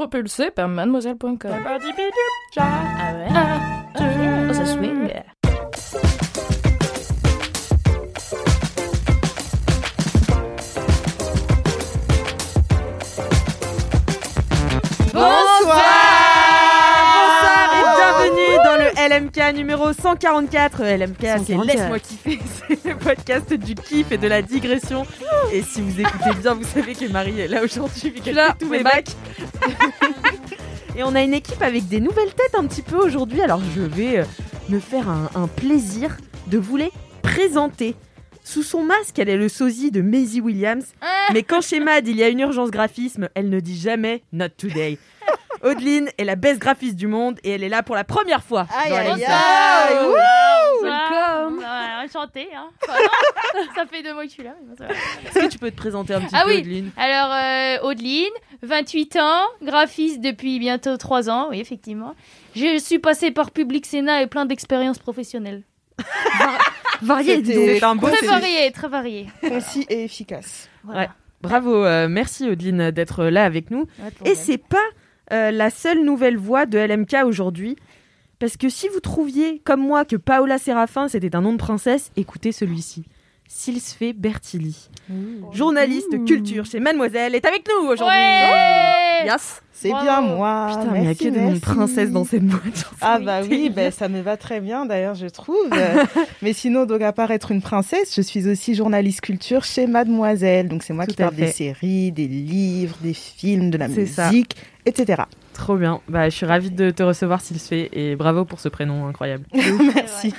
propulsé 0.00 0.50
par 0.56 0.66
mademoiselle.com. 0.66 1.50
Og 4.48 4.54
så 4.54 4.66
swing. 4.66 5.10
LMK 19.30 19.54
numéro 19.54 19.92
144. 19.92 20.82
LMK, 20.82 21.16
c'est 21.20 21.38
144. 21.54 21.64
Laisse-moi 21.66 21.98
kiffer, 21.98 22.38
c'est 22.68 22.84
le 22.84 22.96
podcast 22.96 23.52
du 23.52 23.74
kiff 23.74 24.10
et 24.12 24.18
de 24.18 24.26
la 24.26 24.42
digression. 24.42 25.06
Et 25.52 25.62
si 25.62 25.80
vous 25.80 26.00
écoutez 26.00 26.34
bien, 26.40 26.54
vous 26.54 26.64
savez 26.64 26.94
que 26.94 27.10
Marie 27.10 27.40
est 27.40 27.48
là 27.48 27.62
aujourd'hui, 27.62 28.10
vu 28.10 28.20
qu'elle 28.20 28.36
fait 28.36 28.58
tous 28.58 28.68
mes 28.68 28.82
bacs. 28.82 29.10
et 30.96 31.02
on 31.04 31.14
a 31.14 31.22
une 31.22 31.34
équipe 31.34 31.62
avec 31.62 31.86
des 31.88 32.00
nouvelles 32.00 32.34
têtes 32.34 32.54
un 32.56 32.66
petit 32.66 32.82
peu 32.82 32.96
aujourd'hui, 32.96 33.40
alors 33.40 33.60
je 33.74 33.82
vais 33.82 34.18
euh, 34.18 34.24
me 34.68 34.80
faire 34.80 35.08
un, 35.08 35.30
un 35.34 35.46
plaisir 35.46 36.16
de 36.48 36.58
vous 36.58 36.76
les 36.76 36.90
présenter. 37.22 37.94
Sous 38.42 38.62
son 38.62 38.82
masque, 38.82 39.18
elle 39.18 39.28
est 39.28 39.36
le 39.36 39.48
sosie 39.48 39.90
de 39.90 40.00
Maisie 40.00 40.40
Williams. 40.40 40.86
Mais 41.32 41.42
quand 41.42 41.60
chez 41.60 41.78
Mad, 41.78 42.08
il 42.08 42.16
y 42.16 42.24
a 42.24 42.28
une 42.28 42.40
urgence 42.40 42.70
graphisme, 42.70 43.28
elle 43.34 43.48
ne 43.48 43.60
dit 43.60 43.78
jamais 43.78 44.22
Not 44.32 44.48
today. 44.56 44.98
Audeline 45.62 46.08
est 46.16 46.24
la 46.24 46.36
best 46.36 46.58
graphiste 46.60 46.96
du 46.96 47.06
monde 47.06 47.38
et 47.44 47.50
elle 47.50 47.62
est 47.62 47.68
là 47.68 47.82
pour 47.82 47.94
la 47.94 48.04
première 48.04 48.42
fois. 48.42 48.66
dans 48.88 48.96
la 48.96 49.14
liste. 49.14 49.26
Welcome. 50.82 51.58
Ouais, 51.58 52.04
enchanté. 52.06 52.48
Hein. 52.56 52.70
Voilà. 52.86 53.08
ça 53.74 53.86
fait 53.86 54.02
deux 54.02 54.14
mois 54.14 54.22
que 54.22 54.28
je 54.28 54.34
suis 54.34 54.42
là. 54.42 54.54
Est-ce 55.26 55.38
que 55.46 55.50
tu 55.50 55.58
peux 55.58 55.70
te 55.70 55.76
présenter 55.76 56.14
un 56.14 56.20
petit 56.20 56.34
Ah 56.34 56.44
peu, 56.44 56.50
oui. 56.50 56.60
Audeline 56.60 56.90
Alors, 56.96 57.32
euh, 57.34 57.88
Audeline, 57.88 58.32
28 58.62 59.16
ans, 59.16 59.42
graphiste 59.62 60.20
depuis 60.20 60.58
bientôt 60.58 60.96
3 60.96 61.28
ans, 61.28 61.48
oui, 61.50 61.60
effectivement. 61.60 62.14
Je 62.56 62.78
suis 62.78 62.98
passée 62.98 63.30
par 63.30 63.50
Public 63.50 63.84
Sénat 63.86 64.22
et 64.22 64.26
plein 64.26 64.46
d'expériences 64.46 64.98
professionnelles. 64.98 65.62
Varié, 67.02 67.42
donc. 67.42 67.82
un 67.82 67.94
beau 67.96 68.08
très 68.08 68.16
CV. 68.16 68.26
variées, 68.28 68.70
très 68.72 68.88
variées. 68.88 69.26
Concis 69.46 69.86
et 69.88 70.04
efficace. 70.04 70.68
Voilà. 70.84 71.00
Ouais. 71.02 71.08
Bravo, 71.42 71.84
euh, 71.84 72.08
merci 72.08 72.48
Audeline 72.50 72.90
d'être 72.90 73.24
là 73.24 73.44
avec 73.44 73.70
nous. 73.70 73.86
Ouais, 73.98 74.30
Et 74.30 74.34
c'est 74.34 74.58
pas 74.58 74.76
euh, 75.32 75.50
la 75.50 75.70
seule 75.70 76.04
nouvelle 76.04 76.36
voix 76.36 76.66
de 76.66 76.78
LMK 76.78 77.24
aujourd'hui. 77.24 77.76
Parce 78.38 78.56
que 78.56 78.68
si 78.68 78.88
vous 78.88 79.00
trouviez, 79.00 79.60
comme 79.64 79.80
moi, 79.80 80.04
que 80.04 80.16
Paola 80.16 80.58
Séraphin 80.58 81.08
c'était 81.08 81.36
un 81.36 81.42
nom 81.42 81.52
de 81.52 81.58
princesse, 81.58 82.10
écoutez 82.16 82.52
celui-ci. 82.52 83.04
Silsfé 83.46 84.12
Bertilli, 84.12 84.88
journaliste 85.52 86.24
culture 86.24 86.64
chez 86.64 86.78
Mademoiselle, 86.78 87.34
est 87.34 87.44
avec 87.44 87.66
nous 87.68 87.88
aujourd'hui. 87.88 88.16
Ouais 88.16 89.00
Yes. 89.24 89.62
C'est 89.72 89.88
bien 89.88 90.20
moi. 90.20 90.66
Putain, 90.68 90.92
mais 90.92 91.00
il 91.00 91.04
y 91.06 91.08
a 91.08 91.14
que 91.14 91.24
des 91.24 91.30
noms 91.30 91.46
de 91.46 91.52
merci. 91.52 91.60
princesse 91.60 92.10
dans 92.10 92.24
cette 92.24 92.44
boîte. 92.44 92.84
Ah 93.00 93.18
bah 93.18 93.40
oui, 93.48 93.70
ben, 93.74 93.90
ça 93.90 94.10
me 94.10 94.20
va 94.20 94.36
très 94.36 94.60
bien 94.60 94.84
d'ailleurs, 94.84 95.14
je 95.14 95.26
trouve. 95.26 95.70
Mais 96.42 96.52
sinon, 96.52 96.84
donc 96.84 97.00
à 97.00 97.12
part 97.14 97.30
être 97.30 97.50
une 97.50 97.62
princesse, 97.62 98.14
je 98.14 98.20
suis 98.20 98.46
aussi 98.46 98.74
journaliste 98.74 99.22
culture 99.22 99.64
chez 99.64 99.86
Mademoiselle. 99.86 100.68
Donc 100.68 100.82
c'est 100.82 100.92
moi 100.92 101.06
Tout 101.06 101.12
qui 101.12 101.16
parle 101.16 101.34
des 101.34 101.46
séries, 101.46 102.12
des 102.12 102.28
livres, 102.28 102.96
des 103.00 103.14
films, 103.14 103.70
de 103.70 103.78
la 103.78 103.88
ça. 104.06 104.30
Etc. 104.86 105.22
Trop 105.54 105.76
bien. 105.76 106.00
Bah, 106.08 106.28
je 106.28 106.36
suis 106.36 106.46
ravie 106.46 106.70
de 106.70 106.90
te 106.90 107.02
recevoir, 107.02 107.40
Silsfé, 107.40 107.88
et 107.92 108.16
bravo 108.16 108.44
pour 108.44 108.60
ce 108.60 108.68
prénom 108.68 109.06
incroyable. 109.06 109.44
Merci. 109.94 110.34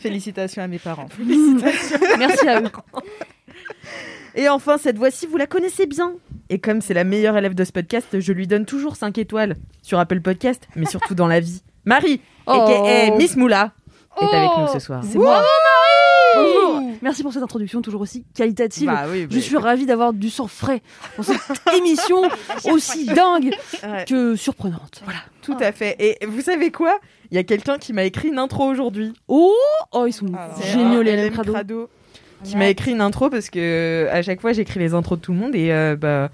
Félicitations 0.00 0.62
à 0.62 0.66
mes 0.68 0.78
parents. 0.78 1.08
Merci 2.18 2.48
à 2.48 2.60
eux. 2.60 2.68
Et 4.36 4.48
enfin, 4.48 4.78
cette 4.78 4.98
voix-ci, 4.98 5.26
vous 5.26 5.36
la 5.36 5.46
connaissez 5.46 5.86
bien. 5.86 6.12
Et 6.50 6.58
comme 6.58 6.80
c'est 6.80 6.92
la 6.94 7.04
meilleure 7.04 7.36
élève 7.36 7.54
de 7.54 7.62
ce 7.64 7.70
podcast, 7.70 8.18
je 8.18 8.32
lui 8.32 8.48
donne 8.48 8.64
toujours 8.66 8.96
5 8.96 9.16
étoiles 9.18 9.54
sur 9.80 9.98
Apple 10.00 10.20
Podcast, 10.20 10.66
mais 10.74 10.86
surtout 10.86 11.14
dans 11.14 11.28
la 11.28 11.38
vie. 11.40 11.62
Marie, 11.84 12.20
Oh. 12.46 12.50
aka 12.50 13.16
Miss 13.16 13.36
Moula, 13.36 13.70
est 14.20 14.36
avec 14.36 14.50
nous 14.58 14.66
ce 14.72 14.78
soir. 14.80 15.02
C'est 15.04 15.18
moi. 15.18 15.36
Bonjour. 15.36 15.48
Merci 17.04 17.22
pour 17.22 17.34
cette 17.34 17.42
introduction 17.42 17.82
toujours 17.82 18.00
aussi 18.00 18.24
qualitative. 18.34 18.86
Bah 18.86 19.04
oui, 19.10 19.26
Je 19.30 19.38
suis 19.38 19.58
ravie 19.58 19.84
d'avoir 19.84 20.14
du 20.14 20.30
sang 20.30 20.46
frais 20.46 20.80
dans 21.18 21.22
cette 21.22 21.36
émission 21.76 22.22
aussi 22.64 23.04
dingue 23.04 23.54
Ouais, 23.82 24.06
que 24.08 24.36
surprenante. 24.36 25.02
Voilà. 25.04 25.18
tout 25.42 25.56
à 25.60 25.72
fait. 25.72 25.96
Et 25.98 26.24
vous 26.24 26.40
savez 26.40 26.70
quoi? 26.70 26.98
Il 27.30 27.34
y 27.34 27.38
a 27.38 27.44
quelqu'un 27.44 27.76
qui 27.76 27.92
m'a 27.92 28.04
écrit 28.04 28.28
une 28.28 28.38
intro 28.38 28.64
aujourd'hui. 28.64 29.12
Oh, 29.28 29.52
oh 29.92 30.06
ils 30.06 30.14
sont 30.14 30.32
Alors, 30.32 30.62
géniaux 30.62 31.02
les 31.02 31.14
LM 31.14 31.30
Crado. 31.30 31.52
Crado. 31.52 31.90
Qui 32.42 32.56
m'a 32.56 32.68
écrit 32.68 32.92
une 32.92 33.02
intro 33.02 33.28
parce 33.28 33.50
que 33.50 34.08
à 34.10 34.22
chaque 34.22 34.40
fois 34.40 34.54
j'écris 34.54 34.80
les 34.80 34.94
intros 34.94 35.18
de 35.18 35.24
tout 35.24 35.32
le 35.32 35.38
monde 35.38 35.54
et 35.54 35.72
euh, 35.72 35.96
bah 35.96 36.30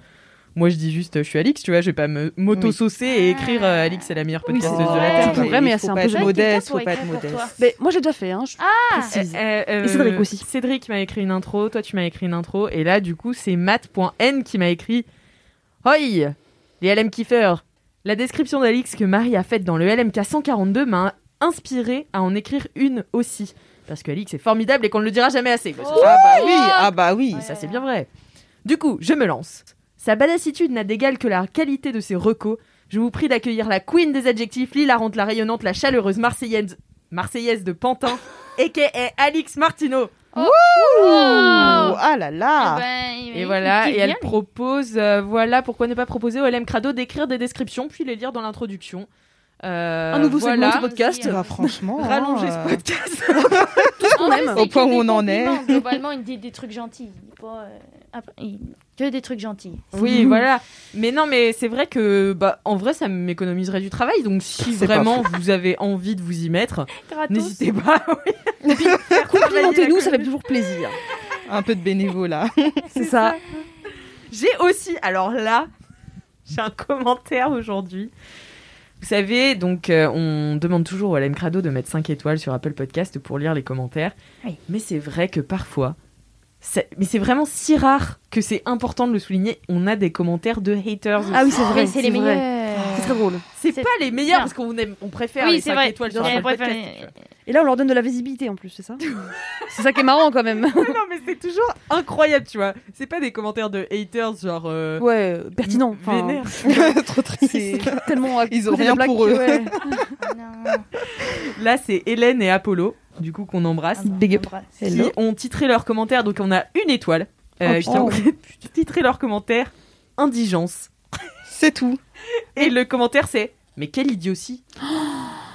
moi 0.56 0.68
je 0.68 0.76
dis 0.76 0.92
juste 0.92 1.18
je 1.18 1.22
suis 1.22 1.38
Alix, 1.38 1.62
tu 1.62 1.70
vois, 1.70 1.80
je 1.80 1.86
vais 1.86 1.92
pas 1.92 2.08
me 2.08 2.32
m'auto-saucer 2.36 3.06
et 3.06 3.30
écrire 3.30 3.62
euh, 3.64 3.84
Alix 3.86 4.10
est 4.10 4.14
la 4.14 4.24
meilleure 4.24 4.44
Oui, 4.48 4.54
podcasteuse 4.54 4.78
c'est- 4.86 4.92
de 4.94 4.98
la 4.98 5.10
tu 5.10 5.16
Terre. 5.34 5.44
pourrais, 5.44 5.60
mais 5.60 5.70
il 5.72 5.78
c'est 5.78 5.88
un 5.88 5.94
peu 5.94 6.18
modeste, 6.18 6.68
faut 6.68 6.78
pas 6.80 6.92
être 6.94 7.04
modeste. 7.06 7.34
Mais 7.60 7.74
moi 7.80 7.90
j'ai 7.90 8.00
déjà 8.00 8.12
fait, 8.12 8.30
hein. 8.32 8.44
je 8.46 8.56
Ah 8.58 8.98
précise. 9.00 9.34
Euh, 9.36 9.62
euh, 9.68 9.84
Et 9.84 9.88
Cédric 9.88 10.20
aussi. 10.20 10.36
Cédric 10.36 10.88
m'a 10.88 11.00
écrit 11.00 11.22
une 11.22 11.30
intro, 11.30 11.68
toi 11.68 11.82
tu 11.82 11.96
m'as 11.96 12.04
écrit 12.04 12.26
une 12.26 12.34
intro, 12.34 12.68
et 12.68 12.84
là 12.84 13.00
du 13.00 13.14
coup 13.16 13.32
c'est 13.32 13.56
Matt.n 13.56 14.42
qui 14.44 14.58
m'a 14.58 14.68
écrit 14.68 15.04
Hoi 15.84 15.98
Les 15.98 16.94
LM 16.94 17.10
kiffers 17.10 17.64
La 18.04 18.16
description 18.16 18.60
d'Alix 18.60 18.96
que 18.96 19.04
Marie 19.04 19.36
a 19.36 19.42
faite 19.42 19.64
dans 19.64 19.76
le 19.76 19.86
LMK 19.86 20.24
142 20.24 20.84
m'a 20.86 21.14
inspiré 21.40 22.06
à 22.12 22.22
en 22.22 22.34
écrire 22.34 22.66
une 22.74 23.04
aussi. 23.12 23.54
Parce 23.86 24.02
que 24.02 24.10
Alix 24.10 24.34
est 24.34 24.38
formidable 24.38 24.84
et 24.86 24.90
qu'on 24.90 25.00
ne 25.00 25.04
le 25.04 25.10
dira 25.10 25.30
jamais 25.30 25.50
assez. 25.50 25.74
Oh. 25.82 25.86
Ah 26.04 26.16
bah 26.22 26.44
oui, 26.44 26.52
ah 26.78 26.90
bah 26.90 27.14
oui. 27.14 27.34
Ça 27.40 27.54
c'est 27.54 27.66
bien 27.66 27.80
vrai. 27.80 28.08
Du 28.64 28.76
coup, 28.76 28.98
je 29.00 29.14
me 29.14 29.24
lance. 29.24 29.64
Sa 30.02 30.16
badassitude 30.16 30.70
n'a 30.70 30.82
d'égal 30.82 31.18
que 31.18 31.28
la 31.28 31.46
qualité 31.46 31.92
de 31.92 32.00
ses 32.00 32.16
recos. 32.16 32.56
Je 32.88 32.98
vous 32.98 33.10
prie 33.10 33.28
d'accueillir 33.28 33.68
la 33.68 33.80
queen 33.80 34.12
des 34.12 34.26
adjectifs, 34.26 34.74
l'hilarante, 34.74 35.14
la 35.14 35.26
rayonnante, 35.26 35.62
la 35.62 35.74
chaleureuse 35.74 36.16
marseillaise, 36.16 36.78
marseillaise 37.10 37.64
de 37.64 37.72
Pantin, 37.72 38.18
a.k.a. 38.58 39.10
Alix 39.22 39.56
Martineau. 39.58 40.08
Oh. 40.34 40.40
Ouh, 40.40 40.44
Oh. 41.02 41.94
ah 41.98 42.16
là 42.18 42.30
là. 42.30 42.76
Eh 42.78 42.80
ben, 42.80 43.26
il- 43.26 43.36
Et 43.36 43.40
il 43.42 43.46
voilà, 43.46 43.90
et 43.90 43.96
elle 43.98 44.10
bien, 44.10 44.16
propose, 44.22 44.96
euh, 44.96 45.20
voilà, 45.20 45.60
pourquoi 45.60 45.86
ne 45.86 45.92
pas 45.94 46.06
proposer 46.06 46.40
au 46.40 46.46
LM 46.46 46.64
Crado 46.64 46.92
d'écrire 46.92 47.26
des 47.26 47.36
descriptions, 47.36 47.88
puis 47.88 48.04
les 48.04 48.16
lire 48.16 48.32
dans 48.32 48.40
l'introduction. 48.40 49.06
Euh, 49.64 50.14
Un 50.14 50.18
nouveau 50.20 50.38
voilà. 50.38 50.70
segment 50.72 50.82
du 50.86 50.88
podcast. 50.88 51.28
Bah, 51.30 51.42
franchement. 51.44 51.96
Rallonger 52.02 52.46
hein, 52.48 52.64
ce 52.64 52.70
podcast. 52.70 53.24
En 54.18 54.26
vrai, 54.28 54.44
même. 54.46 54.54
c'est 54.56 54.62
Au 54.62 54.66
point 54.66 54.84
où 54.84 54.92
on 54.94 55.08
en 55.10 55.26
est. 55.28 55.46
Globalement, 55.66 56.10
il 56.12 56.22
dit 56.22 56.38
des 56.38 56.50
trucs 56.52 56.72
gentils. 56.72 57.10
Pas, 57.40 57.64
euh, 57.66 57.78
après, 58.14 58.32
il- 58.38 58.58
Que 59.00 59.08
des 59.08 59.22
trucs 59.22 59.40
gentils. 59.40 59.80
oui, 59.94 60.24
voilà. 60.28 60.60
Mais 60.92 61.10
non, 61.10 61.26
mais 61.26 61.54
c'est 61.54 61.68
vrai 61.68 61.86
que, 61.86 62.34
bah, 62.34 62.60
en 62.66 62.76
vrai, 62.76 62.92
ça 62.92 63.08
m'économiserait 63.08 63.80
du 63.80 63.88
travail. 63.88 64.22
Donc, 64.22 64.42
si 64.42 64.74
vraiment 64.74 65.22
vous 65.22 65.48
avez 65.48 65.74
envie 65.78 66.16
de 66.16 66.20
vous 66.20 66.44
y 66.44 66.50
mettre, 66.50 66.84
n'hésitez 67.30 67.72
pas. 67.72 68.04
oui. 68.66 68.74
Complimentez-nous, 69.30 70.00
ça 70.00 70.10
fait 70.10 70.22
toujours 70.22 70.42
plaisir. 70.42 70.90
Un 71.48 71.62
peu 71.62 71.74
de 71.74 71.80
bénévolat. 71.80 72.48
C'est 72.90 73.04
ça. 73.04 73.36
J'ai 74.30 74.54
aussi, 74.60 74.94
alors 75.00 75.30
là, 75.30 75.66
j'ai 76.44 76.60
un 76.60 76.68
commentaire 76.68 77.50
aujourd'hui. 77.52 78.10
Vous 79.00 79.06
savez, 79.06 79.54
donc 79.54 79.88
euh, 79.88 80.10
on 80.10 80.56
demande 80.56 80.84
toujours 80.84 81.16
à 81.16 81.20
LM 81.20 81.34
Crado 81.34 81.62
de 81.62 81.70
mettre 81.70 81.88
5 81.88 82.10
étoiles 82.10 82.38
sur 82.38 82.52
Apple 82.52 82.74
Podcast 82.74 83.18
pour 83.18 83.38
lire 83.38 83.54
les 83.54 83.62
commentaires. 83.62 84.12
Oui. 84.44 84.56
Mais 84.68 84.78
c'est 84.78 84.98
vrai 84.98 85.28
que 85.28 85.40
parfois, 85.40 85.96
mais 86.98 87.06
c'est 87.06 87.18
vraiment 87.18 87.44
si 87.46 87.76
rare 87.76 88.18
que 88.30 88.40
c'est 88.40 88.62
important 88.66 89.08
de 89.08 89.12
le 89.12 89.18
souligner, 89.18 89.60
on 89.68 89.86
a 89.86 89.96
des 89.96 90.12
commentaires 90.12 90.60
de 90.60 90.74
haters. 90.74 91.22
Ah 91.34 91.42
oui, 91.44 91.50
c'est 91.50 91.62
vrai. 91.62 91.82
Mais 91.82 91.86
c'est 91.86 92.02
les 92.02 92.10
vrai. 92.10 92.20
meilleurs. 92.36 92.76
C'est 92.96 93.02
très 93.02 93.14
drôle. 93.14 93.32
C'est 93.58 93.72
pas 93.72 93.88
les 94.00 94.10
meilleurs 94.10 94.40
parce 94.40 94.52
qu'on 94.54 94.76
aime, 94.76 94.94
on 95.02 95.08
préfère 95.08 95.46
Oui, 95.46 95.52
les 95.54 95.60
c'est 95.60 95.70
5 95.70 95.74
vrai. 95.74 95.90
étoiles 95.90 96.12
sur. 96.12 96.22
Podcast. 96.42 96.70
Et 97.46 97.52
là, 97.52 97.62
on 97.62 97.64
leur 97.64 97.76
donne 97.76 97.88
de 97.88 97.94
la 97.94 98.02
visibilité 98.02 98.48
en 98.48 98.54
plus, 98.54 98.68
c'est 98.68 98.82
ça? 98.84 98.96
C'est 99.70 99.82
ça 99.82 99.92
qui 99.92 100.00
est 100.00 100.04
marrant 100.04 100.30
quand 100.30 100.42
même. 100.44 100.60
non 100.76 100.94
mais 101.08 101.18
c'est 101.26 101.38
toujours 101.40 101.72
incroyable, 101.88 102.46
tu 102.46 102.58
vois. 102.58 102.74
C'est 102.94 103.06
pas 103.06 103.18
des 103.18 103.32
commentaires 103.32 103.70
de 103.70 103.86
haters 103.90 104.36
genre 104.36 104.64
euh, 104.66 105.00
Ouais, 105.00 105.36
pertinent. 105.56 105.96
Enfin, 106.00 106.18
vénère. 106.26 106.44
Trop 107.06 107.22
triste. 107.22 107.50
C'est 107.50 107.78
tellement. 108.06 108.38
à 108.40 108.44
Ils 108.52 108.70
ont 108.70 108.76
rien 108.76 108.94
pour 108.94 109.24
eux. 109.26 109.34
ouais. 109.36 109.60
Non. 110.36 110.72
Là, 111.60 111.76
c'est 111.84 112.02
Hélène 112.06 112.40
et 112.42 112.50
Apollo, 112.50 112.94
du 113.20 113.32
coup 113.32 113.44
qu'on 113.44 113.64
embrasse. 113.64 113.98
Ah 114.02 114.08
bah, 114.08 114.16
Big 114.18 114.36
up. 114.36 114.46
embrasse. 114.46 114.64
qui 114.78 115.02
ont 115.16 115.34
titré 115.34 115.66
leurs 115.66 115.84
commentaires. 115.84 116.24
Donc 116.24 116.36
on 116.40 116.50
a 116.52 116.64
une 116.82 116.90
étoile. 116.90 117.26
euh, 117.62 117.80
Oh, 117.86 118.08
qui 118.20 118.28
ont 118.28 118.70
titré 118.74 119.02
leurs 119.02 119.18
commentaires. 119.18 119.70
indigence. 120.16 120.90
C'est 121.46 121.72
tout. 121.72 121.98
Et 122.56 122.70
le 122.70 122.84
commentaire 122.84 123.28
c'est 123.28 123.52
mais 123.76 123.86
quelle 123.88 124.10
idiotie. 124.10 124.62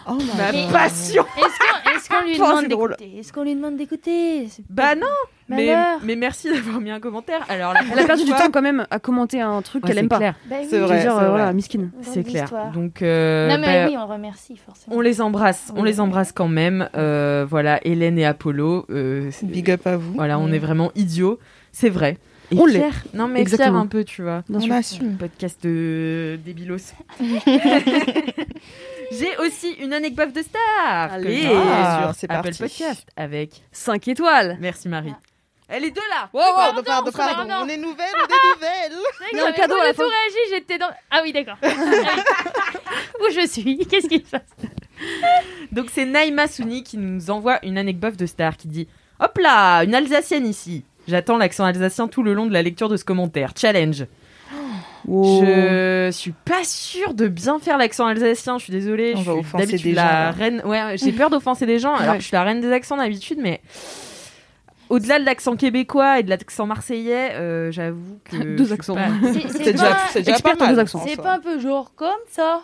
Oh 0.08 0.18
Ma 0.38 0.52
passion. 0.72 1.26
Est-ce 1.38 1.60
qu'on 1.60 1.85
est-ce 2.06 2.10
qu'on 2.10 2.26
lui 2.26 2.38
demande 2.38 2.68
d'écouter 2.68 3.18
Est-ce 3.20 3.34
qu'on 3.34 3.44
lui 3.44 3.56
demande 3.56 3.76
d'écouter 3.78 4.48
Bah 4.70 4.96
non. 4.96 5.08
Mais, 5.48 6.16
merci 6.16 6.50
d'avoir 6.52 6.82
mis 6.82 6.90
un 6.92 7.00
commentaire. 7.00 7.46
Alors 7.50 7.74
Elle 7.92 8.00
a 8.00 8.06
perdu 8.06 8.24
du 8.24 8.32
temps 8.32 8.50
quand 8.52 8.62
même 8.62 8.88
à 8.90 9.00
commenter 9.00 9.42
un 9.42 9.62
truc 9.62 9.84
Ouais, 9.84 9.90
qu'elle 9.90 10.00
aime 10.00 10.08
pas. 10.10 10.20
Bah 10.20 10.34
oui, 10.52 10.68
C'est 10.70 10.80
vrai, 10.80 11.06
euh, 11.06 11.12
vrai. 11.12 11.30
voilà, 11.30 11.54
miskine. 11.54 11.92
C'est 12.02 12.24
clair. 12.24 12.50
Donc 12.74 13.02
euh, 13.02 13.50
non 13.50 13.58
mais 13.60 13.86
bah, 13.86 13.90
oui, 13.90 13.98
on 13.98 14.08
remercie 14.08 14.58
forcément. 14.58 14.96
on 14.96 15.02
les 15.02 15.22
embrasse, 15.22 15.72
on 15.76 15.84
les 15.84 16.00
embrasse 16.00 16.32
quand 16.32 16.48
même. 16.48 16.90
Euh, 16.96 17.46
voilà, 17.48 17.80
Hélène 17.86 18.18
et 18.18 18.26
Apollo. 18.26 18.86
euh, 18.90 19.30
Big 19.44 19.70
up 19.72 19.86
à 19.86 19.98
vous. 19.98 20.14
Voilà, 20.14 20.40
on 20.40 20.52
est 20.52 20.60
vraiment 20.60 20.92
idiots, 20.96 21.40
c'est 21.72 21.90
vrai. 21.90 22.18
Et 22.52 22.58
On 22.60 22.66
l'est. 22.66 22.90
Non 23.14 23.28
mais 23.28 23.42
Exactement. 23.42 23.72
fiers 23.80 23.84
un 23.84 23.88
peu, 23.88 24.04
tu 24.04 24.22
vois. 24.22 24.44
Bien 24.48 24.60
On 24.60 24.62
sûr. 24.62 24.74
assume. 24.74 25.18
Podcast 25.18 25.64
de 25.64 26.40
débilos. 26.46 26.94
J'ai 29.12 29.38
aussi 29.38 29.72
une 29.80 29.94
anecdote 29.94 30.34
de 30.34 30.42
star. 30.42 31.14
Allez. 31.14 31.42
j'ai 31.44 31.50
Ah, 31.56 32.02
sur 32.12 32.16
c'est 32.20 32.32
Apple 32.32 32.44
parti. 32.50 32.62
Podcast 32.64 33.08
avec. 33.16 33.64
5 33.72 34.08
étoiles. 34.08 34.58
Merci 34.60 34.90
Marie. 34.90 35.14
Elle 35.68 35.86
est 35.86 35.92
de 35.92 35.96
là. 36.10 36.30
Pardon, 36.32 36.56
pardon, 36.56 36.84
pardon, 36.84 37.12
pardon. 37.12 37.48
pardon. 37.48 37.66
On 37.66 37.68
est 37.68 37.78
nouvelles, 37.78 38.06
on 38.14 38.26
est 38.26 38.54
nouvelles. 38.54 39.00
C'est 39.34 39.42
un 39.42 39.52
cadeau 39.52 39.76
pas 39.76 39.82
à 39.82 39.86
la 39.86 39.92
du 39.94 39.98
tout 39.98 40.04
fin. 40.04 40.10
réagi, 40.10 40.38
j'étais 40.52 40.78
dans. 40.78 40.90
Ah 41.10 41.22
oui, 41.24 41.34
d'accord. 41.34 41.58
Où 41.64 43.32
je 43.34 43.48
suis? 43.48 43.78
Qu'est-ce 43.88 44.08
qui 44.08 44.18
se 44.20 44.30
passe? 44.30 44.42
Donc 45.72 45.88
c'est 45.92 46.06
Naïma 46.06 46.48
Souni 46.48 46.84
qui 46.84 46.98
nous 46.98 47.30
envoie 47.30 47.60
une 47.66 47.78
anecdote 47.78 48.16
de 48.16 48.26
star 48.28 48.56
qui 48.58 48.68
dit 48.68 48.88
Hop 49.20 49.38
là, 49.40 49.82
une 49.84 49.96
Alsacienne 49.96 50.46
ici. 50.46 50.84
J'attends 51.08 51.38
l'accent 51.38 51.66
alsacien 51.66 52.08
tout 52.08 52.24
le 52.24 52.34
long 52.34 52.46
de 52.46 52.54
la 52.54 52.62
lecture 52.62 52.90
de 52.90 52.98
ce 52.98 53.06
commentaire. 53.06 53.52
Challenge. 53.56 54.06
Wow. 55.06 55.44
Je 55.46 56.10
suis 56.12 56.32
pas 56.46 56.64
sûre 56.64 57.14
de 57.14 57.28
bien 57.28 57.60
faire 57.60 57.78
l'accent 57.78 58.08
alsacien, 58.08 58.58
je 58.58 58.64
suis 58.64 58.74
désolée. 58.74 59.14
On 59.16 59.20
je 59.20 59.24
va 59.26 59.32
suis 59.34 59.40
offenser 59.42 59.66
d'habitude 59.66 59.90
des 59.92 59.96
la 59.96 60.32
gens, 60.32 60.38
reine. 60.38 60.62
Ouais, 60.66 60.98
j'ai 60.98 61.12
peur 61.12 61.30
d'offenser 61.30 61.66
des 61.68 61.78
gens 61.78 61.94
alors 61.94 62.12
Ouais. 62.14 62.18
que 62.18 62.24
je 62.24 62.28
suis 62.28 62.36
la 62.36 62.44
reine 62.44 62.60
des 62.60 62.72
accents 62.72 62.98
d'habitude, 62.98 63.38
mais 63.40 63.62
au-delà 64.90 65.20
de 65.20 65.26
l'accent 65.26 65.56
québécois 65.56 66.20
et 66.20 66.24
de 66.24 66.30
l'accent 66.32 66.66
marseillais, 66.66 67.34
euh, 67.34 67.72
j'avoue 67.72 68.20
que. 68.24 68.56
Deux 68.56 68.74
accents. 68.74 68.96
pas- 68.96 69.10
C'est 69.52 69.72
déjà, 69.74 69.98
déjà 70.16 70.32
Experte 70.32 70.58
pas 70.58 70.64
en 70.64 70.68
mal. 70.68 70.76
deux 70.76 70.82
accents. 70.82 71.00
en 71.00 71.06
c'est 71.08 71.18
pas 71.22 71.34
un 71.36 71.40
peu 71.40 71.60
genre 71.60 71.94
comme 71.96 72.10
ça 72.30 72.62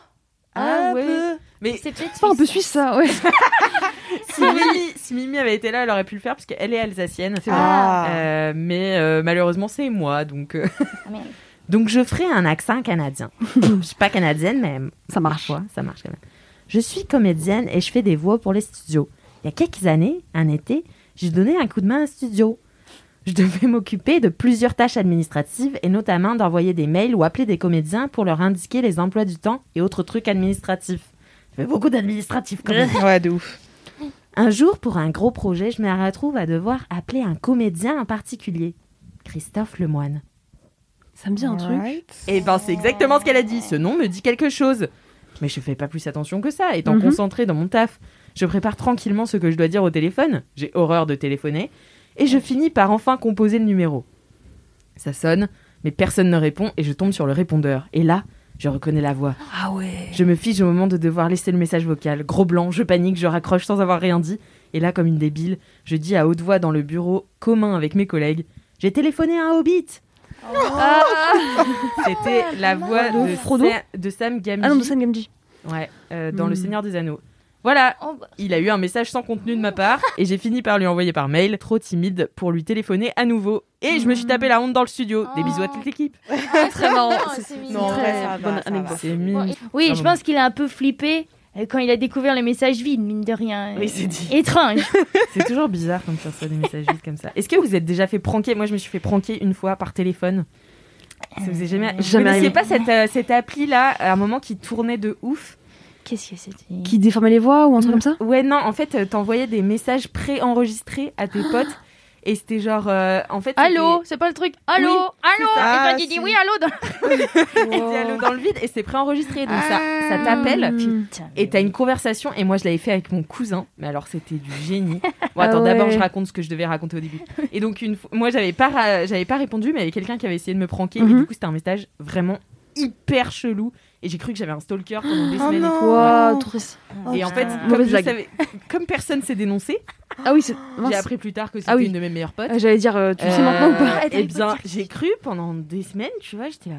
Ah 0.56 0.90
Un 0.90 0.94
ouais. 0.94 1.06
peu. 1.06 1.38
Mais 1.62 1.80
C'est 1.82 1.92
peut-être 1.92 2.12
C'est 2.14 2.22
pas 2.22 2.30
un 2.32 2.36
peu 2.36 2.46
suisse 2.46 2.68
ça, 2.68 2.98
ouais. 2.98 3.08
si 4.34 4.42
Mimi, 4.42 4.92
si 4.96 5.14
Mimi 5.14 5.38
avait 5.38 5.56
été 5.56 5.72
là, 5.72 5.84
elle 5.84 5.90
aurait 5.90 6.04
pu 6.04 6.16
le 6.16 6.22
faire 6.22 6.36
parce 6.36 6.46
qu'elle 6.46 6.74
est 6.74 6.80
alsacienne. 6.80 7.36
Ah. 7.50 8.08
Euh, 8.10 8.54
mais 8.56 8.98
euh, 8.98 9.22
malheureusement, 9.24 9.68
c'est 9.68 9.90
moi, 9.90 10.26
donc. 10.26 10.56
euh, 10.56 10.66
Ah. 11.08 11.18
Donc 11.70 11.88
je 11.88 12.04
ferai 12.04 12.26
un 12.26 12.44
accent 12.46 12.82
canadien. 12.82 13.32
je 13.62 13.82
suis 13.82 13.96
pas 13.96 14.10
canadienne, 14.10 14.60
mais 14.60 14.80
Ça 15.08 15.22
marche. 15.22 15.48
parfois, 15.48 15.66
ça 15.74 15.82
marche 15.84 16.04
quand 16.04 16.10
même. 16.10 16.20
Je 16.68 16.80
suis 16.82 17.06
comédienne 17.06 17.70
et 17.70 17.80
je 17.80 17.90
fais 17.92 18.02
des 18.02 18.18
voix 18.18 18.42
pour 18.42 18.52
les 18.52 18.60
studios. 18.60 19.08
Il 19.44 19.48
y 19.48 19.50
a 19.50 19.52
quelques 19.54 19.86
années, 19.88 20.20
un 20.34 20.50
été, 20.50 20.84
j'ai 21.16 21.30
donné 21.30 21.56
un 21.58 21.68
coup 21.68 21.80
de 21.80 21.86
main 21.86 22.00
à 22.00 22.04
un 22.04 22.08
studio. 22.08 22.60
Je 23.28 23.34
devais 23.34 23.68
m'occuper 23.68 24.20
de 24.20 24.30
plusieurs 24.30 24.74
tâches 24.74 24.98
administratives 24.98 25.78
et 25.84 25.90
notamment 25.90 26.36
d'envoyer 26.36 26.74
des 26.74 26.88
mails 26.88 27.14
ou 27.16 27.24
appeler 27.24 27.46
des 27.46 27.58
comédiens 27.60 28.08
pour 28.08 28.26
leur 28.26 28.42
indiquer 28.42 28.82
les 28.82 29.00
emplois 29.00 29.26
du 29.26 29.36
temps 29.36 29.62
et 29.76 29.82
autres 29.82 30.02
trucs 30.04 30.28
administratifs. 30.28 31.08
Je 31.52 31.58
fais 31.58 31.66
beaucoup 31.68 31.90
d'administratifs 31.90 32.62
quand 32.66 32.74
même. 32.74 32.90
Ouais, 33.04 33.20
de 33.20 33.30
ouf. 33.30 33.60
Un 34.36 34.50
jour, 34.50 34.80
pour 34.80 34.98
un 34.98 35.10
gros 35.10 35.30
projet, 35.32 35.72
je 35.72 35.82
me 35.82 36.06
retrouve 36.06 36.38
à 36.38 36.46
devoir 36.46 36.86
appeler 36.90 37.22
un 37.22 37.36
comédien 37.36 38.00
en 38.02 38.06
particulier. 38.06 38.74
Christophe 39.24 39.78
Lemoine. 39.78 40.22
Ça 41.14 41.30
me 41.30 41.36
dit 41.36 41.46
un 41.46 41.56
truc. 41.58 41.72
Alright. 41.74 42.16
Et 42.28 42.42
ben 42.42 42.58
c'est 42.58 42.72
exactement 42.74 43.20
ce 43.20 43.26
qu'elle 43.26 43.38
a 43.38 43.44
dit. 43.44 43.62
Ce 43.62 43.76
nom 43.76 43.96
me 43.98 44.08
dit 44.08 44.22
quelque 44.24 44.50
chose. 44.50 44.88
Mais 45.42 45.48
je 45.50 45.60
fais 45.60 45.76
pas 45.76 45.88
plus 45.88 46.08
attention 46.08 46.42
que 46.42 46.50
ça. 46.50 46.76
Étant 46.76 46.96
Mhm. 46.96 47.02
concentrée 47.04 47.46
dans 47.46 47.54
mon 47.54 47.68
taf, 47.68 48.00
je 48.36 48.46
prépare 48.48 48.76
tranquillement 48.76 49.26
ce 49.28 49.38
que 49.38 49.52
je 49.52 49.58
dois 49.58 49.68
dire 49.68 49.84
au 49.84 49.90
téléphone. 49.92 50.42
J'ai 50.56 50.72
horreur 50.74 51.06
de 51.06 51.14
téléphoner. 51.14 51.70
Et 52.18 52.28
je 52.28 52.40
finis 52.40 52.70
par 52.70 52.92
enfin 52.92 53.18
composer 53.18 53.60
le 53.60 53.66
numéro. 53.66 54.04
Ça 54.96 55.14
sonne, 55.14 55.48
mais 55.84 55.92
personne 55.92 56.30
ne 56.30 56.38
répond 56.38 56.72
et 56.78 56.84
je 56.84 56.94
tombe 56.94 57.12
sur 57.12 57.26
le 57.26 57.32
répondeur. 57.34 57.88
Et 57.94 58.04
là, 58.04 58.24
je 58.60 58.70
reconnais 58.70 59.02
la 59.02 59.14
voix. 59.14 59.36
Ah 59.60 59.72
ouais. 59.72 60.10
Je 60.12 60.24
me 60.24 60.36
fige 60.36 60.62
au 60.62 60.66
moment 60.66 60.88
de 60.88 60.98
devoir 60.98 61.30
laisser 61.30 61.52
le 61.52 61.58
message 61.58 61.86
vocal. 61.86 62.24
Gros 62.24 62.46
blanc, 62.46 62.70
je 62.72 62.84
panique, 62.84 63.18
je 63.18 63.28
raccroche 63.28 63.66
sans 63.66 63.82
avoir 63.82 64.00
rien 64.00 64.20
dit. 64.20 64.40
Et 64.74 64.80
là, 64.80 64.92
comme 64.92 65.08
une 65.08 65.18
débile, 65.18 65.58
je 65.86 65.96
dis 65.96 66.16
à 66.16 66.28
haute 66.28 66.42
voix 66.42 66.60
dans 66.60 66.72
le 66.72 66.82
bureau 66.82 67.26
commun 67.40 67.76
avec 67.76 67.96
mes 67.96 68.06
collègues 68.08 68.46
J'ai 68.80 68.92
téléphoné 68.92 69.38
à 69.40 69.48
un 69.48 69.52
hobbit 69.58 69.88
Ah, 70.44 71.02
C'était 72.08 72.44
la 72.60 72.76
voix 72.76 73.10
De 73.10 73.32
de, 73.32 73.36
Frodo 73.36 73.66
Sa- 73.66 73.98
de 73.98 74.10
Sam 74.10 74.40
Gamgee. 74.42 74.62
Ah 74.64 74.70
non, 74.70 74.76
de 74.76 74.84
Sam 74.84 75.00
Gamgee. 75.00 75.30
Ouais, 75.70 75.90
euh, 76.12 76.32
dans 76.32 76.48
Le 76.48 76.54
Hmm. 76.54 76.56
Seigneur 76.56 76.82
des 76.82 76.96
Anneaux. 76.96 77.20
Voilà, 77.64 77.96
oh, 78.02 78.16
bah, 78.20 78.28
il 78.38 78.54
a 78.54 78.60
eu 78.60 78.70
un 78.70 78.78
message 78.78 79.12
sans 79.12 79.22
contenu 79.22 79.56
de 79.56 79.62
ma 79.62 79.72
part 79.72 80.00
et 80.18 80.26
j'ai 80.26 80.38
fini 80.38 80.62
par 80.62 80.80
lui 80.80 80.88
envoyer 80.88 81.14
par 81.14 81.28
mail, 81.28 81.58
trop 81.60 81.78
timide 81.78 82.30
pour 82.36 82.52
lui 82.52 82.64
téléphoner 82.64 83.12
à 83.16 83.26
nouveau. 83.26 83.64
Et 83.84 84.00
je 84.00 84.08
me 84.08 84.16
suis 84.16 84.26
tapé 84.26 84.48
la 84.48 84.60
honte 84.62 84.74
dans 84.74 84.82
le 84.82 84.88
studio. 84.88 85.26
Des 85.36 85.44
bisous 85.44 85.62
à 85.62 85.68
toute 85.68 85.86
l'équipe. 85.86 86.18
Très 86.72 86.92
marrant. 86.92 87.12
C'est- 87.36 87.42
c'est 87.44 87.56
Non, 87.72 87.92
mignon. 89.18 89.46
C'est 89.48 89.58
Oui, 89.74 89.92
je 89.96 90.02
pense 90.02 90.24
qu'il 90.24 90.38
a 90.38 90.46
un 90.46 90.52
peu 90.52 90.68
flippé 90.68 91.28
euh, 91.58 91.66
quand 91.70 91.80
il 91.80 91.90
a 91.90 91.98
découvert 91.98 92.34
les 92.34 92.42
messages 92.42 92.78
vides, 92.78 93.02
mine 93.02 93.22
de 93.22 93.34
rien. 93.34 93.76
Oui, 93.78 93.90
c'est 93.90 94.08
dit. 94.08 94.28
Étrange. 94.32 94.80
C'est 95.34 95.46
toujours 95.46 95.68
bizarre 95.68 96.02
quand 96.06 96.14
tu 96.20 96.28
reçois 96.28 96.48
des 96.48 96.56
messages 96.56 96.86
vides 96.90 97.02
comme 97.04 97.18
ça. 97.18 97.32
Est-ce 97.36 97.50
que 97.50 97.58
vous 97.58 97.76
êtes 97.76 97.86
déjà 97.86 98.08
fait 98.08 98.20
pranker? 98.20 98.56
Moi, 98.56 98.66
je 98.68 98.74
me 98.74 98.78
suis 98.78 98.90
fait 98.90 99.00
pranker 99.00 99.42
une 99.44 99.54
fois 99.54 99.76
par 99.76 99.92
téléphone. 99.94 100.46
Ça 101.38 101.44
vous 101.52 101.62
est 101.64 101.68
jamais, 101.68 101.94
vous 101.98 102.02
Jamais 102.04 102.30
arrivé? 102.30 102.50
pas 102.50 102.64
cette, 102.64 102.88
euh, 102.90 103.06
cette 103.12 103.32
appli 103.32 103.66
là, 103.68 103.90
à 104.00 104.12
un 104.12 104.16
moment 104.16 104.40
qui 104.40 104.58
tournait 104.58 104.98
de 104.98 105.18
ouf 105.22 105.58
Qu'est-ce 106.12 106.30
que 106.32 106.36
c'était 106.36 106.84
Qui 106.84 107.00
déformait 107.00 107.30
les 107.30 107.40
voix 107.40 107.68
ou 107.68 107.76
un 107.78 107.80
truc 107.80 107.94
comme 107.94 108.02
ça 108.02 108.16
Ouais, 108.20 108.44
non, 108.44 108.58
en 108.58 108.74
fait, 108.74 108.96
euh, 108.96 109.06
t'envoyais 109.06 109.48
des 109.48 109.62
messages 109.62 110.10
pré-enregistrés 110.10 111.14
à 111.18 111.28
tes 111.30 111.42
potes. 111.52 111.80
Et 112.24 112.36
c'était 112.36 112.60
genre, 112.60 112.88
euh, 112.88 113.22
en 113.30 113.40
fait, 113.42 113.54
Allô, 113.58 114.02
c'est 114.04 114.18
pas 114.18 114.28
le 114.28 114.36
truc. 114.36 114.54
Allô, 114.68 114.90
Oui, 114.90 114.96
allô. 115.24 115.50
ça. 115.56 115.62
Et 115.62 115.78
toi, 115.78 115.92
Ah, 115.94 115.96
tu 115.98 116.06
dis 116.08 116.20
oui, 116.20 116.32
allô. 116.40 116.52
dans- 116.62 117.10
dit 117.90 117.96
allô 117.96 118.18
dans 118.22 118.34
le 118.34 118.38
vide 118.40 118.58
et 118.62 118.68
c'est 118.68 118.84
pré-enregistré, 118.84 119.48
donc 119.48 119.56
ça, 119.68 119.80
ça 120.10 120.18
t'appelle. 120.24 120.72
Hmm. 120.72 121.06
Putain. 121.06 121.30
Et 121.36 121.50
t'as 121.50 121.62
une 121.62 121.72
conversation, 121.72 122.32
et 122.38 122.44
moi 122.44 122.58
je 122.58 122.66
l'avais 122.66 122.78
fait 122.78 122.92
avec 122.92 123.12
mon 123.12 123.24
cousin, 123.24 123.66
mais 123.80 123.88
alors 123.88 124.06
c'était 124.08 124.36
du 124.36 124.52
génie. 124.68 125.00
Bon, 125.02 125.42
Ah 125.42 125.44
attends, 125.46 125.64
d'abord 125.64 125.90
je 125.90 125.98
raconte 125.98 126.28
ce 126.28 126.34
que 126.34 126.42
je 126.44 126.50
devais 126.50 126.66
raconter 126.68 126.98
au 126.98 127.00
début. 127.00 127.22
Et 127.52 127.60
donc, 127.60 127.82
une 127.82 127.96
fois- 127.96 128.10
moi 128.14 128.30
j'avais 128.30 128.54
pas, 128.54 128.70
ra- 128.70 129.06
j'avais 129.08 129.26
pas 129.26 129.38
répondu, 129.38 129.70
mais 129.74 129.80
il 129.80 129.82
y 129.82 129.84
avait 129.84 129.92
quelqu'un 129.92 130.18
qui 130.20 130.26
avait 130.28 130.36
essayé 130.36 130.54
de 130.54 130.60
me 130.60 130.68
pranker, 130.68 131.00
et 131.00 131.04
Mhm. 131.04 131.22
du 131.22 131.26
coup 131.26 131.34
c'était 131.34 131.46
un 131.48 131.52
message 131.52 131.88
vraiment 132.00 132.38
hyper 132.76 133.32
chelou. 133.32 133.72
Et 134.04 134.10
j'ai 134.10 134.18
cru 134.18 134.34
que 134.34 134.38
j'avais 134.40 134.52
un 134.52 134.60
stalker 134.60 135.00
pendant 135.02 135.30
des 135.30 135.38
Oh 135.38 135.46
semaines. 135.46 135.54
et 135.56 135.60
non. 135.60 135.80
tout. 135.80 135.86
Ouah, 135.86 136.36
triste. 136.40 136.80
Et 137.14 137.24
en 137.24 137.30
fait, 137.30 137.48
Ah. 137.50 137.68
comme, 137.70 137.84
je 137.86 137.92
savais, 138.02 138.28
comme 138.68 138.86
personne 138.88 139.22
s'est 139.22 139.36
dénoncé, 139.36 139.78
Ah 140.26 140.34
oui, 140.34 140.44
j'ai 140.44 140.96
appris 140.96 141.18
plus 141.18 141.34
tard 141.34 141.52
que 141.52 141.60
c'était 141.60 141.72
Ah 141.72 141.76
oui. 141.78 141.86
une 141.86 141.94
de 141.94 142.00
mes 142.00 142.10
meilleures 142.10 142.34
potes. 142.34 142.50
Ah, 142.52 142.58
J'allais 142.58 142.78
dire, 142.80 142.98
euh, 142.98 143.14
tu 143.14 143.26
le 143.26 143.32
sais 143.32 143.40
Euh, 143.40 143.44
maintenant 143.44 143.70
ou 143.70 143.74
pas 143.76 144.02
Eh 144.12 144.24
bien, 144.24 144.56
j'ai 144.66 144.88
cru 144.88 145.08
pendant 145.22 145.54
des 145.54 145.84
semaines, 145.84 146.10
tu 146.20 146.36
vois, 146.36 146.50
j'étais 146.50 146.72
là. 146.72 146.78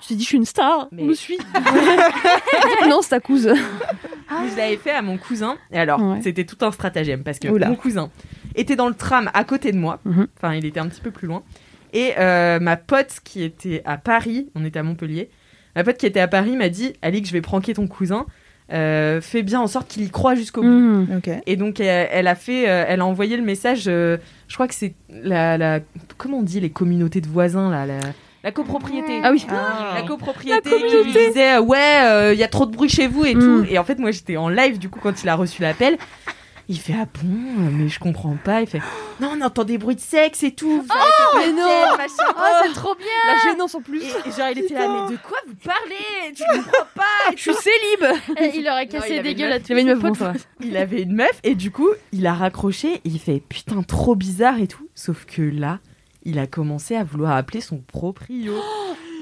Tu 0.00 0.08
t'es 0.08 0.14
dit, 0.14 0.22
je 0.24 0.28
suis 0.28 0.36
une 0.36 0.44
star, 0.44 0.88
Mais- 0.92 1.02
on 1.02 1.06
me 1.06 1.14
suit. 1.14 1.38
non, 2.88 3.00
c'est 3.02 3.10
ta 3.10 3.20
couse. 3.20 3.48
Je 3.52 4.56
l'avais 4.56 4.76
fait 4.76 4.90
à 4.90 5.02
mon 5.02 5.16
cousin. 5.18 5.56
Et 5.70 5.78
alors, 5.78 6.00
Ouais. 6.02 6.20
c'était 6.22 6.44
tout 6.44 6.56
un 6.64 6.70
stratagème 6.72 7.22
parce 7.22 7.38
que 7.38 7.48
Oula. 7.48 7.68
mon 7.68 7.76
cousin 7.76 8.10
était 8.54 8.76
dans 8.76 8.88
le 8.88 8.94
tram 8.94 9.30
à 9.34 9.44
côté 9.44 9.72
de 9.72 9.78
moi. 9.78 10.00
Mhm. 10.04 10.26
Enfin, 10.36 10.54
il 10.54 10.64
était 10.64 10.80
un 10.80 10.88
petit 10.88 11.00
peu 11.00 11.10
plus 11.10 11.28
loin. 11.28 11.42
Et 11.92 12.12
euh, 12.18 12.58
ma 12.60 12.76
pote 12.76 13.18
qui 13.24 13.42
était 13.42 13.82
à 13.84 13.96
Paris, 13.98 14.48
on 14.54 14.64
était 14.64 14.78
à 14.78 14.82
Montpellier, 14.82 15.30
ma 15.76 15.84
pote 15.84 15.96
qui 15.96 16.06
était 16.06 16.20
à 16.20 16.28
Paris 16.28 16.56
m'a 16.56 16.68
dit 16.68 16.92
Alix, 17.02 17.28
je 17.28 17.32
vais 17.32 17.40
pranker 17.40 17.74
ton 17.74 17.86
cousin. 17.86 18.26
Euh, 18.72 19.20
fais 19.20 19.42
bien 19.42 19.60
en 19.60 19.66
sorte 19.66 19.88
qu'il 19.88 20.02
y 20.02 20.10
croit 20.10 20.34
jusqu'au 20.34 20.62
bout. 20.62 21.06
Ok. 21.18 21.28
Et 21.46 21.56
donc 21.56 21.78
elle, 21.80 22.08
elle 22.10 22.26
a 22.26 22.34
fait, 22.34 22.68
euh, 22.70 22.84
elle 22.88 23.00
a 23.00 23.04
envoyé 23.06 23.36
le 23.36 23.42
message. 23.42 23.84
euh, 23.86 24.16
je 24.48 24.54
crois 24.54 24.66
que 24.68 24.74
c'est 24.74 24.94
la, 25.10 25.58
la, 25.58 25.80
comment 26.16 26.38
on 26.38 26.42
dit 26.42 26.60
les 26.60 26.70
communautés 26.70 27.20
de 27.20 27.26
voisins 27.26 27.70
là, 27.70 27.84
la, 27.86 27.98
la 28.44 28.50
copropriété. 28.52 29.20
Ah 29.22 29.30
oui. 29.32 29.44
La 29.94 30.02
copropriété 30.06 30.70
La 30.70 30.76
qui 30.88 31.04
lui 31.04 31.12
disait 31.12 31.58
ouais 31.58 32.32
il 32.34 32.38
y 32.38 32.44
a 32.44 32.48
trop 32.48 32.64
de 32.64 32.72
bruit 32.74 32.88
chez 32.88 33.08
vous 33.08 33.24
et 33.26 33.34
Mm. 33.34 33.40
tout 33.40 33.66
et 33.68 33.78
en 33.78 33.84
fait 33.84 33.98
moi 33.98 34.10
j'étais 34.10 34.36
en 34.38 34.48
live 34.48 34.78
du 34.78 34.88
coup 34.88 35.00
quand 35.02 35.22
il 35.22 35.28
a 35.28 35.34
reçu 35.34 35.60
l'appel 35.60 35.98
il 36.68 36.78
fait 36.78 36.94
ah 36.96 37.06
bon 37.06 37.28
mais 37.72 37.88
je 37.88 37.98
comprends 37.98 38.36
pas 38.42 38.60
il 38.60 38.66
fait 38.66 38.80
non 39.20 39.32
on 39.36 39.40
entend 39.40 39.64
des 39.64 39.78
bruits 39.78 39.96
de 39.96 40.00
sexe 40.00 40.42
et 40.42 40.52
tout 40.52 40.82
vous 40.82 40.86
arrêtez 40.90 41.46
mais 41.52 41.60
non. 41.60 41.96
machin. 41.96 42.34
Oh, 42.36 42.40
c'est 42.64 42.72
trop 42.72 42.94
bien. 42.94 43.06
La 43.26 43.50
gênance 43.50 43.74
en 43.74 43.80
plus. 43.80 44.02
et, 44.02 44.28
et 44.28 44.30
genre 44.32 44.48
il 44.52 44.58
était 44.58 44.74
là 44.74 44.88
mais 45.08 45.14
de 45.14 45.20
quoi 45.22 45.38
vous 45.46 45.54
parlez? 45.64 46.32
Tu 46.34 46.42
comprends 46.54 46.86
pas 46.94 47.34
Je 47.36 47.40
suis 47.40 47.54
célib. 47.54 48.54
Il 48.54 48.68
aurait 48.68 48.84
il 48.84 48.88
cassé 48.88 49.18
avait 49.18 49.22
des 49.22 49.30
une 49.32 49.38
gueules 49.38 49.52
à 49.52 49.56
Il 49.58 49.68
y 49.68 49.72
avait 49.72 49.82
une 49.82 49.88
meuf, 49.88 49.98
tous 50.00 50.18
bon, 50.24 50.32
il 50.60 50.76
avait 50.76 51.02
une 51.02 51.12
meuf 51.14 51.40
et 51.42 51.54
du 51.54 51.70
coup 51.70 51.88
il 52.12 52.26
a 52.26 52.34
raccroché 52.34 52.94
et 52.94 53.00
il 53.04 53.18
fait 53.18 53.40
putain 53.40 53.82
trop 53.82 54.14
bizarre 54.14 54.58
et 54.58 54.66
tout 54.66 54.88
sauf 54.94 55.24
que 55.24 55.42
là 55.42 55.80
il 56.24 56.38
a 56.38 56.46
commencé 56.46 56.94
à 56.96 57.02
vouloir 57.04 57.32
appeler 57.36 57.60
son 57.60 57.78
proprio 57.78 58.54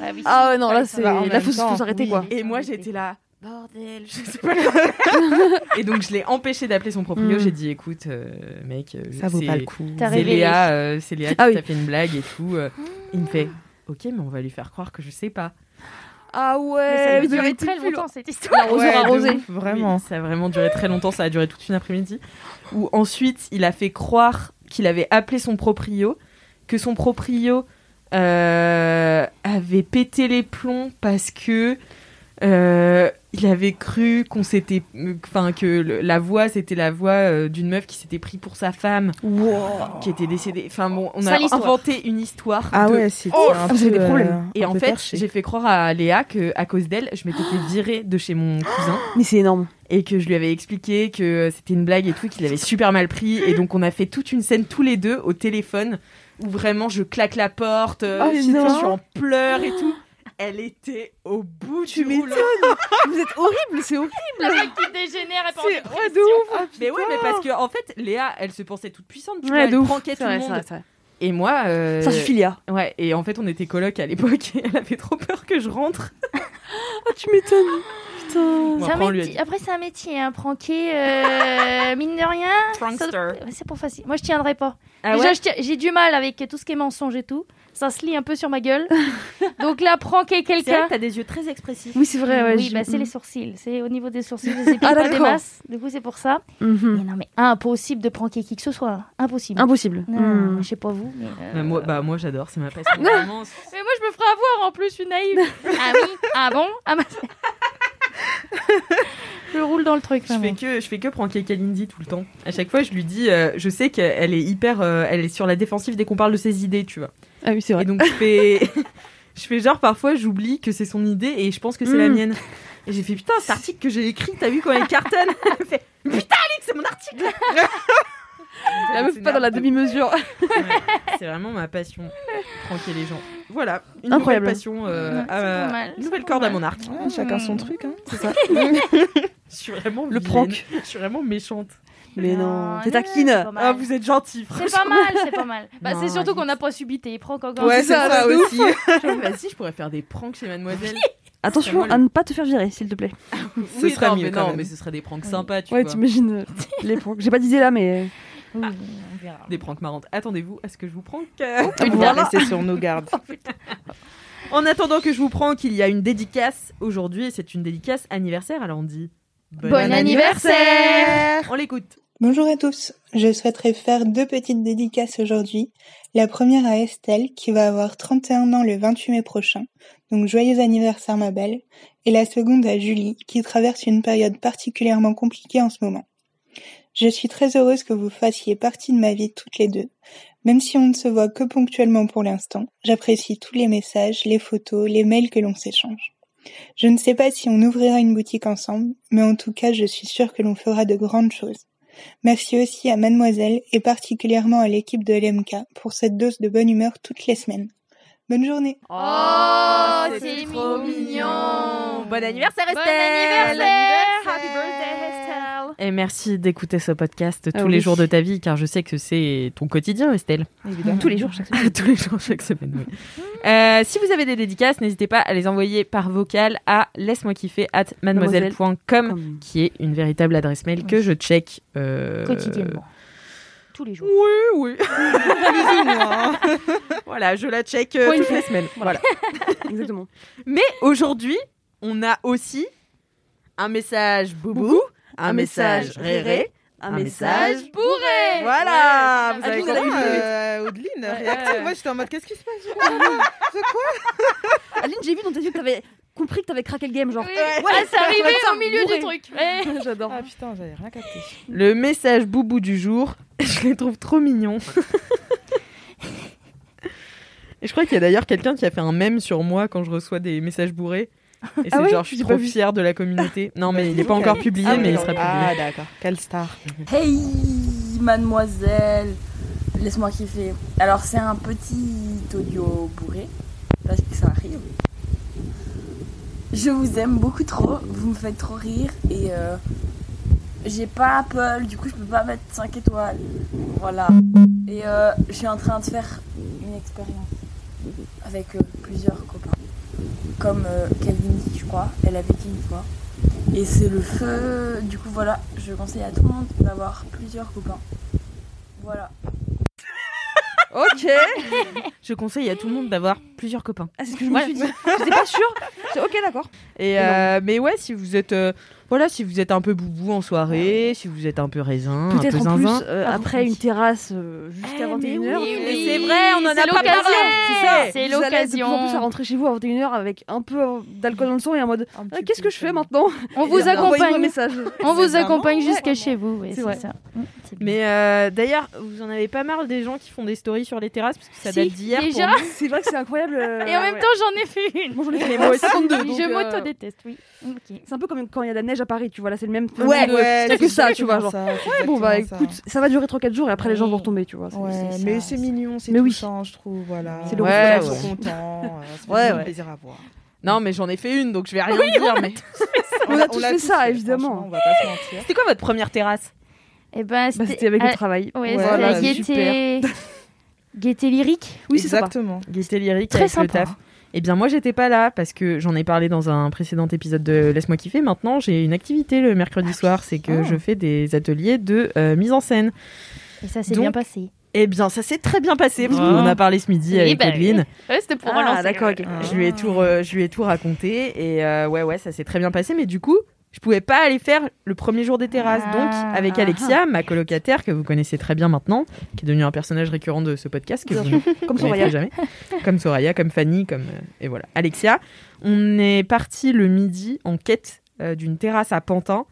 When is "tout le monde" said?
306.10-306.46, 312.56-312.88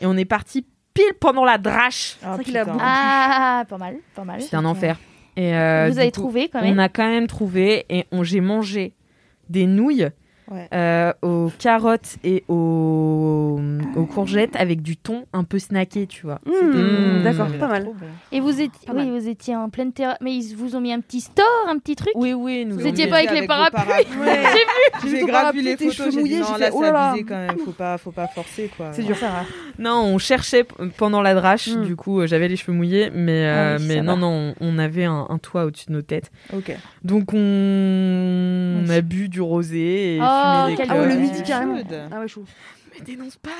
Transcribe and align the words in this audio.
et 0.00 0.06
on 0.06 0.16
est 0.16 0.24
parti 0.24 0.64
pile 0.94 1.14
pendant 1.20 1.44
la 1.44 1.58
drache. 1.58 2.16
Ah, 2.22 2.34
vrai 2.36 2.44
qu'il 2.44 2.56
a 2.56 2.60
putain. 2.60 2.72
beaucoup- 2.74 2.84
Ah, 2.86 3.64
pas 3.68 3.78
mal, 3.78 3.96
pas 4.14 4.24
mal. 4.24 4.40
C'était 4.40 4.56
un 4.56 4.64
enfer. 4.64 4.98
Et 5.36 5.54
euh, 5.54 5.88
Vous 5.90 5.98
avez 5.98 6.10
coup, 6.12 6.20
trouvé 6.20 6.48
quand 6.48 6.60
On 6.60 6.64
même 6.64 6.78
a 6.78 6.88
quand 6.88 7.06
même 7.06 7.26
trouvé 7.26 7.84
et 7.90 8.06
on, 8.12 8.22
j'ai 8.22 8.40
mangé 8.40 8.94
des 9.50 9.66
nouilles 9.66 10.08
Ouais. 10.48 10.68
euh, 10.72 11.12
aux 11.22 11.50
carottes 11.58 12.16
et 12.22 12.44
aux, 12.48 13.58
aux 13.96 14.06
courgettes 14.06 14.54
avec 14.56 14.80
du 14.82 14.96
thon 14.96 15.24
un 15.32 15.42
peu 15.44 15.58
snacké, 15.58 16.06
tu 16.06 16.22
vois. 16.26 16.40
Mmh, 16.46 16.66
Mmh. 16.76 17.22
D'accord, 17.24 17.48
pas 17.58 17.66
mal. 17.68 17.88
Et 18.30 18.38
vous 18.40 18.60
étiez, 18.60 18.86
Pas 18.86 18.92
oui, 18.94 19.06
mal. 19.10 19.20
vous 19.20 19.28
étiez 19.28 19.56
en 19.56 19.68
pleine 19.70 19.92
terrasse. 19.92 20.18
Mais 20.20 20.34
ils 20.36 20.54
vous 20.54 20.76
ont 20.76 20.80
mis 20.80 20.92
un 20.92 21.00
petit 21.00 21.20
store, 21.20 21.44
un 21.68 21.78
petit 21.78 21.96
truc. 21.96 22.12
Oui, 22.14 22.32
oui, 22.32 22.64
nous 22.64 22.76
Vous 22.76 22.84
on 22.86 22.88
étiez 22.90 23.06
est- 23.06 23.10
pas 23.10 23.16
avec 23.16 23.32
les 23.32 23.46
parapluies. 23.46 23.82
Ouais. 24.20 24.42
J'ai 25.02 25.08
J'ai 25.10 25.20
ton 25.20 25.26
grave 25.26 25.54
vu 25.54 25.62
les 25.62 25.76
photos, 25.76 25.94
cheveux 25.94 26.10
j'ai 26.10 26.16
dit 26.16 26.22
mouillés, 26.22 26.38
non, 26.40 26.46
j'ai 26.54 26.60
là, 26.60 26.70
oh 26.72 26.76
c'est 26.78 26.86
là 26.86 26.92
là. 26.92 27.10
abusé 27.10 27.24
quand 27.24 27.36
même, 27.36 27.58
faut 27.64 27.70
pas, 27.72 27.98
faut 27.98 28.12
pas 28.12 28.26
forcer 28.28 28.70
quoi. 28.76 28.92
C'est 28.92 29.02
dur, 29.02 29.16
ça. 29.16 29.44
Non, 29.78 30.02
on 30.04 30.18
cherchait 30.18 30.64
pendant 30.96 31.20
la 31.22 31.34
drache, 31.34 31.68
Mm. 31.68 31.84
du 31.84 31.96
coup 31.96 32.20
euh, 32.20 32.26
j'avais 32.26 32.48
les 32.48 32.56
cheveux 32.56 32.72
mouillés, 32.76 33.10
mais, 33.14 33.44
euh, 33.46 33.74
Ah 33.76 33.80
oui, 33.80 33.86
mais 33.88 34.00
non, 34.02 34.14
va. 34.14 34.20
non, 34.20 34.54
on, 34.60 34.74
on 34.74 34.78
avait 34.78 35.04
un, 35.04 35.26
un 35.28 35.38
toit 35.38 35.64
au-dessus 35.66 35.86
de 35.88 35.92
nos 35.92 36.02
têtes. 36.02 36.30
Ok. 36.54 36.72
Donc 37.04 37.32
on, 37.34 38.82
on 38.84 38.88
a 38.90 39.00
bu 39.00 39.28
du 39.28 39.40
rosé 39.40 40.16
et 40.16 40.20
Oh, 40.20 40.24
fumé 40.24 40.70
des 40.70 40.76
quel 40.76 40.86
Ah 40.90 40.94
ouais, 41.00 41.06
le 41.08 41.14
clopes. 41.16 41.20
midi 41.20 41.42
carrément. 41.42 41.78
Ah 42.12 42.20
ouais, 42.20 42.28
chaud. 42.28 42.44
Mais 42.98 43.04
dénonce 43.04 43.36
pas 43.36 43.50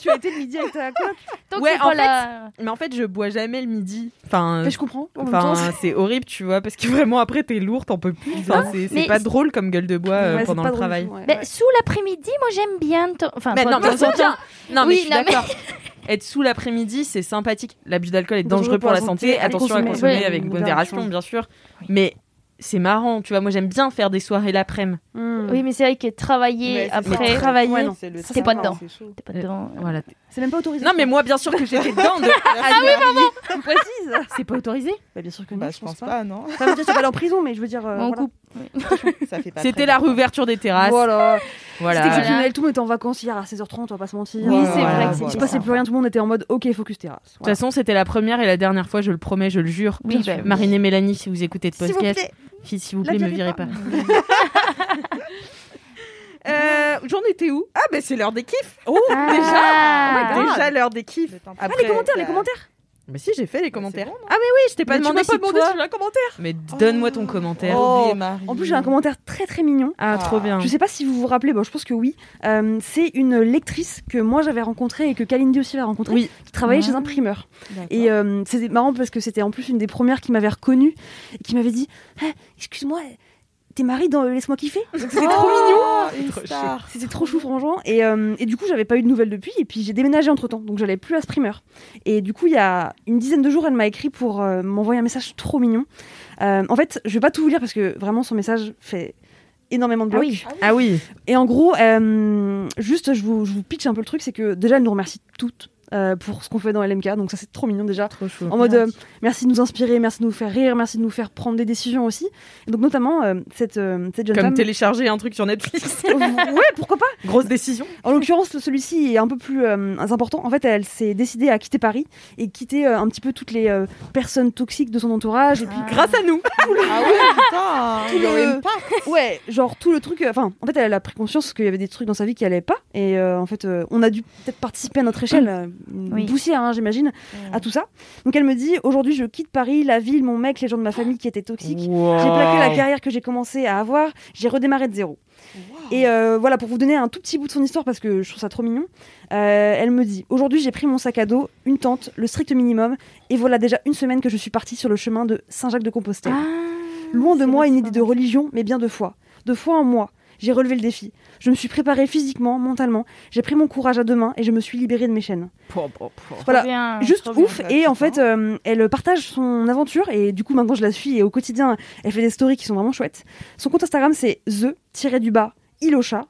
Tu 0.00 0.10
as 0.10 0.16
été 0.16 0.30
le 0.30 0.38
midi 0.38 0.58
avec 0.58 0.72
ta 0.72 0.92
coloc 0.92 1.16
Tant 1.50 1.58
que 1.58 1.62
Ouais, 1.62 1.70
c'est 1.74 1.80
en 1.80 1.84
pas 1.84 1.90
fait, 1.92 1.96
la- 1.96 2.50
Mais 2.60 2.68
en 2.70 2.76
fait, 2.76 2.94
je 2.94 3.04
bois 3.04 3.28
jamais 3.30 3.60
le 3.60 3.66
midi. 3.66 4.10
Enfin, 4.26 4.62
Mais 4.64 4.70
je 4.70 4.78
comprends. 4.78 5.08
En 5.16 5.24
même 5.24 5.34
Enfin, 5.34 5.72
c'est 5.80 5.94
horrible, 5.94 6.24
tu 6.26 6.44
vois, 6.44 6.60
parce 6.60 6.76
que 6.76 6.86
vraiment 6.88 7.18
après 7.18 7.42
t'es 7.42 7.58
lourd, 7.60 7.84
t'en 7.86 7.98
peux 7.98 8.12
plus. 8.12 8.32
Enfin, 8.38 8.64
c'est 8.72 8.88
c'est 8.88 8.94
mais 8.94 9.06
pas 9.06 9.18
c'est- 9.18 9.24
drôle 9.24 9.52
comme 9.52 9.70
gueule 9.70 9.86
de 9.86 9.96
bois 9.98 10.14
euh, 10.14 10.34
Ouais, 10.34 10.40
c'est 10.40 10.46
pendant 10.46 10.62
pas 10.62 10.68
le 10.70 10.74
drôle 10.74 10.80
travail. 10.80 11.04
ouais. 11.06 11.24
Ouais. 11.36 11.44
sous 11.44 11.64
l'après-midi, 11.76 12.30
moi 12.40 12.48
j'aime 12.54 12.78
bien. 12.80 13.08
de 13.08 13.16
temps- 13.16 13.30
Enfin, 13.36 13.52
Mais 13.54 13.64
pas 13.64 13.70
non, 13.70 13.78
de 13.78 13.82
mais 13.84 13.88
temps 13.90 13.94
on 14.06 14.08
en 14.08 14.12
s'entend. 14.12 14.30
temps. 14.32 14.38
Non, 14.70 14.82
mais 14.86 14.94
Oui, 14.94 14.96
je 14.96 15.00
suis 15.02 15.10
non, 15.10 15.16
mais- 15.26 15.32
d'accord. 15.32 15.46
Être 16.06 16.22
sous 16.22 16.42
l'après-midi, 16.42 17.04
c'est 17.04 17.22
sympathique. 17.22 17.78
L'abus 17.86 18.10
d'alcool 18.10 18.36
est 18.38 18.42
Dangereux 18.42 18.64
dangereux 18.64 18.78
pour 18.78 18.90
la 18.92 19.00
santé. 19.00 19.38
à 19.38 19.44
Attention 19.44 19.76
à 19.76 19.78
consommer. 19.78 19.90
consommer 19.90 20.18
Ouais. 20.18 20.24
avec 20.26 20.44
modération, 20.44 20.96
Modération. 20.98 21.04
bien 21.06 21.20
sûr. 21.22 21.48
Mais 21.88 22.14
c'est 22.64 22.78
marrant, 22.78 23.20
tu 23.20 23.32
vois. 23.34 23.40
Moi, 23.42 23.50
j'aime 23.50 23.68
bien 23.68 23.90
faire 23.90 24.08
des 24.08 24.20
soirées 24.20 24.50
l'après-midi. 24.52 24.98
Mmh. 25.12 25.48
Oui, 25.50 25.62
mais 25.62 25.72
c'est 25.72 25.84
vrai 25.84 25.96
que 25.96 26.08
travailler 26.08 26.88
c'est 26.88 26.92
après, 26.92 27.34
travailler, 27.36 27.70
Ouais. 27.70 27.86
C'est 28.00 28.32
T'es 28.32 28.42
pas 28.42 28.54
dedans. 28.54 28.76
c'est 28.80 29.14
t'es 29.14 29.22
pas 29.22 29.32
dedans. 29.34 29.70
Voilà. 29.76 30.00
C'est 30.30 30.40
même 30.40 30.50
pas 30.50 30.58
autorisé. 30.58 30.84
Non, 30.84 30.92
mais 30.96 31.04
moi, 31.04 31.22
bien 31.22 31.36
sûr 31.36 31.52
que 31.52 31.64
j'étais 31.66 31.90
dedans. 31.92 32.18
De... 32.18 32.24
Ah 32.56 32.70
oui, 32.82 32.88
pardon. 32.98 33.20
Tu 33.50 33.58
précises. 33.60 34.26
C'est 34.36 34.44
pas 34.44 34.56
autorisé. 34.56 34.92
Bah, 35.14 35.20
bien 35.22 35.30
sûr 35.30 35.46
que 35.46 35.54
non. 35.54 35.60
Bah, 35.60 35.70
je 35.70 35.78
pense 35.78 35.94
pas, 35.96 36.24
non. 36.24 36.46
Ça 36.58 36.66
veut 36.66 36.74
dire 36.74 36.84
que 36.84 36.88
tu 36.90 36.92
vas 36.92 36.98
aller 36.98 37.06
en 37.08 37.12
prison, 37.12 37.42
mais 37.42 37.54
je 37.54 37.60
veux 37.60 37.68
dire. 37.68 37.86
euh, 37.86 37.96
On 37.98 38.08
voilà. 38.08 38.16
coupe. 38.16 38.32
C'était 39.62 39.86
la 39.86 39.98
réouverture 39.98 40.46
des 40.46 40.56
terrasses. 40.56 40.90
Voilà. 40.90 41.14
Voilà. 41.16 41.38
C'était 41.38 41.80
Voilà. 41.80 42.06
exceptionnel. 42.06 42.52
Tout 42.52 42.60
le 42.60 42.66
monde 42.66 42.70
était 42.70 42.80
en 42.80 42.86
vacances 42.86 43.22
hier 43.22 43.36
à 43.36 43.42
16h30, 43.42 43.76
on 43.80 43.84
va 43.86 43.98
pas 43.98 44.06
se 44.06 44.16
mentir. 44.16 44.40
Oui, 44.44 44.60
c'est 44.64 44.80
vrai 44.80 44.80
voilà, 44.80 45.12
c'est 45.14 45.24
Il 45.24 45.30
se 45.30 45.36
passait 45.36 45.58
plus 45.60 45.72
rien, 45.72 45.82
tout 45.84 45.90
le 45.92 45.96
monde 45.96 46.06
était 46.06 46.20
en 46.20 46.26
mode 46.26 46.46
ok, 46.48 46.72
focus 46.72 46.98
terrasse. 46.98 47.32
De 47.32 47.38
toute 47.38 47.46
façon, 47.46 47.70
c'était 47.70 47.94
la 47.94 48.04
première 48.04 48.40
et 48.40 48.46
la 48.46 48.56
dernière 48.56 48.88
fois, 48.88 49.00
je 49.00 49.10
le 49.10 49.18
promets, 49.18 49.50
je 49.50 49.60
le 49.60 49.66
jure. 49.66 49.98
Oui, 50.04 50.22
bah, 50.24 50.32
oui. 50.36 50.42
Marine 50.44 50.72
et 50.72 50.78
Mélanie, 50.78 51.14
si 51.14 51.28
vous 51.28 51.42
écoutez 51.42 51.70
de 51.70 51.76
podcast, 51.76 52.30
s'il 52.64 52.98
vous 52.98 53.04
La 53.04 53.12
plaît, 53.12 53.18
me 53.20 53.28
virez 53.28 53.52
pas. 53.54 53.66
pas. 53.66 53.72
Euh, 56.46 56.98
J'en 57.06 57.20
étais 57.30 57.50
où? 57.50 57.64
Ah, 57.74 57.80
ben 57.90 58.02
c'est 58.02 58.16
l'heure 58.16 58.30
des 58.32 58.42
kiffs. 58.42 58.76
Oh, 58.84 58.98
Ah. 59.10 59.28
déjà, 59.30 60.36
Oh 60.36 60.42
déjà 60.52 60.70
l'heure 60.70 60.90
des 60.90 61.02
kiffs. 61.02 61.32
Ah, 61.58 61.68
les 61.80 61.88
commentaires, 61.88 62.16
les 62.18 62.26
commentaires. 62.26 62.68
Mais 63.06 63.18
si, 63.18 63.30
j'ai 63.36 63.44
fait 63.46 63.58
les 63.60 63.64
bah, 63.70 63.74
commentaires. 63.74 64.06
bon, 64.06 64.14
ah, 64.28 64.30
mais 64.32 64.36
oui, 64.38 64.60
je 64.70 64.74
t'ai 64.76 64.84
pas 64.86 64.94
Mais 64.94 65.00
tu 65.00 65.02
demandé 65.02 65.16
m'as 65.20 65.24
pas 65.24 65.32
si 65.34 65.38
demandé 65.38 65.58
toi- 65.58 65.66
si 65.66 65.72
tu 65.72 65.78
l'as 65.78 65.88
commentaire. 65.88 66.22
Mais 66.38 66.52
donne-moi 66.78 67.10
ton 67.10 67.26
commentaire. 67.26 67.76
Oh. 67.78 67.98
Oubliez 68.00 68.14
Marie. 68.14 68.44
En 68.48 68.56
plus, 68.56 68.64
j'ai 68.64 68.74
un 68.74 68.82
commentaire 68.82 69.16
très 69.26 69.44
très 69.46 69.62
mignon. 69.62 69.92
Ah, 69.98 70.16
trop 70.18 70.40
bien. 70.40 70.58
Je 70.60 70.68
sais 70.68 70.78
pas 70.78 70.88
si 70.88 71.04
vous 71.04 71.12
vous 71.20 71.26
rappelez, 71.26 71.52
bon, 71.52 71.62
je 71.64 71.70
pense 71.70 71.84
que 71.84 71.92
oui. 71.92 72.16
Euh, 72.46 72.78
c'est 72.82 73.08
une 73.14 73.38
lectrice 73.40 74.00
que 74.10 74.16
moi 74.18 74.40
j'avais 74.40 74.62
rencontrée 74.62 75.10
et 75.10 75.14
que 75.14 75.22
Kalindi 75.24 75.60
aussi 75.60 75.76
avait 75.76 75.84
rencontrée, 75.84 76.14
Oui. 76.14 76.30
qui 76.46 76.52
travaillait 76.52 76.82
Ah. 76.82 76.86
chez 76.86 76.94
un 76.94 77.02
primeur. 77.02 77.46
Et 77.90 78.10
euh, 78.10 78.42
c'était 78.46 78.68
marrant 78.70 78.94
parce 78.94 79.10
que 79.10 79.20
c'était 79.20 79.42
en 79.42 79.50
plus 79.50 79.68
une 79.68 79.76
des 79.78 79.86
premières 79.86 80.22
qui 80.22 80.32
m'avait 80.32 80.48
reconnue 80.48 80.94
et 81.34 81.38
qui 81.44 81.54
m'avait 81.54 81.72
dit 81.72 81.88
Eh, 82.22 82.32
Excuse-moi, 82.56 83.00
t'es 83.74 83.82
Marie 83.82 84.08
dans 84.08 84.22
Laisse-moi 84.24 84.56
kiffer 84.56 84.80
C'était 84.94 85.26
trop 85.26 85.48
mignon 85.48 85.78
Oh, 85.78 86.30
Trop 86.30 86.46
star. 86.46 86.86
C'était 86.88 87.06
trop 87.06 87.26
chou, 87.26 87.40
franchement. 87.40 87.78
Et, 87.84 88.04
euh, 88.04 88.34
et 88.38 88.46
du 88.46 88.56
coup, 88.56 88.64
j'avais 88.68 88.84
pas 88.84 88.96
eu 88.96 89.02
de 89.02 89.08
nouvelles 89.08 89.30
depuis. 89.30 89.52
Et 89.58 89.64
puis, 89.64 89.82
j'ai 89.82 89.92
déménagé 89.92 90.30
entre 90.30 90.48
temps. 90.48 90.60
Donc, 90.60 90.78
j'allais 90.78 90.96
plus 90.96 91.16
à 91.16 91.20
primeur. 91.20 91.62
Et 92.04 92.20
du 92.20 92.32
coup, 92.32 92.46
il 92.46 92.52
y 92.52 92.56
a 92.58 92.94
une 93.06 93.18
dizaine 93.18 93.42
de 93.42 93.50
jours, 93.50 93.66
elle 93.66 93.74
m'a 93.74 93.86
écrit 93.86 94.10
pour 94.10 94.40
euh, 94.42 94.62
m'envoyer 94.62 94.98
un 95.00 95.02
message 95.02 95.34
trop 95.36 95.58
mignon. 95.58 95.84
Euh, 96.40 96.62
en 96.68 96.76
fait, 96.76 97.00
je 97.04 97.14
vais 97.14 97.20
pas 97.20 97.30
tout 97.30 97.42
vous 97.42 97.48
lire 97.48 97.60
parce 97.60 97.72
que 97.72 97.98
vraiment, 97.98 98.22
son 98.22 98.34
message 98.34 98.74
fait 98.80 99.14
énormément 99.70 100.06
de 100.06 100.14
Ah 100.14 100.18
blocs. 100.18 100.28
oui. 100.28 100.44
Ah 100.60 100.74
oui. 100.74 101.00
Et 101.26 101.36
en 101.36 101.44
gros, 101.44 101.74
euh, 101.74 102.68
juste, 102.78 103.14
je 103.14 103.22
vous, 103.22 103.44
je 103.44 103.52
vous 103.52 103.62
pitch 103.62 103.86
un 103.86 103.94
peu 103.94 104.00
le 104.00 104.06
truc. 104.06 104.22
C'est 104.22 104.32
que 104.32 104.54
déjà, 104.54 104.76
elle 104.76 104.82
nous 104.82 104.90
remercie 104.90 105.20
toutes. 105.38 105.70
Euh, 105.92 106.16
pour 106.16 106.42
ce 106.44 106.48
qu'on 106.48 106.58
fait 106.58 106.72
dans 106.72 106.82
LMK, 106.82 107.16
donc 107.16 107.30
ça 107.30 107.36
c'est 107.36 107.52
trop 107.52 107.66
mignon 107.66 107.84
déjà. 107.84 108.08
Trop 108.08 108.28
chou. 108.28 108.46
En 108.50 108.56
mode 108.56 108.74
euh, 108.74 108.86
merci 109.22 109.44
de 109.44 109.50
nous 109.50 109.60
inspirer, 109.60 109.98
merci 109.98 110.20
de 110.20 110.24
nous 110.24 110.30
faire 110.32 110.50
rire, 110.50 110.74
merci 110.76 110.96
de 110.98 111.02
nous 111.02 111.10
faire 111.10 111.30
prendre 111.30 111.56
des 111.56 111.64
décisions 111.64 112.04
aussi. 112.04 112.26
Et 112.66 112.70
donc 112.70 112.80
notamment 112.80 113.22
euh, 113.22 113.34
cette, 113.54 113.76
euh, 113.76 114.08
cette 114.14 114.26
jeune 114.26 114.36
Comme 114.36 114.44
femme. 114.46 114.54
télécharger 114.54 115.08
un 115.08 115.16
truc 115.18 115.34
sur 115.34 115.46
Netflix. 115.46 116.02
ouais, 116.04 116.62
pourquoi 116.76 116.96
pas 116.96 117.04
Grosse 117.26 117.46
décision. 117.46 117.86
en 118.02 118.12
l'occurrence, 118.12 118.56
celui-ci 118.58 119.14
est 119.14 119.18
un 119.18 119.28
peu 119.28 119.36
plus 119.36 119.64
euh, 119.64 119.96
important. 119.98 120.44
En 120.44 120.50
fait, 120.50 120.64
elle 120.64 120.84
s'est 120.84 121.14
décidée 121.14 121.48
à 121.48 121.58
quitter 121.58 121.78
Paris 121.78 122.06
et 122.38 122.48
quitter 122.48 122.86
euh, 122.86 122.98
un 122.98 123.08
petit 123.08 123.20
peu 123.20 123.32
toutes 123.32 123.50
les 123.52 123.68
euh, 123.68 123.86
personnes 124.12 124.52
toxiques 124.52 124.90
de 124.90 124.98
son 124.98 125.10
entourage. 125.10 125.62
Et 125.62 125.66
puis, 125.66 125.76
Grâce 125.90 126.14
à 126.14 126.22
nous. 126.26 126.40
Ah 126.90 127.00
ouais, 127.00 128.08
putain. 128.12 128.54
Le- 128.54 128.60
part. 128.60 128.78
ouais, 129.06 129.40
genre 129.48 129.76
tout 129.76 129.92
le 129.92 130.00
truc. 130.00 130.22
euh, 130.22 130.30
Enfin, 130.30 130.52
en 130.60 130.66
fait, 130.66 130.76
elle 130.76 130.92
a 130.92 131.00
pris 131.00 131.14
conscience 131.14 131.52
qu'il 131.52 131.64
y 131.64 131.68
avait 131.68 131.78
des 131.78 131.88
trucs 131.88 132.06
dans 132.06 132.14
sa 132.14 132.24
vie 132.24 132.34
qui 132.34 132.44
allaient 132.44 132.60
pas. 132.60 132.76
Et 132.94 133.18
euh, 133.18 133.38
en 133.38 133.46
fait, 133.46 133.64
euh, 133.64 133.84
on 133.90 134.02
a 134.02 134.10
dû 134.10 134.22
peut-être 134.22 134.58
participer 134.58 135.00
à 135.00 135.02
notre 135.02 135.22
échelle, 135.24 135.48
euh, 135.48 135.66
une 135.92 136.12
Oui. 136.14 136.26
poussière, 136.26 136.60
hein, 136.60 136.72
j'imagine, 136.72 137.12
à 137.52 137.60
tout 137.60 137.70
ça. 137.70 137.86
Donc, 138.24 138.34
elle 138.36 138.44
me 138.44 138.54
dit 138.54 138.76
aujourd'hui, 138.82 139.14
je 139.14 139.24
quitte 139.24 139.48
Paris, 139.48 139.84
la 139.84 139.98
ville, 139.98 140.22
mon 140.24 140.38
mec, 140.38 140.60
les 140.60 140.68
gens 140.68 140.78
de 140.78 140.82
ma 140.82 140.92
famille 140.92 141.18
qui 141.18 141.28
étaient 141.28 141.42
toxiques. 141.42 141.78
J'ai 141.78 141.86
plaqué 141.88 142.58
la 142.58 142.74
carrière 142.74 143.00
que 143.00 143.10
j'ai 143.10 143.20
commencé 143.20 143.66
à 143.66 143.78
avoir, 143.78 144.10
j'ai 144.34 144.48
redémarré 144.48 144.88
de 144.88 144.94
zéro. 144.94 145.18
Et 145.90 146.06
euh, 146.08 146.38
voilà, 146.38 146.56
pour 146.58 146.68
vous 146.68 146.78
donner 146.78 146.96
un 146.96 147.08
tout 147.08 147.20
petit 147.20 147.38
bout 147.38 147.46
de 147.46 147.52
son 147.52 147.62
histoire, 147.62 147.84
parce 147.84 148.00
que 148.00 148.22
je 148.22 148.28
trouve 148.30 148.40
ça 148.40 148.48
trop 148.48 148.62
mignon, 148.62 148.84
euh, 149.32 149.76
elle 149.78 149.90
me 149.90 150.04
dit 150.04 150.24
Aujourd'hui, 150.28 150.60
j'ai 150.60 150.70
pris 150.70 150.86
mon 150.86 150.98
sac 150.98 151.18
à 151.18 151.26
dos, 151.26 151.48
une 151.66 151.78
tente, 151.78 152.10
le 152.16 152.26
strict 152.26 152.52
minimum, 152.52 152.96
et 153.30 153.36
voilà 153.36 153.58
déjà 153.58 153.78
une 153.84 153.94
semaine 153.94 154.20
que 154.20 154.28
je 154.28 154.36
suis 154.36 154.50
partie 154.50 154.76
sur 154.76 154.88
le 154.88 154.96
chemin 154.96 155.26
de 155.26 155.42
Saint-Jacques-de-Compostelle. 155.48 156.32
Ah. 156.34 156.44
Loin 157.12 157.36
de 157.36 157.44
moi 157.44 157.66
une 157.66 157.76
idée 157.76 157.90
de 157.90 158.00
religion, 158.00 158.48
mais 158.52 158.64
bien 158.64 158.78
de 158.78 158.88
foi. 158.88 159.14
De 159.46 159.54
foi 159.54 159.78
en 159.78 159.84
moi. 159.84 160.10
J'ai 160.38 160.52
relevé 160.52 160.74
le 160.74 160.80
défi. 160.80 161.12
Je 161.40 161.50
me 161.50 161.54
suis 161.54 161.68
préparée 161.68 162.06
physiquement, 162.06 162.58
mentalement. 162.58 163.04
J'ai 163.30 163.42
pris 163.42 163.54
mon 163.54 163.66
courage 163.68 163.98
à 163.98 164.04
deux 164.04 164.14
mains 164.14 164.32
et 164.36 164.42
je 164.42 164.50
me 164.50 164.60
suis 164.60 164.78
libérée 164.78 165.06
de 165.08 165.12
mes 165.12 165.20
chaînes. 165.20 165.48
Voilà. 166.44 166.62
Bien, 166.62 167.00
Juste 167.02 167.30
bien. 167.32 167.42
ouf. 167.42 167.60
Et 167.70 167.86
en 167.86 167.94
fait, 167.94 168.18
euh, 168.18 168.58
elle 168.64 168.88
partage 168.88 169.20
son 169.28 169.68
aventure 169.68 170.08
et 170.08 170.32
du 170.32 170.44
coup, 170.44 170.54
maintenant, 170.54 170.74
je 170.74 170.82
la 170.82 170.92
suis 170.92 171.18
et 171.18 171.22
au 171.22 171.30
quotidien, 171.30 171.76
elle 172.04 172.12
fait 172.12 172.20
des 172.22 172.30
stories 172.30 172.56
qui 172.56 172.64
sont 172.66 172.74
vraiment 172.74 172.92
chouettes. 172.92 173.24
Son 173.58 173.70
compte 173.70 173.82
Instagram, 173.82 174.12
c'est 174.14 174.40
the-du-bas 174.46 175.54
Ilosha. 175.80 176.22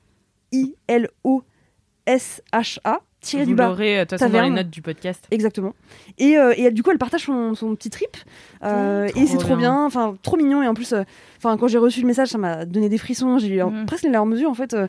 I-L-O-S-H-A. 2.06 3.00
Tiré 3.20 3.44
Vous 3.44 3.48
du 3.52 3.54
bas. 3.54 3.68
l'aurez, 3.68 3.96
euh, 4.00 4.04
de 4.04 4.10
toute 4.10 4.18
façon, 4.18 4.30
dans 4.30 4.42
les 4.42 4.50
notes 4.50 4.68
du 4.68 4.82
podcast. 4.82 5.26
Exactement. 5.30 5.72
Et, 6.18 6.36
euh, 6.36 6.52
et 6.58 6.64
elle, 6.64 6.74
du 6.74 6.82
coup, 6.82 6.90
elle 6.90 6.98
partage 6.98 7.22
son, 7.22 7.54
son 7.54 7.74
petit 7.74 7.88
trip. 7.88 8.18
Euh, 8.62 9.08
et 9.16 9.26
c'est 9.26 9.38
trop 9.38 9.56
bien. 9.56 9.72
bien. 9.72 9.84
Enfin, 9.86 10.14
trop 10.22 10.36
mignon. 10.36 10.62
Et 10.62 10.68
en 10.68 10.74
plus, 10.74 10.92
euh, 10.92 11.04
enfin, 11.44 11.56
quand 11.56 11.68
j'ai 11.68 11.78
reçu 11.78 12.00
le 12.00 12.06
message, 12.06 12.28
ça 12.28 12.38
m'a 12.38 12.64
donné 12.64 12.88
des 12.88 12.98
frissons. 12.98 13.38
J'ai 13.38 13.48
eu 13.56 13.62
Mhm. 13.62 13.86
presque 13.86 14.04
les 14.04 14.10
larmes 14.10 14.32
aux 14.32 14.36
yeux, 14.36 14.48
en 14.48 14.54
fait, 14.54 14.74
euh, 14.74 14.86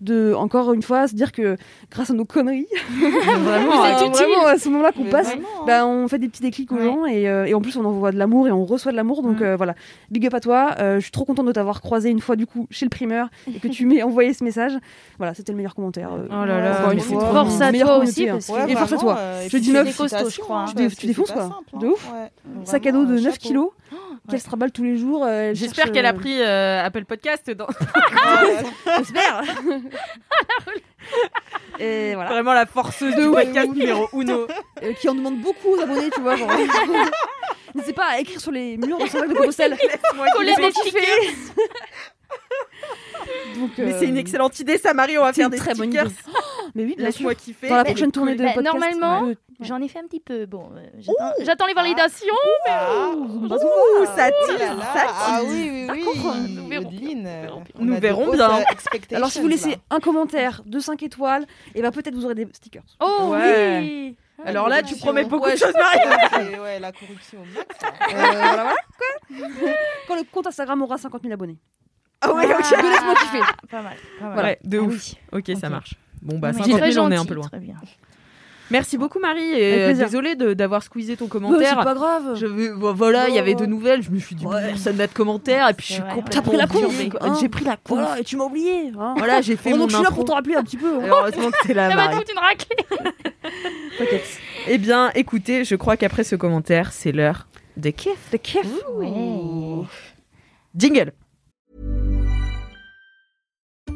de, 0.00 0.32
encore 0.34 0.72
une 0.72 0.82
fois, 0.82 1.08
se 1.08 1.14
dire 1.16 1.32
que 1.32 1.56
grâce 1.90 2.10
à 2.10 2.14
nos 2.14 2.24
conneries, 2.24 2.66
Vraiment, 2.98 3.72
euh, 3.84 4.08
vraiment, 4.12 4.46
à 4.46 4.56
ce 4.58 4.68
moment-là 4.68 4.92
qu'on 4.92 5.04
passe, 5.06 5.26
vraiment, 5.28 5.48
hein. 5.60 5.64
bah, 5.66 5.86
on 5.86 6.06
fait 6.08 6.18
des 6.18 6.28
petits 6.28 6.42
déclics 6.42 6.70
aux 6.72 6.76
Ouais. 6.76 6.84
gens. 6.84 7.04
Et, 7.06 7.28
euh, 7.28 7.46
et 7.46 7.54
en 7.54 7.60
plus, 7.60 7.76
on 7.76 7.84
envoie 7.84 8.12
de 8.12 8.16
l'amour 8.18 8.46
et 8.48 8.52
on 8.52 8.64
reçoit 8.64 8.92
de 8.92 8.96
l'amour. 8.96 9.22
Donc 9.22 9.38
Mhm. 9.40 9.42
euh, 9.46 9.56
voilà. 9.56 9.74
Big 10.10 10.24
up 10.26 10.34
à 10.34 10.40
toi. 10.40 10.74
Euh, 10.78 10.96
je 10.96 11.00
suis 11.02 11.10
trop 11.10 11.24
contente 11.24 11.46
de 11.46 11.52
t'avoir 11.52 11.80
croisé 11.80 12.10
une 12.10 12.20
fois, 12.20 12.36
du 12.36 12.46
coup, 12.46 12.66
chez 12.70 12.86
le 12.86 12.90
primeur 12.90 13.28
et 13.52 13.58
que 13.58 13.68
tu 13.68 13.86
m'aies 13.86 14.02
envoyé 14.02 14.32
ce 14.34 14.44
message. 14.44 14.72
Voilà, 15.18 15.34
c'était 15.34 15.52
le 15.52 15.56
meilleur 15.56 15.74
commentaire. 15.74 16.10
euh, 16.12 16.26
Oh 16.30 16.44
là 16.46 16.60
là, 16.60 16.78
encore 16.78 16.92
une 16.92 17.00
c'est 17.00 17.14
fois. 17.14 17.24
trop 17.24 17.32
Force 17.32 17.60
à 17.60 17.72
toi 17.72 17.98
aussi, 17.98 18.28
hein. 18.28 18.32
parce 18.34 18.46
que 18.46 18.52
Ouais, 18.52 18.72
Et 18.72 18.76
force 18.76 18.92
à 18.92 18.96
toi. 18.98 19.18
Je 19.48 19.56
dis 19.58 19.64
puis 19.64 19.72
neuf. 19.72 19.82
félicitations, 19.94 20.28
je 20.30 20.40
crois, 20.40 20.58
hein. 20.60 20.64
hein, 20.68 20.88
Tu 20.96 21.06
défonces, 21.06 21.30
quoi. 21.32 21.42
simple, 21.42 21.80
De 21.80 21.86
hein. 21.86 21.90
ouf. 21.90 22.12
Ouais. 22.12 22.64
Sac 22.64 22.86
à 22.86 22.92
dos 22.92 23.00
de 23.00 23.04
Vraiment, 23.06 23.20
9 23.22 23.34
chapeau. 23.34 23.48
kilos, 23.48 23.70
qu'elle 24.28 24.40
se 24.40 24.48
raballe 24.50 24.72
tous 24.72 24.84
les 24.84 24.96
jours. 24.96 25.24
euh, 25.26 25.52
J'espère 25.54 25.84
cherche, 25.86 25.94
qu'elle 25.94 26.06
a 26.06 26.10
euh, 26.10 26.18
pris 26.18 26.40
euh, 26.40 26.84
Apple 26.84 27.04
Podcast 27.04 27.50
dans 27.50 27.66
J'espère. 28.98 29.42
Et 31.80 32.14
voilà. 32.14 32.30
vraiment 32.30 32.52
la 32.52 32.66
forceuse 32.66 33.14
du 33.14 33.22
De 33.22 33.28
ouf. 33.28 33.34
podcast 33.34 33.70
numéro 33.72 34.08
uno. 34.12 34.46
Euh, 34.82 34.92
qui 34.94 35.08
en 35.08 35.14
demande 35.14 35.40
beaucoup 35.40 35.68
aux 35.74 35.80
abonnés, 35.80 36.10
tu 36.14 36.20
vois. 36.20 36.36
genre. 36.36 36.50
N'hésitez 37.74 37.92
pas 37.92 38.06
à 38.10 38.20
écrire 38.20 38.40
sur 38.40 38.50
les 38.50 38.76
murs 38.76 38.98
de 38.98 39.06
Saint-Jacques 39.06 39.28
de 39.30 39.34
Compostelle. 39.34 39.76
Des 39.76 40.70
kiffer. 40.82 41.34
Donc, 43.58 43.70
Mais 43.78 43.92
euh, 43.92 43.96
c'est 43.98 44.06
une 44.06 44.16
excellente 44.16 44.58
idée, 44.60 44.78
ça, 44.78 44.94
Marie. 44.94 45.18
On 45.18 45.22
va 45.24 45.32
faire 45.32 45.50
des 45.50 45.58
très 45.58 45.74
bonne 45.74 45.88
stickers. 45.90 46.06
idée. 46.06 46.14
Mais 46.74 46.84
oui, 46.84 46.94
bien 46.96 47.10
sûr. 47.10 47.28
Laisse-moi 47.28 47.34
kiffer. 47.34 47.68
Dans 47.68 47.76
la 47.76 47.82
Mais 47.84 47.90
prochaine 47.90 48.12
tournée 48.12 48.34
de 48.36 48.44
Bah, 48.44 48.52
podcast. 48.54 48.74
normalement, 48.74 49.26
ouais. 49.28 49.36
J'en 49.60 49.80
ai 49.82 49.88
fait 49.88 49.98
un 49.98 50.04
petit 50.06 50.20
peu. 50.20 50.46
Bon, 50.46 50.70
euh, 50.76 50.86
j'attends- 50.98 51.32
j'attends 51.44 51.66
les 51.66 51.74
validations. 51.74 52.34
Ah, 52.68 53.10
Ouh, 53.16 53.48
ça 53.48 53.56
oh 54.30 54.46
tire, 54.46 54.58
là 54.58 54.74
là. 54.74 54.82
ça 54.94 55.06
Ah 55.08 55.38
tire. 55.40 55.48
oui, 55.50 55.88
oui, 55.90 56.04
oui. 56.06 56.54
Nous 56.54 56.68
verrons. 56.68 56.86
Audeline, 56.88 57.26
euh, 57.26 57.46
on 57.74 57.84
Nous 57.84 57.92
a 57.92 57.96
de 57.96 58.00
verrons 58.00 58.28
hautes, 58.28 58.36
bien. 58.36 58.58
euh, 58.58 58.62
expectations, 58.70 59.16
Alors, 59.16 59.30
si 59.30 59.40
vous 59.40 59.48
laissez 59.48 59.70
là. 59.70 59.76
un 59.90 59.98
commentaire 60.00 60.62
de 60.64 60.78
5 60.78 61.02
étoiles, 61.02 61.44
et 61.74 61.82
ben 61.82 61.90
peut-être 61.90 62.14
vous 62.14 62.24
aurez 62.24 62.36
des 62.36 62.46
stickers. 62.52 62.84
Oh 63.00 63.30
Ouais. 63.32 63.78
oui. 63.80 64.16
Alors 64.44 64.68
là, 64.68 64.82
tu 64.82 64.94
promets 64.94 65.24
beaucoup 65.24 65.46
Ouais, 65.46 65.54
de 65.54 65.58
choses, 65.58 65.74
Marie. 65.74 66.56
Ouais, 66.60 66.78
la 66.78 66.92
corruption 66.92 67.40
au 67.40 67.58
max. 67.58 67.74
Euh, 67.82 68.14
voilà, 68.14 68.54
voilà. 68.54 68.74
Quoi 69.58 69.68
Quand 70.06 70.14
le 70.14 70.22
compte 70.30 70.46
Instagram 70.46 70.80
aura 70.82 70.96
50 70.98 71.22
000 71.22 71.34
abonnés. 71.34 71.56
Ah 72.20 72.32
ouais, 72.32 72.46
ok. 72.46 72.60
Que 72.60 72.90
laisse-moi 72.90 73.14
kiffer. 73.14 73.40
Pas 73.70 73.82
mal. 73.82 73.96
Pas 74.18 74.24
mal. 74.26 74.32
Voilà, 74.34 74.56
de 74.64 74.78
Ah 74.78 74.82
ouf. 74.82 75.14
oui. 75.32 75.38
Ok, 75.38 75.56
ça 75.60 75.68
marche. 75.68 75.94
Bon, 76.22 76.38
bah, 76.38 76.50
Oui, 76.52 76.62
50 76.62 76.78
très 76.80 76.92
000, 76.92 77.06
on 77.06 77.10
est 77.12 77.16
un 77.16 77.24
peu 77.24 77.34
loin. 77.34 77.46
Très 77.46 77.60
bien. 77.60 77.76
Merci 78.70 78.98
beaucoup, 78.98 79.18
Marie. 79.18 79.40
Et 79.54 79.78
euh, 79.84 79.94
désolée 79.94 80.34
de- 80.34 80.52
d'avoir 80.52 80.82
squeezé 80.82 81.16
ton 81.16 81.24
Bah, 81.24 81.30
commentaire. 81.30 81.76
c'est 81.78 81.84
pas 81.84 81.94
grave. 81.94 82.34
Je 82.34 82.46
bon, 82.74 82.92
voilà, 82.92 83.28
il 83.30 83.34
y 83.34 83.38
avait 83.38 83.54
deux 83.54 83.64
nouvelles. 83.64 84.02
Je 84.02 84.10
me 84.10 84.18
suis 84.18 84.34
dit, 84.34 84.44
Ouais. 84.44 84.66
personne 84.66 84.96
n'a 84.96 85.06
de 85.06 85.12
commentaire. 85.14 85.66
Et 85.70 85.72
puis, 85.74 85.86
je 85.86 85.92
suis 85.94 86.02
complètement 86.02 86.42
T'as 86.42 86.42
pris 86.42 86.56
la 86.58 86.66
quoi. 87.08 87.18
hein. 87.22 87.36
J'ai 87.40 87.48
pris 87.48 87.64
la 87.64 87.76
conf. 87.78 87.98
Voilà, 87.98 88.20
et 88.20 88.24
tu 88.24 88.36
m'as 88.36 88.44
oublié. 88.44 88.92
hein. 89.00 89.14
Voilà, 89.16 89.40
j'ai 89.40 89.56
fait 89.56 89.70
Heureusement 89.70 89.78
mon 89.78 89.86
que 89.86 89.92
je 89.92 89.96
suis 89.96 90.04
là 90.04 90.10
pour 90.10 90.24
te 90.26 90.32
rappeler 90.32 90.54
un 90.56 90.64
petit 90.64 90.76
peu. 90.76 90.96
hein. 90.98 91.04
Alors, 91.04 91.20
heureusement 91.20 91.50
que 91.50 91.66
t'es 91.66 91.72
là, 91.72 91.88
Ça 91.90 91.96
va 91.96 92.04
Marie. 92.08 92.18
toute 92.18 92.30
une 92.30 92.38
raclée. 92.38 92.76
Eh 94.66 94.76
bien, 94.78 95.10
écoutez, 95.14 95.64
je 95.64 95.74
crois 95.76 95.96
qu'après 95.96 96.24
ce 96.24 96.36
commentaire, 96.36 96.92
c'est 96.92 97.12
l'heure 97.12 97.46
des 97.78 97.94
kiffs. 97.94 98.28
T'es 98.30 98.38
kiff. 98.38 98.66
Jingle. 100.76 101.12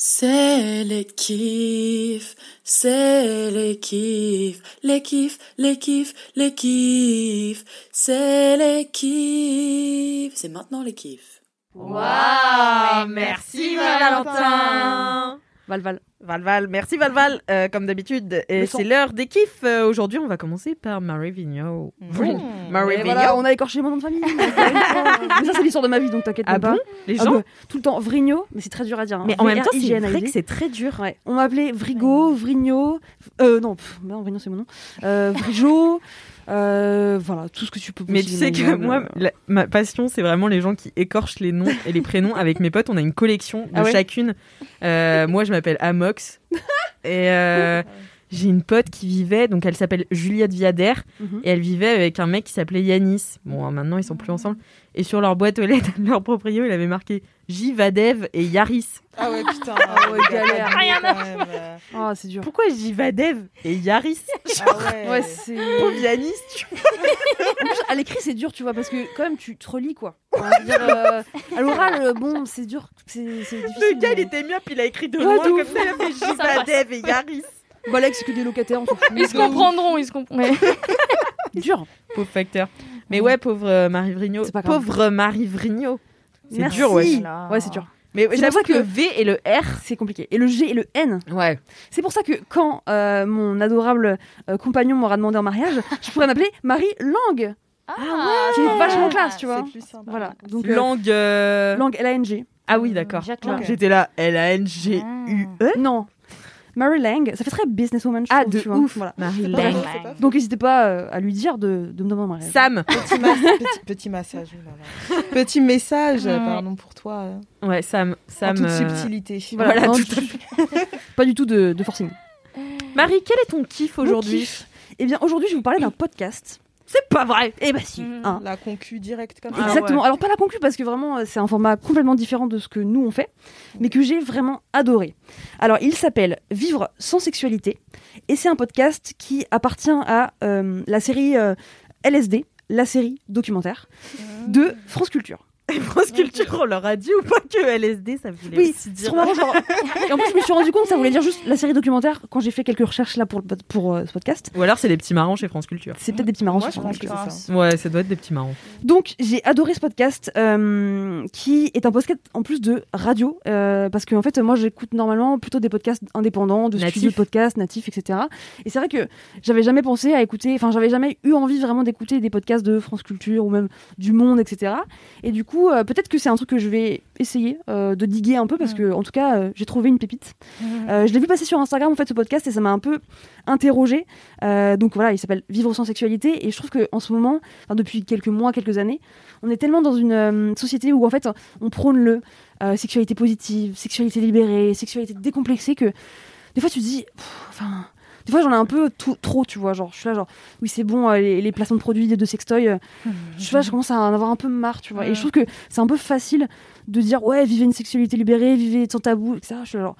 C'est 0.00 0.84
les 0.84 1.04
kiffs, 1.04 2.36
c'est 2.62 3.50
les 3.50 3.80
kiffs, 3.80 4.62
les 4.84 5.02
kiffs, 5.02 5.38
les 5.58 5.76
kiffs, 5.76 6.14
les 6.36 6.54
kiffs, 6.54 7.64
c'est 7.90 8.56
les 8.56 8.88
kiffs, 8.92 10.36
c'est 10.36 10.50
maintenant 10.50 10.84
les 10.84 10.94
kiffs. 10.94 11.42
Waouh, 11.74 13.08
merci 13.08 13.74
Valentin. 13.74 15.40
Val, 15.68 15.80
Val. 15.82 16.00
Val 16.20 16.42
Val, 16.42 16.66
merci 16.66 16.96
Val 16.96 17.12
Val, 17.12 17.40
euh, 17.50 17.68
comme 17.68 17.86
d'habitude. 17.86 18.42
Et 18.48 18.66
c'est 18.66 18.82
l'heure 18.82 19.12
des 19.12 19.26
kiffs. 19.26 19.60
Euh, 19.62 19.86
Aujourd'hui, 19.88 20.18
on 20.18 20.26
va 20.26 20.36
commencer 20.36 20.74
par 20.74 21.00
Marie 21.00 21.30
Vigneault. 21.30 21.94
Mmh. 22.00 22.40
Marie 22.70 22.96
Vigneault. 22.96 23.04
voilà, 23.12 23.36
on 23.36 23.44
a 23.44 23.52
écorché 23.52 23.80
mon 23.82 23.90
nom 23.90 23.96
de 23.98 24.02
famille. 24.02 24.20
mais 24.26 25.46
ça, 25.46 25.52
c'est 25.54 25.62
l'histoire 25.62 25.82
de 25.84 25.88
ma 25.88 25.98
vie, 26.00 26.10
donc 26.10 26.24
t'inquiète 26.24 26.46
Ah 26.48 26.58
pas. 26.58 26.72
bon? 26.72 26.78
Les 27.06 27.20
Ah 27.20 27.24
gens 27.24 27.32
bah, 27.34 27.42
tout 27.68 27.76
le 27.76 27.82
temps, 27.82 28.00
Vrigno, 28.00 28.46
mais 28.54 28.60
c'est 28.60 28.68
très 28.70 28.84
dur 28.84 28.98
à 28.98 29.06
dire. 29.06 29.20
hein. 29.20 29.24
Mais 29.28 29.36
en 29.38 29.44
même 29.44 29.58
temps, 29.58 29.70
c'est 29.72 29.78
V-R-I-G-N-A-I-D. 29.78 30.12
vrai 30.18 30.22
que 30.26 30.30
c'est 30.32 30.42
très 30.42 30.68
dur. 30.68 30.98
Ouais. 31.00 31.16
On 31.26 31.34
m'appelait 31.34 31.70
Vrigo, 31.70 32.32
Vrigno. 32.34 32.98
Euh, 33.40 33.60
non, 33.60 33.76
pff, 33.76 34.00
non, 34.02 34.22
Vrigno, 34.22 34.38
c'est 34.40 34.50
mon 34.50 34.56
nom. 34.56 34.66
Euh, 35.04 35.32
Vrijo. 35.36 36.00
Euh, 36.48 37.18
voilà, 37.20 37.48
tout 37.48 37.64
ce 37.64 37.70
que 37.70 37.78
tu 37.78 37.92
peux 37.92 38.04
Mais 38.08 38.22
tu 38.22 38.30
sais 38.30 38.52
que 38.52 38.74
moi, 38.74 39.04
la- 39.16 39.32
ma 39.48 39.66
passion, 39.66 40.08
c'est 40.08 40.22
vraiment 40.22 40.48
les 40.48 40.60
gens 40.60 40.74
qui 40.74 40.92
écorchent 40.96 41.40
les 41.40 41.52
noms 41.52 41.66
et 41.86 41.92
les 41.92 42.00
prénoms. 42.00 42.34
Avec 42.34 42.60
mes 42.60 42.70
potes, 42.70 42.88
on 42.90 42.96
a 42.96 43.00
une 43.00 43.12
collection 43.12 43.64
de 43.66 43.70
Ah 43.74 43.82
ouais 43.82 43.92
chacune. 43.92 44.34
Euh, 44.82 45.26
moi, 45.28 45.44
je 45.44 45.50
m'appelle 45.52 45.76
Amox. 45.80 46.40
et 47.04 47.30
euh, 47.30 47.82
j'ai 48.30 48.48
une 48.48 48.62
pote 48.62 48.90
qui 48.90 49.06
vivait, 49.06 49.48
donc 49.48 49.64
elle 49.66 49.76
s'appelle 49.76 50.04
Juliette 50.10 50.52
Viader. 50.52 50.94
Mhm. 51.20 51.40
Et 51.44 51.50
elle 51.50 51.60
vivait 51.60 51.88
avec 51.88 52.18
un 52.20 52.26
mec 52.26 52.44
qui 52.44 52.52
s'appelait 52.52 52.82
Yanis. 52.82 53.36
Bon, 53.44 53.64
hein, 53.64 53.70
maintenant, 53.70 53.98
ils 53.98 54.04
sont 54.04 54.16
plus 54.16 54.30
ensemble. 54.30 54.58
Et 54.94 55.02
sur 55.02 55.20
leur 55.20 55.36
boîte 55.36 55.58
aux 55.58 55.66
lettres, 55.66 55.90
leur 55.98 56.22
proprio, 56.22 56.64
il 56.64 56.72
avait 56.72 56.86
marqué 56.86 57.22
J, 57.48 57.72
Vadev 57.72 58.28
et 58.32 58.44
Yaris. 58.44 58.86
Ah 59.16 59.30
ouais, 59.30 59.42
putain. 59.44 59.74
Ah 59.78 60.10
ouais, 60.10 60.18
galère. 60.30 60.68
Rien 60.76 60.96
quand 61.00 61.14
même. 61.14 61.44
euh. 61.48 61.76
Ah, 61.94 62.12
c'est 62.14 62.28
dur. 62.28 62.42
Pourquoi 62.42 62.64
J, 62.68 62.92
Vadev 62.92 63.38
et 63.64 63.74
Yaris 63.74 64.18
Ah 64.66 64.76
ouais. 64.76 65.10
Ouais, 65.10 65.22
c'est. 65.22 65.54
Yanis, 66.02 66.32
tu 66.54 66.66
à 67.88 67.94
l'écrit, 67.94 68.18
c'est 68.20 68.34
dur, 68.34 68.52
tu 68.52 68.62
vois, 68.62 68.74
parce 68.74 68.88
que 68.88 68.96
quand 69.16 69.22
même, 69.24 69.36
tu 69.36 69.56
te 69.56 69.70
relis, 69.70 69.94
quoi. 69.94 70.18
Dire, 70.64 70.76
euh, 70.80 71.22
à 71.56 71.60
l'oral, 71.60 72.02
euh, 72.02 72.12
bon, 72.12 72.44
c'est 72.44 72.66
dur. 72.66 72.88
C'est 73.06 73.24
c'est 73.44 73.56
difficile. 73.56 73.82
Le 73.94 74.00
gars, 74.00 74.12
il 74.12 74.20
était 74.20 74.42
mieux, 74.42 74.56
puis 74.64 74.74
il 74.74 74.80
a 74.80 74.84
écrit 74.84 75.08
de 75.08 75.18
Ouais, 75.18 75.24
loin 75.24 75.38
comme 75.44 75.64
ça. 75.64 75.80
Il 75.82 75.88
a 75.88 75.94
fait 75.94 76.12
J. 76.12 76.36
Vadev 76.36 76.92
et 76.92 77.00
Yaris. 77.00 77.42
Bah, 77.92 78.00
là, 78.00 78.08
c'est 78.12 78.24
que 78.24 78.32
des 78.32 78.44
locataires. 78.44 78.80
Ils 79.16 79.28
se 79.28 79.36
comprendront, 79.36 79.96
ils 79.96 80.04
se 80.06 80.12
comprendront. 80.12 80.54
Dur. 81.54 81.86
Pauvre 82.14 82.28
facteur. 82.28 82.68
Mais 83.10 83.20
ouais, 83.20 83.36
pauvre 83.38 83.66
euh, 83.68 83.88
Marie 83.88 84.12
Vrigno. 84.12 84.44
C'est 84.44 84.52
pas 84.52 84.62
grave. 84.62 84.84
Pauvre 84.84 85.08
Marie 85.08 85.46
Vrigno. 85.46 85.98
C'est 86.50 86.68
dur, 86.68 86.92
ouais. 86.92 87.22
Ouais, 87.50 87.60
c'est 87.60 87.72
dur. 87.72 87.86
Mais 88.14 88.26
C'est 88.30 88.38
j'avoue 88.38 88.58
que 88.62 88.68
que- 88.68 88.72
le 88.78 88.80
V 88.80 89.06
et 89.18 89.24
le 89.24 89.34
R. 89.46 89.64
C'est 89.82 89.96
compliqué. 89.96 90.28
Et 90.30 90.38
le 90.38 90.46
G 90.46 90.70
et 90.70 90.74
le 90.74 90.86
N. 90.94 91.20
Ouais. 91.30 91.58
C'est 91.90 92.00
pour 92.02 92.12
ça 92.12 92.22
que 92.22 92.32
quand 92.48 92.82
euh, 92.88 93.26
mon 93.26 93.60
adorable 93.60 94.18
euh, 94.48 94.56
compagnon 94.56 94.96
m'aura 94.96 95.16
demandé 95.16 95.36
en 95.38 95.42
mariage, 95.42 95.74
je 96.02 96.10
pourrais 96.10 96.26
m'appeler 96.26 96.50
Marie 96.62 96.86
Langue. 97.00 97.54
Ah, 97.86 97.94
Qui 98.54 98.60
est 98.60 98.78
vachement 98.78 99.08
classe, 99.08 99.36
tu 99.38 99.46
vois. 99.46 99.62
C'est 99.64 99.70
plus 99.72 99.86
sympa. 99.86 100.10
Voilà. 100.10 100.32
Donc, 100.48 100.66
euh, 100.66 100.74
Langue. 100.74 101.08
euh, 101.08 101.76
langue 101.76 101.96
L-A-N-G. 101.98 102.44
Ah 102.66 102.78
oui, 102.78 102.92
d'accord. 102.92 103.22
J'étais 103.62 103.88
là. 103.88 104.10
L-A-N-G-U-E. 104.18 105.78
Non. 105.78 106.06
Marie 106.78 107.00
Lang. 107.00 107.30
Ça 107.34 107.44
fait 107.44 107.50
très 107.50 107.66
businesswoman, 107.66 108.24
je 108.24 108.32
Ah, 108.32 108.42
trouve, 108.42 108.54
de 108.54 108.60
tu 108.60 108.68
vois. 108.68 108.78
ouf. 108.78 108.96
Voilà. 108.96 109.12
Marie 109.18 109.42
C'est 109.42 109.48
Lang. 109.48 109.74
Donc, 110.20 110.34
n'hésitez 110.34 110.56
pas 110.56 110.86
euh, 110.86 111.08
à 111.10 111.20
lui 111.20 111.32
dire 111.32 111.58
de, 111.58 111.90
de 111.92 112.04
me 112.04 112.08
demander 112.08 112.28
mariage. 112.28 112.50
Sam. 112.52 112.84
Petit, 112.86 113.18
ma- 113.20 113.34
petit, 113.34 113.80
petit 113.86 114.08
massage. 114.10 114.48
là 114.52 115.16
là. 115.16 115.22
Petit 115.32 115.60
message, 115.60 116.24
pardon 116.24 116.74
pour 116.76 116.94
toi. 116.94 117.24
euh, 117.62 117.66
Ouais, 117.68 117.82
Sam. 117.82 118.16
Sam. 118.28 118.50
en 118.50 118.54
toute 118.54 118.64
euh, 118.66 118.78
subtilité. 118.78 119.44
Voilà, 119.54 119.86
non, 119.86 119.92
tout 119.94 120.04
tout- 120.04 120.66
pas 121.16 121.24
du 121.24 121.34
tout 121.34 121.46
de, 121.46 121.72
de 121.72 121.82
forcing. 121.84 122.08
Marie, 122.94 123.22
quel 123.24 123.36
est 123.42 123.50
ton 123.50 123.62
kiff 123.64 123.98
aujourd'hui? 123.98 124.48
Eh 124.98 125.06
bien, 125.06 125.18
aujourd'hui, 125.20 125.48
je 125.48 125.52
vais 125.54 125.58
vous 125.58 125.62
parler 125.62 125.80
d'un 125.80 125.90
podcast 125.90 126.60
C'est 126.90 127.06
pas 127.10 127.26
vrai. 127.26 127.52
Eh 127.60 127.72
bah 127.74 127.80
si. 127.84 128.02
Mhm. 128.02 128.22
hein. 128.24 128.40
La 128.42 128.56
concu 128.56 128.98
directe 128.98 129.40
comme 129.40 129.52
Ah 129.54 129.60
ça. 129.64 129.68
Exactement. 129.68 130.00
ouais. 130.00 130.06
Alors 130.06 130.18
pas 130.18 130.28
la 130.28 130.36
conclue 130.36 130.58
parce 130.58 130.74
que 130.74 130.82
vraiment 130.82 131.18
euh, 131.18 131.24
c'est 131.26 131.38
un 131.38 131.46
format 131.46 131.76
complètement 131.76 132.14
différent 132.14 132.46
de 132.46 132.58
ce 132.58 132.66
que 132.68 132.80
nous 132.80 133.04
on 133.04 133.10
fait, 133.10 133.28
mais 133.78 133.90
que 133.90 134.00
j'ai 134.00 134.18
vraiment 134.20 134.62
adoré. 134.72 135.14
Alors 135.58 135.76
il 135.82 135.94
s'appelle 135.94 136.38
Vivre 136.50 136.88
sans 136.98 137.18
sexualité 137.18 137.78
et 138.28 138.36
c'est 138.36 138.48
un 138.48 138.56
podcast 138.56 139.12
qui 139.18 139.44
appartient 139.50 139.90
à 139.90 140.32
euh, 140.42 140.82
la 140.86 141.00
série 141.00 141.36
euh, 141.36 141.54
LSD, 142.04 142.46
la 142.70 142.86
série 142.86 143.20
documentaire 143.28 143.86
de 144.46 144.74
France 144.86 145.10
Culture. 145.10 145.44
Et 145.74 145.80
France 145.80 146.12
Culture, 146.12 146.58
on 146.60 146.64
leur 146.64 146.84
a 146.86 146.96
dit 146.96 147.10
ou 147.18 147.22
pas 147.22 147.40
que 147.40 147.62
LSD, 147.66 148.18
ça 148.22 148.30
voulait 148.30 148.56
Oui, 148.56 148.64
aussi 148.70 148.74
c'est 148.84 148.92
dire. 148.92 149.06
trop 149.08 149.16
marrant. 149.16 149.34
genre- 149.34 149.54
Et 150.08 150.12
en 150.12 150.16
plus 150.16 150.30
je 150.32 150.36
me 150.36 150.40
suis 150.40 150.52
rendu 150.52 150.72
compte 150.72 150.84
que 150.84 150.88
ça 150.88 150.96
voulait 150.96 151.10
dire 151.10 151.20
juste 151.22 151.40
la 151.46 151.56
série 151.56 151.72
documentaire 151.74 152.22
quand 152.30 152.40
j'ai 152.40 152.50
fait 152.50 152.64
quelques 152.64 152.86
recherches 152.86 153.16
là 153.16 153.26
pour, 153.26 153.40
le- 153.40 153.56
pour 153.68 153.94
euh, 153.94 154.04
ce 154.06 154.12
podcast. 154.12 154.50
Ou 154.56 154.62
alors 154.62 154.78
c'est 154.78 154.88
des 154.88 154.96
petits 154.96 155.12
marrons 155.14 155.36
chez 155.36 155.46
France 155.48 155.66
Culture. 155.66 155.94
C'est 155.98 156.12
peut-être 156.12 156.26
des 156.26 156.32
petits 156.32 156.44
marrons. 156.44 156.58
Moi, 156.58 156.68
pense 156.68 156.74
France 156.82 156.98
Culture. 156.98 157.18
ça. 157.30 157.54
Ouais, 157.54 157.76
ça 157.76 157.88
doit 157.90 158.00
être 158.00 158.08
des 158.08 158.16
petits 158.16 158.32
marrons. 158.32 158.54
Donc 158.82 159.14
j'ai 159.20 159.44
adoré 159.44 159.74
ce 159.74 159.80
podcast 159.80 160.32
euh, 160.36 161.26
qui 161.32 161.70
est 161.74 161.84
un 161.86 161.92
podcast 161.92 162.20
en 162.34 162.42
plus 162.42 162.60
de 162.60 162.82
radio 162.94 163.38
euh, 163.46 163.88
parce 163.90 164.04
que 164.06 164.14
en 164.14 164.22
fait 164.22 164.38
moi 164.38 164.54
j'écoute 164.56 164.94
normalement 164.94 165.38
plutôt 165.38 165.60
des 165.60 165.68
podcasts 165.68 166.02
indépendants, 166.14 166.68
de 166.70 166.78
studios 166.78 167.10
de 167.10 167.14
podcasts 167.14 167.56
natifs, 167.56 167.88
etc. 167.88 168.20
Et 168.64 168.70
c'est 168.70 168.78
vrai 168.78 168.88
que 168.88 169.06
j'avais 169.42 169.62
jamais 169.62 169.82
pensé 169.82 170.14
à 170.14 170.22
écouter, 170.22 170.54
enfin 170.54 170.70
j'avais 170.70 170.88
jamais 170.88 171.18
eu 171.24 171.32
envie 171.34 171.60
vraiment 171.60 171.82
d'écouter 171.82 172.20
des 172.20 172.30
podcasts 172.30 172.64
de 172.64 172.80
France 172.80 173.02
Culture 173.02 173.44
ou 173.44 173.50
même 173.50 173.68
du 173.98 174.12
Monde, 174.12 174.40
etc. 174.40 174.72
Et 175.22 175.30
du 175.32 175.44
coup 175.44 175.57
euh, 175.66 175.84
peut-être 175.84 176.08
que 176.08 176.18
c'est 176.18 176.28
un 176.28 176.36
truc 176.36 176.48
que 176.48 176.58
je 176.58 176.68
vais 176.68 177.02
essayer 177.18 177.58
euh, 177.68 177.94
de 177.94 178.06
diguer 178.06 178.36
un 178.36 178.46
peu 178.46 178.56
parce 178.56 178.74
que 178.74 178.92
en 178.92 179.02
tout 179.02 179.10
cas 179.10 179.36
euh, 179.36 179.50
j'ai 179.54 179.66
trouvé 179.66 179.88
une 179.88 179.98
pépite. 179.98 180.34
Euh, 180.88 181.06
je 181.06 181.12
l'ai 181.12 181.20
vu 181.20 181.26
passer 181.26 181.44
sur 181.44 181.58
Instagram 181.58 181.92
en 181.92 181.96
fait 181.96 182.08
ce 182.08 182.14
podcast 182.14 182.46
et 182.46 182.52
ça 182.52 182.60
m'a 182.60 182.70
un 182.70 182.78
peu 182.78 183.00
interrogé. 183.46 184.06
donc 184.42 184.94
voilà, 184.94 185.12
il 185.12 185.18
s'appelle 185.18 185.42
Vivre 185.48 185.72
sans 185.74 185.84
sexualité 185.84 186.46
et 186.46 186.50
je 186.50 186.56
trouve 186.56 186.70
que 186.70 186.88
en 186.92 187.00
ce 187.00 187.12
moment, 187.12 187.40
enfin, 187.64 187.74
depuis 187.74 188.04
quelques 188.04 188.28
mois, 188.28 188.52
quelques 188.52 188.78
années, 188.78 189.00
on 189.42 189.50
est 189.50 189.56
tellement 189.56 189.82
dans 189.82 189.94
une 189.94 190.54
société 190.56 190.92
où 190.92 191.04
en 191.04 191.10
fait 191.10 191.28
on 191.60 191.70
prône 191.70 191.98
le 191.98 192.20
sexualité 192.76 193.14
positive, 193.14 193.76
sexualité 193.76 194.20
libérée, 194.20 194.74
sexualité 194.74 195.14
décomplexée 195.14 195.74
que 195.74 195.92
des 196.54 196.60
fois 196.60 196.70
tu 196.70 196.78
te 196.78 196.84
dis, 196.84 197.04
enfin. 197.50 197.86
Des 198.28 198.32
fois, 198.32 198.42
j'en 198.42 198.52
ai 198.52 198.56
un 198.56 198.66
peu 198.66 198.90
tout- 198.90 199.16
trop, 199.20 199.44
tu 199.44 199.58
vois. 199.58 199.72
Genre, 199.72 199.90
je 199.92 199.98
suis 199.98 200.06
là, 200.08 200.14
genre, 200.14 200.26
oui, 200.62 200.68
c'est 200.68 200.84
bon, 200.84 201.08
euh, 201.08 201.18
les, 201.18 201.40
les 201.40 201.50
placements 201.52 201.76
de 201.78 201.80
produits 201.82 202.06
de 202.06 202.24
sextoy. 202.24 202.68
euh, 202.68 202.76
je 203.38 203.44
sais 203.44 203.50
pas, 203.52 203.62
je 203.62 203.70
commence 203.70 203.90
à 203.90 203.98
en 203.98 204.12
avoir 204.14 204.30
un 204.30 204.36
peu 204.36 204.48
marre, 204.48 204.80
tu 204.82 204.92
vois. 204.94 205.06
Et 205.06 205.14
je 205.14 205.20
trouve 205.20 205.30
que 205.30 205.46
c'est 205.70 205.80
un 205.80 205.86
peu 205.86 205.96
facile 205.96 206.46
de 206.86 207.00
dire, 207.00 207.24
ouais, 207.24 207.44
vivez 207.46 207.64
une 207.64 207.72
sexualité 207.72 208.16
libérée, 208.18 208.54
vivez 208.54 208.86
sans 208.90 208.98
tabou, 209.00 209.34
etc. 209.34 209.56
Je 209.64 209.68
suis 209.70 209.78
là, 209.78 209.84
genre, 209.84 209.96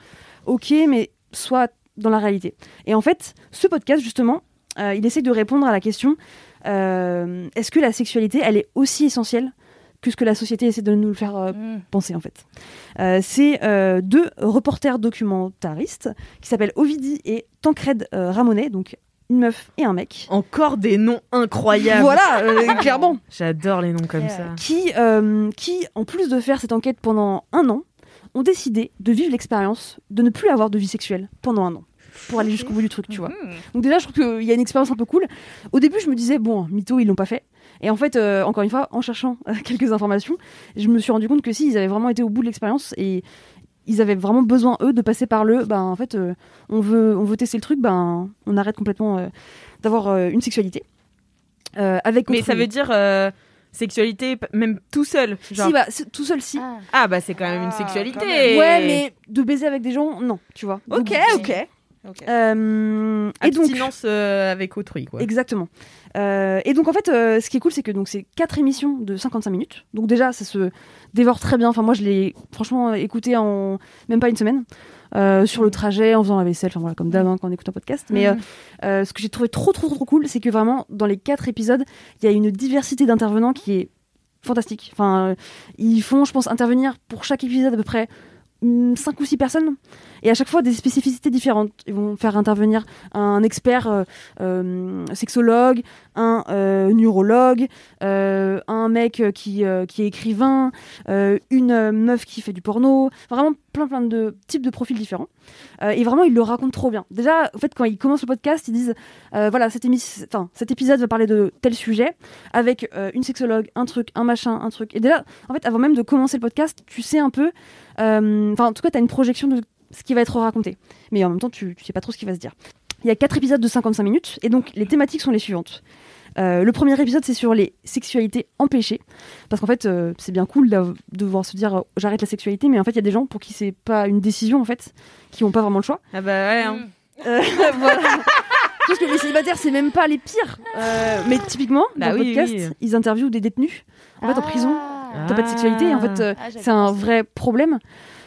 ok, 0.47 0.73
mais 0.89 1.11
soit 1.33 1.71
dans 1.97 2.11
la 2.11 2.19
réalité. 2.19 2.55
Et 2.87 2.95
en 2.95 3.01
fait, 3.01 3.35
ce 3.51 3.67
podcast, 3.67 4.03
justement, 4.03 4.43
euh, 4.79 4.95
il 4.95 5.05
essaie 5.07 5.23
de 5.23 5.31
répondre 5.31 5.67
à 5.67 5.73
la 5.73 5.81
question 5.81 6.17
euh, 6.67 7.49
est-ce 7.57 7.71
que 7.71 7.81
la 7.81 7.93
sexualité, 7.93 8.41
elle 8.43 8.57
est 8.57 8.67
aussi 8.75 9.05
essentielle 9.07 9.53
que 10.01 10.11
ce 10.11 10.17
que 10.17 10.25
la 10.25 10.35
société 10.35 10.67
essaie 10.67 10.83
de 10.83 10.95
nous 10.95 11.09
le 11.09 11.15
faire 11.15 11.37
euh, 11.37 11.53
penser, 11.91 12.15
en 12.15 12.21
fait 12.21 12.45
Euh, 13.01 13.19
C'est 13.23 13.63
euh, 13.65 14.01
deux 14.03 14.31
reporters 14.39 14.99
documentaristes 14.99 16.11
qui 16.41 16.49
s'appellent 16.49 16.73
Ovidi 16.77 17.21
et 17.25 17.47
Tancred 17.63 18.07
euh, 18.15 18.31
Ramonet, 18.31 18.71
donc 18.71 18.97
une 19.31 19.41
meuf 19.41 19.71
et 19.77 19.85
un 19.85 19.93
mec. 19.93 20.27
Encore 20.31 20.77
des 20.79 20.97
noms 20.99 21.21
incroyables. 21.33 22.01
Voilà, 22.03 22.43
euh, 22.43 22.75
clairement. 22.81 23.19
J'adore 23.31 23.83
les 23.83 23.93
noms 23.93 24.07
comme 24.09 24.29
ça. 24.29 24.45
Qui, 24.57 24.93
euh, 24.97 25.51
qui, 25.57 25.87
en 25.95 26.05
plus 26.05 26.29
de 26.31 26.41
faire 26.41 26.61
cette 26.61 26.73
enquête 26.73 26.99
pendant 27.03 27.45
un 27.53 27.69
an, 27.69 27.83
ont 28.35 28.43
décidé 28.43 28.93
de 29.01 29.13
vivre 29.13 29.31
l'expérience 29.33 29.99
de 30.11 30.23
ne 30.23 30.31
plus 30.31 30.49
avoir 30.49 30.71
de 30.71 30.79
vie 30.79 30.87
sexuelle 30.89 31.29
pendant 31.43 31.65
un 31.65 31.75
an. 31.75 31.85
Pour 32.29 32.41
aller 32.41 32.51
jusqu'au 32.51 32.73
bout 32.73 32.81
du 32.81 32.89
truc, 32.89 33.09
tu 33.09 33.19
vois. 33.19 33.31
Donc 33.75 33.83
déjà, 33.83 33.99
je 33.99 34.09
trouve 34.09 34.15
qu'il 34.15 34.47
y 34.47 34.51
a 34.51 34.55
une 34.55 34.61
expérience 34.61 34.91
un 34.91 34.97
peu 34.97 35.05
cool. 35.05 35.27
Au 35.73 35.81
début, 35.81 35.99
je 36.01 36.09
me 36.11 36.15
disais, 36.15 36.39
bon, 36.39 36.67
mytho, 36.71 36.99
ils 36.99 37.07
l'ont 37.07 37.15
pas 37.15 37.27
fait. 37.27 37.45
Et 37.81 37.91
en 37.91 37.97
fait, 37.97 38.17
euh, 38.17 38.43
encore 38.43 38.65
une 38.65 38.71
fois, 38.71 38.89
en 38.91 39.01
cherchant 39.01 39.37
euh, 39.49 39.55
quelques 39.65 39.93
informations, 39.93 40.37
je 40.77 40.89
me 40.89 40.99
suis 40.99 41.13
rendu 41.13 41.29
compte 41.29 41.43
que 41.43 41.53
si, 41.53 41.69
ils 41.69 41.79
avaient 41.79 41.87
vraiment 41.87 42.09
été 42.09 42.23
au 42.23 42.29
bout 42.29 42.41
de 42.41 42.47
l'expérience 42.47 42.95
et 42.97 43.23
ils 43.89 44.03
avaient 44.03 44.15
vraiment 44.15 44.43
besoin, 44.43 44.77
eux, 44.83 44.93
de 44.93 45.03
passer 45.03 45.27
par 45.27 45.45
le, 45.45 45.65
ben, 45.65 45.81
en 45.81 45.97
fait, 45.97 46.15
euh, 46.15 46.35
on, 46.69 46.81
veut, 46.81 47.17
on 47.17 47.25
veut 47.25 47.37
tester 47.37 47.57
le 47.57 47.63
truc, 47.63 47.81
ben, 47.81 48.29
on 48.47 48.57
arrête 48.57 48.77
complètement 48.77 49.19
euh, 49.19 49.29
d'avoir 49.83 50.09
euh, 50.09 50.29
une 50.29 50.43
sexualité. 50.43 50.85
Euh, 51.79 51.99
avec 52.05 52.29
Mais 52.29 52.43
ça 52.43 52.55
veut 52.55 52.67
dire 52.67 52.89
euh, 52.91 53.31
sexualité, 53.73 54.37
même 54.53 54.81
tout 54.91 55.05
seul. 55.05 55.39
Genre. 55.51 55.67
Si, 55.67 55.73
bah, 55.73 55.87
tout 56.13 56.25
seul, 56.25 56.43
si. 56.43 56.61
Ah, 56.93 57.09
bah 57.09 57.21
c'est 57.21 57.35
quand 57.35 57.49
même 57.49 57.63
une 57.63 57.73
sexualité. 57.73 58.59
Ouais, 58.59 58.87
mais 58.87 59.13
de 59.29 59.43
baiser 59.43 59.67
avec 59.67 59.83
des 59.83 59.93
gens, 59.93 60.21
non, 60.21 60.39
tu 60.55 60.67
vois. 60.67 60.81
Ok, 60.91 61.13
Donc, 61.33 61.53
ok. 62.09 62.29
Euh, 62.29 63.31
et 63.45 63.51
donc, 63.51 63.71
euh, 64.05 64.53
avec 64.53 64.77
autrui, 64.77 65.05
quoi. 65.07 65.21
Exactement. 65.21 65.69
Euh, 66.17 66.61
et 66.65 66.75
donc 66.75 66.89
en 66.89 66.93
fait, 66.93 67.09
euh, 67.09 67.41
ce 67.41 67.51
qui 67.51 67.57
est 67.57 67.61
cool, 67.61 67.73
c'est 67.73 67.83
que 67.83 67.91
donc 67.91 68.09
c'est 68.09 68.27
quatre 68.37 68.59
émissions 68.59 68.99
de 68.99 69.17
55 69.17 69.51
minutes. 69.51 69.85
Donc 69.95 70.07
déjà, 70.07 70.33
ça 70.33 70.45
se 70.45 70.71
dévore 71.15 71.39
très 71.41 71.59
bien. 71.59 71.69
Enfin 71.69 71.83
moi, 71.83 71.95
je 71.95 72.03
l'ai 72.03 72.35
franchement 72.53 72.95
écouté 72.95 73.37
en 73.37 73.79
même 74.09 74.21
pas 74.21 74.29
une 74.29 74.37
semaine. 74.37 74.65
sur 75.47 75.63
le 75.63 75.71
trajet, 75.71 76.15
en 76.15 76.23
faisant 76.23 76.39
la 76.39 76.45
vaisselle, 76.45 76.71
enfin 76.71 76.81
voilà, 76.81 76.95
comme 76.95 77.11
d'hab 77.11 77.27
hein, 77.27 77.37
quand 77.41 77.49
on 77.49 77.53
écoute 77.53 77.69
un 77.69 77.73
podcast. 77.73 78.07
Mais 78.11 78.27
ce 78.83 79.13
que 79.13 79.21
j'ai 79.21 79.29
trouvé 79.29 79.49
trop, 79.49 79.73
trop, 79.73 79.89
trop 79.89 80.05
cool, 80.05 80.29
c'est 80.29 80.41
que 80.41 80.51
vraiment, 80.51 80.87
dans 80.91 81.07
les 81.07 81.17
quatre 81.17 81.49
épisodes, 81.49 81.85
il 82.21 82.27
y 82.27 82.29
a 82.29 82.33
une 82.33 82.51
diversité 82.51 83.07
d'intervenants 83.07 83.53
qui 83.53 83.73
est 83.73 83.89
fantastique. 84.43 84.91
Enfin, 84.93 85.35
ils 85.79 86.01
font, 86.01 86.25
je 86.25 86.33
pense, 86.33 86.47
intervenir 86.47 86.97
pour 87.09 87.25
chaque 87.25 87.45
épisode 87.45 87.75
à 87.75 87.77
peu 87.77 87.83
près 87.83 88.09
5 88.63 89.21
ou 89.21 89.25
6 89.25 89.37
personnes 89.37 89.77
et 90.23 90.31
à 90.31 90.35
chaque 90.35 90.49
fois 90.49 90.63
des 90.63 90.73
spécificités 90.73 91.31
différentes. 91.31 91.71
Ils 91.87 91.95
vont 91.95 92.17
faire 92.17 92.37
intervenir 92.37 92.85
un 93.13 93.43
expert 93.43 93.87
euh, 93.87 94.05
euh, 94.41 95.05
sexologue, 95.15 95.83
un 96.17 96.45
euh, 96.49 96.93
neurologue, 96.93 97.67
un 98.01 98.89
mec 98.89 99.23
qui, 99.35 99.65
qui 99.89 100.03
est 100.03 100.07
écrivain, 100.07 100.73
une 101.09 101.91
meuf 101.93 102.25
qui 102.25 102.41
fait 102.41 102.53
du 102.53 102.63
porno, 102.63 103.11
vraiment 103.31 103.53
plein 103.73 103.87
plein 103.87 104.01
de 104.01 104.37
types 104.47 104.63
de 104.63 104.71
profils 104.71 104.97
différents. 104.97 105.29
Et 105.83 106.03
vraiment, 106.03 106.25
ils 106.25 106.35
le 106.35 106.43
racontent 106.43 106.71
trop 106.71 106.91
bien. 106.91 107.05
Déjà, 107.11 107.51
en 107.55 107.59
fait, 107.59 107.73
quand 107.75 107.85
ils 107.85 107.99
commencent 107.99 108.23
le 108.23 108.27
podcast, 108.27 108.67
ils 108.69 108.73
disent 108.73 108.95
voilà, 109.33 109.71
cet, 109.71 109.87
cet 110.53 110.71
épisode 110.71 111.01
va 111.01 111.09
parler 111.09 111.27
de 111.27 111.53
tel 111.61 111.75
sujet 111.75 112.17
avec 112.53 112.91
une 113.15 113.23
sexologue, 113.23 113.69
un 113.75 113.85
truc, 113.85 114.09
un 114.15 114.25
machin, 114.25 114.59
un 114.61 114.71
truc. 114.71 114.95
Et 114.95 115.01
déjà, 115.01 115.25
en 115.49 115.55
fait, 115.55 115.67
avant 115.67 115.79
même 115.79 115.95
de 115.95 116.03
commencer 116.03 116.37
le 116.37 116.43
podcast, 116.43 116.83
tu 116.87 117.03
sais 117.03 117.19
un 117.19 117.31
peu, 117.31 117.53
enfin, 117.99 118.67
en 118.67 118.73
tout 118.73 118.83
cas, 118.83 118.91
tu 118.91 118.97
as 118.97 119.01
une 119.01 119.09
projection 119.09 119.49
de 119.49 119.63
ce 119.91 120.03
qui 120.03 120.15
va 120.15 120.21
être 120.21 120.39
raconté. 120.39 120.77
Mais 121.13 121.25
en 121.25 121.31
même 121.31 121.41
temps, 121.41 121.51
tu, 121.51 121.75
tu 121.75 121.85
sais 121.85 121.93
pas 121.93 122.01
trop 122.01 122.13
ce 122.13 122.19
qui 122.19 122.25
va 122.25 122.35
se 122.35 122.39
dire. 122.39 122.53
Il 123.05 123.09
y 123.09 123.11
a 123.11 123.17
quatre 123.17 123.37
épisodes 123.37 123.61
de 123.61 123.69
55 123.69 124.03
minutes, 124.03 124.39
et 124.43 124.49
donc 124.49 124.71
les 124.75 124.87
thématiques 124.87 125.21
sont 125.21 125.31
les 125.31 125.39
suivantes. 125.39 125.83
Euh, 126.37 126.63
le 126.63 126.73
premier 126.73 127.01
épisode, 127.01 127.25
c'est 127.25 127.35
sur 127.35 127.55
les 127.55 127.73
sexualités 127.85 128.47
empêchées. 128.59 129.01
Parce 129.49 129.61
qu'en 129.61 129.67
fait, 129.67 129.87
euh, 129.87 130.13
c'est 130.19 130.31
bien 130.33 130.47
cool 130.47 130.69
de 130.69 130.95
devoir 131.13 131.45
se 131.45 131.57
dire 131.57 131.75
euh, 131.77 131.81
j'arrête 131.97 132.21
la 132.21 132.27
sexualité, 132.29 132.69
mais 132.69 132.79
en 132.79 132.85
fait, 132.85 132.91
il 132.93 132.97
y 132.97 133.01
a 133.01 133.03
des 133.03 133.11
gens 133.11 133.27
pour 133.27 133.41
qui 133.41 133.53
c'est 133.53 133.73
pas 133.73 134.07
une 134.09 134.21
décision, 134.21 134.61
en 134.61 134.65
fait, 134.65 134.93
qui 135.31 135.43
n'ont 135.45 135.51
pas 135.51 135.63
vraiment 135.63 135.79
le 135.79 135.85
choix. 135.85 136.01
Ah 136.13 136.21
bah 136.21 136.31
ouais. 136.31 136.63
hein. 136.65 136.79
Euh, 137.27 137.41
voilà. 137.79 138.01
Parce 138.87 138.99
que 139.01 139.05
les 139.05 139.19
célibataires, 139.19 139.59
c'est 139.59 139.71
même 139.71 139.91
pas 139.91 140.07
les 140.07 140.19
pires. 140.19 140.59
Euh, 140.77 141.23
mais 141.29 141.39
typiquement, 141.39 141.85
Bah 141.97 142.11
dans 142.11 142.19
le 142.19 142.25
podcast, 142.25 142.53
oui. 142.57 142.69
ils 142.81 142.95
interviewent 142.97 143.31
des 143.31 143.41
détenus. 143.41 143.85
En 144.23 144.29
fait, 144.33 144.39
en 144.39 144.43
prison, 144.43 144.75
t'as 145.27 145.35
pas 145.35 145.43
de 145.43 145.49
sexualité. 145.49 145.87
Et 145.91 145.95
en 145.95 146.01
fait, 146.01 146.21
euh, 146.21 146.35
Ah, 146.39 146.49
c'est 146.51 146.71
un 146.71 146.93
vrai 146.93 147.25
problème. 147.25 147.79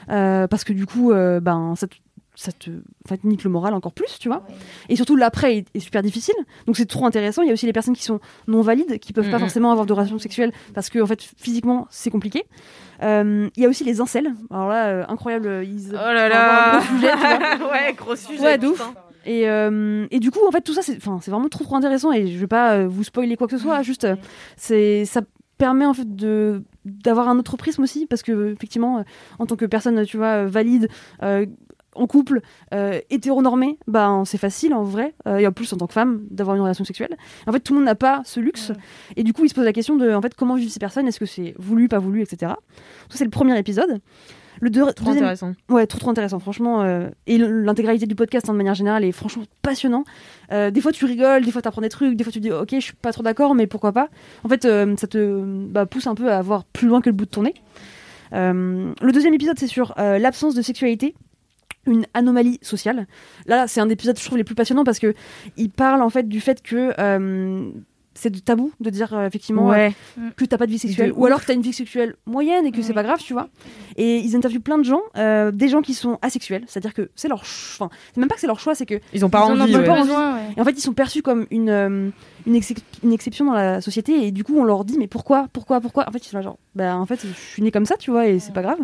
Euh, 0.10 0.48
parce 0.48 0.64
que 0.64 0.74
du 0.74 0.86
coup, 0.86 1.12
euh, 1.12 1.40
ben, 1.40 1.74
ça 1.76 1.88
te, 1.88 1.96
ça 2.36 2.52
te 2.52 2.70
enfin, 3.06 3.18
te 3.18 3.28
nique 3.28 3.44
le 3.44 3.50
moral 3.50 3.74
encore 3.74 3.94
plus, 3.94 4.18
tu 4.20 4.28
vois. 4.28 4.46
Et 4.90 4.96
surtout, 4.96 5.16
l'après 5.16 5.58
est, 5.58 5.68
est 5.74 5.80
super 5.80 6.02
difficile. 6.02 6.36
Donc, 6.66 6.76
c'est 6.76 6.86
trop 6.88 7.06
intéressant. 7.06 7.44
Il 7.44 7.48
y 7.48 7.50
a 7.52 7.54
aussi 7.54 7.66
les 7.66 7.74
personnes 7.74 7.96
qui 7.96 8.04
sont 8.04 8.20
non 8.48 8.62
valides, 8.62 9.00
qui 9.00 9.14
peuvent 9.14 9.30
pas 9.30 9.40
forcément 9.40 9.72
avoir 9.72 9.86
de 9.86 9.94
relations 9.94 10.18
sexuelles 10.20 10.52
parce 10.74 10.90
que, 10.90 11.00
en 11.00 11.06
fait, 11.06 11.22
physiquement, 11.38 11.88
c'est 11.92 12.10
compliqué. 12.10 12.44
Euh, 13.04 13.50
Il 13.56 13.64
y 13.64 13.66
a 13.66 13.70
aussi 13.70 13.84
les 13.84 14.02
incels. 14.02 14.34
Alors 14.50 14.70
là, 14.70 14.86
euh, 14.88 15.04
incroyable. 15.08 15.62
Ils, 15.66 15.90
Oh 15.94 15.96
là 15.96 16.30
là. 16.30 16.80
gros 16.82 16.86
sujet, 16.88 17.12
tu 17.12 17.58
vois. 17.60 17.72
ouais, 17.72 17.94
gros 17.94 18.16
sujet. 18.16 18.44
Ouais, 18.44 18.58
de 18.58 18.68
ouf. 18.68 18.74
putain. 18.80 18.94
Et, 19.24 19.48
euh, 19.48 20.08
et 20.10 20.20
du 20.20 20.32
coup, 20.32 20.40
en 20.48 20.52
fait, 20.52 20.62
tout 20.62 20.74
ça, 20.74 20.82
c'est 20.82 20.98
enfin, 20.98 21.20
c'est 21.22 21.30
vraiment 21.30 21.48
trop, 21.50 21.64
trop 21.64 21.76
intéressant. 21.76 22.12
Et 22.12 22.26
je 22.28 22.38
vais 22.40 22.48
pas 22.48 22.74
euh, 22.74 22.88
vous 22.88 23.04
spoiler 23.04 23.38
quoi 23.38 23.46
que 23.48 23.56
ce 23.56 23.62
soit. 23.62 23.82
Juste, 23.84 24.04
euh, 24.06 24.16
c'est 24.58 25.06
ça 25.06 25.22
permet 25.62 25.86
en 25.86 25.94
fait 25.94 26.16
de 26.16 26.64
d'avoir 26.86 27.30
un 27.30 27.38
autre 27.38 27.56
prisme 27.56 27.84
aussi 27.84 28.08
parce 28.08 28.24
que 28.24 28.54
effectivement, 28.54 28.98
euh, 28.98 29.04
en 29.38 29.46
tant 29.46 29.56
que 29.56 29.68
personne, 29.68 30.04
tu 30.06 30.18
vois, 30.18 30.44
euh, 30.44 30.48
valide. 30.48 30.90
euh, 31.22 31.46
en 31.94 32.08
couple, 32.08 32.40
euh, 32.74 33.02
hétéronormé, 33.10 33.78
ben 33.86 34.24
c'est 34.24 34.38
facile 34.38 34.74
en 34.74 34.82
vrai, 34.82 35.14
euh, 35.28 35.40
et 35.40 35.46
en 35.46 35.52
plus 35.52 35.74
en 35.74 35.78
tant 35.78 35.88
que 35.88 35.94
femme, 35.94 36.22
d'avoir 36.32 36.56
une 36.56 36.62
relation 36.62 36.86
sexuelle. 36.86 37.18
En 37.48 37.52
fait, 37.52 37.60
tout 37.60 37.74
le 37.74 37.80
monde 37.80 37.86
n'a 37.86 37.96
pas 37.96 38.22
ce 38.24 38.40
luxe, 38.40 38.72
et 39.18 39.24
du 39.24 39.34
coup, 39.34 39.44
il 39.44 39.50
se 39.50 39.54
pose 39.54 39.66
la 39.66 39.74
question 39.74 39.98
de, 39.98 40.14
en 40.14 40.22
fait, 40.22 40.34
comment 40.34 40.56
vivent 40.56 40.72
ces 40.72 40.80
personnes, 40.80 41.06
est-ce 41.10 41.20
que 41.20 41.26
c'est 41.26 41.54
voulu, 41.60 41.90
pas 41.90 42.00
voulu, 42.00 42.22
etc. 42.22 42.54
Ça, 43.10 43.18
c'est 43.18 43.26
le 43.26 43.30
premier 43.30 43.60
épisode. 43.60 44.00
Le 44.62 44.70
deux- 44.70 44.82
Trop 44.94 45.06
deuxième, 45.08 45.24
intéressant. 45.24 45.54
Ouais, 45.70 45.86
trop 45.88 46.00
trop 46.00 46.12
intéressant, 46.12 46.40
franchement. 46.40 46.84
euh, 46.84 47.10
et 47.28 47.38
l'intégralité 47.38 48.06
du 48.06 48.16
podcast, 48.16 48.48
hein, 48.48 48.54
de 48.54 48.58
manière 48.58 48.76
générale, 48.76 49.04
est 49.04 49.12
franchement 49.12 49.44
passionnant. 49.62 50.04
Euh, 50.52 50.72
des 50.72 50.80
fois, 50.82 50.92
tu 50.92 51.04
rigoles, 51.06 51.44
des 51.44 51.52
fois, 51.52 51.62
tu 51.62 51.68
apprends 51.68 51.82
des 51.82 51.90
trucs, 51.90 52.16
des 52.16 52.24
fois, 52.24 52.32
tu 52.32 52.40
dis, 52.40 52.52
ok, 52.52 52.70
je 52.72 52.80
suis 52.80 52.94
pas 52.94 53.12
trop 53.12 53.24
d'accord, 53.24 53.56
mais 53.56 53.68
pourquoi 53.68 53.92
pas. 53.92 54.08
En 54.44 54.50
fait, 54.50 54.64
euh, 54.66 54.96
ça 54.98 55.08
te 55.08 55.44
bah, 55.68 55.86
pousse 55.86 56.08
un 56.08 56.16
peu 56.16 56.32
à 56.32 56.42
voir 56.42 56.64
plus 56.64 56.88
loin 56.88 57.02
que 57.02 57.10
le 57.10 57.16
bout 57.16 57.26
de 57.26 57.32
ton 57.32 57.44
nez. 57.44 57.56
Le 58.34 59.12
deuxième 59.12 59.34
épisode, 59.34 59.58
c'est 59.60 59.68
sur 59.68 59.94
l'absence 59.98 60.56
de 60.56 60.62
sexualité. 60.62 61.16
Une 61.88 62.06
anomalie 62.14 62.60
sociale. 62.62 63.08
Là, 63.48 63.68
c'est 63.68 63.82
un 63.82 63.90
épisode, 63.90 64.20
je 64.20 64.24
trouve, 64.24 64.38
les 64.38 64.44
plus 64.44 64.54
passionnants 64.54 64.84
parce 64.84 65.00
que 65.00 65.16
il 65.58 65.72
parle 65.72 66.04
en 66.04 66.12
fait 66.12 66.30
du 66.30 66.40
fait 66.40 66.62
que 66.62 66.94
euh, 67.00 67.72
c'est 68.22 68.30
de 68.30 68.40
tabou 68.40 68.72
de 68.80 68.90
dire 68.90 69.14
euh, 69.14 69.26
effectivement 69.28 69.68
Ouais. 69.68 69.94
euh, 70.20 70.30
que 70.36 70.46
t'as 70.46 70.58
pas 70.58 70.68
de 70.68 70.72
vie 70.72 70.78
sexuelle 70.80 71.10
De 71.12 71.16
ou 71.16 71.26
alors 71.26 71.42
que 71.42 71.48
t'as 71.48 71.54
une 71.56 71.62
vie 71.62 71.74
sexuelle 71.74 72.16
moyenne 72.26 72.66
et 72.66 72.72
que 72.72 72.82
c'est 72.82 72.94
pas 72.94 73.04
grave, 73.04 73.20
tu 73.20 73.34
vois. 73.34 73.50
Et 73.98 74.18
ils 74.18 74.36
interviewent 74.36 74.62
plein 74.62 74.78
de 74.78 74.84
gens, 74.84 75.02
euh, 75.18 75.52
des 75.52 75.68
gens 75.70 75.82
qui 75.82 75.94
sont 75.94 76.20
asexuels, 76.22 76.64
c'est-à-dire 76.68 76.94
que 76.94 77.10
c'est 77.16 77.28
leur 77.28 77.40
enfin, 77.42 77.90
c'est 78.14 78.20
même 78.20 78.30
pas 78.30 78.36
que 78.36 78.42
c'est 78.42 78.48
leur 78.48 78.60
choix, 78.60 78.76
c'est 78.76 78.86
que 78.86 79.00
Ils 79.14 79.26
ont 79.26 79.30
pas 79.30 79.44
en 79.44 79.60
envie, 79.60 79.76
ont 79.76 79.80
ouais. 79.80 79.86
pas 79.86 80.04
ouais. 80.04 80.42
Et 80.56 80.62
en 80.62 80.64
fait, 80.64 80.72
ils 80.72 80.82
sont 80.82 80.94
perçus 80.94 81.22
comme 81.24 81.48
une 81.52 81.70
euh, 81.70 82.10
une, 82.46 82.56
excep- 82.56 82.84
une 83.04 83.12
exception 83.14 83.46
dans 83.46 83.54
la 83.54 83.82
société 83.82 84.26
et 84.28 84.32
du 84.32 84.44
coup, 84.44 84.56
on 84.58 84.64
leur 84.64 84.86
dit 84.86 84.98
mais 85.00 85.08
pourquoi, 85.08 85.48
pourquoi, 85.52 85.82
pourquoi? 85.82 86.08
En 86.08 86.12
fait, 86.12 86.20
ils 86.20 86.30
sont 86.30 86.38
là 86.38 86.44
genre 86.44 86.58
bah 86.76 86.96
en 86.98 87.06
fait, 87.06 87.20
je 87.26 87.34
suis 87.52 87.62
né 87.64 87.72
comme 87.72 87.86
ça, 87.86 87.98
tu 87.98 88.12
vois, 88.12 88.28
et 88.28 88.40
c'est 88.40 88.54
pas 88.54 88.62
grave. 88.62 88.80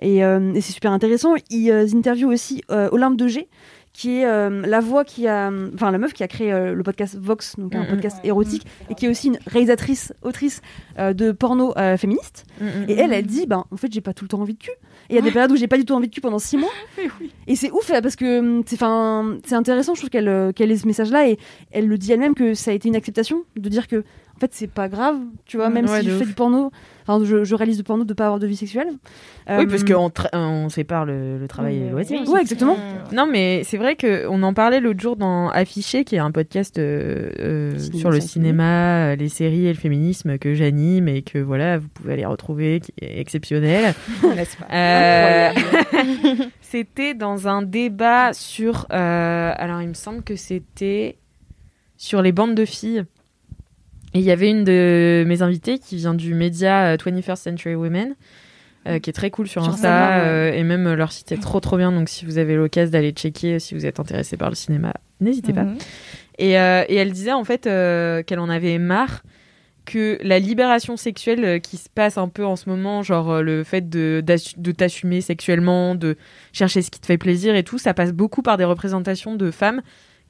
Et, 0.00 0.24
euh, 0.24 0.52
et 0.54 0.60
c'est 0.60 0.72
super 0.72 0.90
intéressant. 0.90 1.34
Ils 1.50 1.70
euh, 1.70 1.86
interviewent 1.94 2.32
aussi 2.32 2.62
euh, 2.72 2.88
Olympe 2.90 3.16
de 3.16 3.28
G, 3.28 3.48
qui 3.92 4.20
est 4.20 4.26
euh, 4.26 4.62
la 4.66 4.80
voix 4.80 5.04
qui 5.04 5.28
a, 5.28 5.50
enfin 5.74 5.90
la 5.90 5.98
meuf 5.98 6.14
qui 6.14 6.22
a 6.22 6.28
créé 6.28 6.50
euh, 6.52 6.74
le 6.74 6.82
podcast 6.82 7.16
Vox, 7.20 7.56
donc 7.58 7.74
un 7.74 7.82
Mhm. 7.82 7.88
podcast 7.88 8.16
érotique, 8.24 8.66
et 8.88 8.94
qui 8.94 9.04
est 9.04 9.08
aussi 9.08 9.28
une 9.28 9.38
réalisatrice, 9.46 10.14
autrice 10.22 10.62
euh, 10.98 11.12
de 11.12 11.30
porno 11.32 11.76
euh, 11.76 11.96
féministe. 11.98 12.44
Et 12.88 12.94
elle, 12.94 13.12
elle 13.12 13.26
dit, 13.26 13.46
ben 13.46 13.64
en 13.70 13.76
fait, 13.76 13.92
j'ai 13.92 14.00
pas 14.00 14.14
tout 14.14 14.24
le 14.24 14.28
temps 14.28 14.40
envie 14.40 14.54
de 14.54 14.58
cul. 14.58 14.70
Et 15.10 15.14
il 15.14 15.16
y 15.16 15.18
a 15.18 15.22
des 15.22 15.30
périodes 15.30 15.52
où 15.52 15.56
j'ai 15.56 15.66
pas 15.68 15.76
du 15.76 15.84
tout 15.84 15.92
envie 15.94 16.08
de 16.08 16.14
cul 16.14 16.20
pendant 16.22 16.38
six 16.38 16.56
mois. 16.56 16.70
Et 17.46 17.54
c'est 17.56 17.70
ouf 17.70 17.90
parce 18.02 18.16
que 18.16 18.62
c'est, 18.66 18.76
enfin, 18.76 19.36
c'est 19.44 19.56
intéressant, 19.56 19.94
je 19.94 20.00
trouve 20.00 20.10
qu'elle, 20.10 20.52
qu'elle 20.54 20.70
ait 20.70 20.76
ce 20.76 20.86
message-là 20.86 21.28
et 21.28 21.38
elle 21.70 21.86
le 21.88 21.98
dit 21.98 22.12
elle-même 22.12 22.34
que 22.34 22.54
ça 22.54 22.70
a 22.70 22.74
été 22.74 22.88
une 22.88 22.96
acceptation 22.96 23.44
de 23.56 23.68
dire 23.68 23.88
que 23.88 24.04
en 24.36 24.40
fait 24.40 24.50
c'est 24.54 24.70
pas 24.70 24.88
grave, 24.88 25.18
tu 25.44 25.56
vois, 25.58 25.68
même 25.68 25.86
Ouais, 25.86 26.00
si 26.00 26.06
je 26.08 26.16
fais 26.16 26.24
du 26.24 26.32
porno, 26.34 26.70
enfin 27.06 27.24
je, 27.24 27.44
je 27.44 27.54
réalise 27.54 27.76
du 27.76 27.82
porno 27.82 28.04
de 28.04 28.14
pas 28.14 28.24
avoir 28.26 28.38
de 28.38 28.46
vie 28.46 28.56
sexuelle. 28.56 28.88
Oui, 29.48 29.54
Euh, 29.54 29.66
parce 29.66 29.82
qu'on 29.84 30.08
tra- 30.08 30.28
on 30.34 30.68
sépare 30.68 31.04
le, 31.04 31.38
le 31.38 31.48
travail 31.48 31.76
et 31.78 31.80
le 31.86 31.90
loisir. 31.90 32.20
oui. 32.20 32.28
Ouais, 32.28 32.40
exactement. 32.42 32.76
Non, 33.12 33.26
mais 33.30 33.62
c'est 33.64 33.76
vrai 33.76 33.96
qu'on 33.96 34.42
en 34.42 34.54
parlait 34.54 34.80
l'autre 34.80 35.00
jour 35.00 35.16
dans 35.16 35.48
Affiché, 35.48 36.04
qui 36.04 36.14
est 36.14 36.20
un 36.20 36.30
podcast 36.30 36.78
euh, 36.78 37.30
euh, 37.40 37.78
Cinéma 37.78 37.98
sur 37.98 38.10
le 38.10 38.20
cinéma, 38.20 39.10
euh, 39.12 39.16
les 39.16 39.28
séries 39.28 39.66
et 39.66 39.72
le 39.72 39.78
féminisme 39.78 40.38
que 40.38 40.54
j'anime 40.54 41.08
et 41.08 41.22
que 41.22 41.38
voilà, 41.38 41.78
vous 41.78 41.88
pouvez 41.88 42.12
aller 42.12 42.24
retrouver, 42.26 42.80
qui 42.80 42.92
est 43.00 43.18
exceptionnel. 43.20 43.94
N'est-ce 44.36 44.56
pas 44.56 44.66
Euh, 44.72 45.52
c'était 46.60 47.14
dans 47.14 47.48
un 47.48 47.62
débat 47.62 48.32
sur. 48.32 48.86
euh, 48.92 49.52
alors, 49.56 49.82
il 49.82 49.88
me 49.88 49.94
semble 49.94 50.22
que 50.22 50.36
c'était 50.36 51.16
sur 51.96 52.22
les 52.22 52.32
bandes 52.32 52.54
de 52.54 52.64
filles. 52.64 53.04
Et 54.14 54.18
il 54.18 54.24
y 54.24 54.30
avait 54.30 54.50
une 54.50 54.64
de 54.64 55.24
mes 55.26 55.42
invitées 55.42 55.78
qui 55.78 55.96
vient 55.96 56.14
du 56.14 56.34
média 56.34 56.92
euh, 56.92 56.96
21st 56.96 57.36
Century 57.36 57.74
Women, 57.74 58.14
euh, 58.86 58.98
qui 58.98 59.10
est 59.10 59.12
très 59.14 59.30
cool 59.30 59.48
sur 59.48 59.66
Insta. 59.66 59.88
Ouais. 59.88 60.24
euh, 60.26 60.52
et 60.52 60.64
même 60.64 60.86
euh, 60.86 60.96
leur 60.96 61.12
site 61.12 61.32
est 61.32 61.40
trop 61.40 61.60
trop 61.60 61.76
bien. 61.78 61.92
Donc, 61.92 62.08
si 62.08 62.24
vous 62.24 62.38
avez 62.38 62.56
l'occasion 62.56 62.90
d'aller 62.92 63.12
checker, 63.12 63.58
si 63.58 63.74
vous 63.74 63.86
êtes 63.86 64.00
intéressé 64.00 64.36
par 64.36 64.48
le 64.50 64.54
cinéma, 64.54 64.92
n'hésitez 65.20 65.52
pas. 65.52 65.64
Mhm. 65.64 65.78
Et, 66.38 66.58
euh, 66.58 66.84
et 66.88 66.96
elle 66.96 67.12
disait 67.12 67.32
en 67.32 67.44
fait 67.44 67.66
euh, 67.66 68.22
qu'elle 68.22 68.40
en 68.40 68.48
avait 68.48 68.78
marre 68.78 69.22
que 69.84 70.18
la 70.22 70.38
libération 70.38 70.96
sexuelle 70.96 71.44
euh, 71.44 71.58
qui 71.58 71.76
se 71.76 71.88
passe 71.92 72.16
un 72.16 72.28
peu 72.28 72.44
en 72.44 72.54
ce 72.56 72.68
moment, 72.68 73.02
genre 73.02 73.30
euh, 73.32 73.42
le 73.42 73.64
fait 73.64 73.88
de 73.88 74.22
t'assumer 74.76 75.20
sexuellement, 75.20 75.94
de 75.94 76.16
chercher 76.52 76.82
ce 76.82 76.90
qui 76.90 77.00
te 77.00 77.06
fait 77.06 77.18
plaisir 77.18 77.54
et 77.56 77.64
tout, 77.64 77.78
ça 77.78 77.92
passe 77.92 78.12
beaucoup 78.12 78.42
par 78.42 78.56
des 78.58 78.64
représentations 78.64 79.34
de 79.34 79.50
femmes 79.50 79.82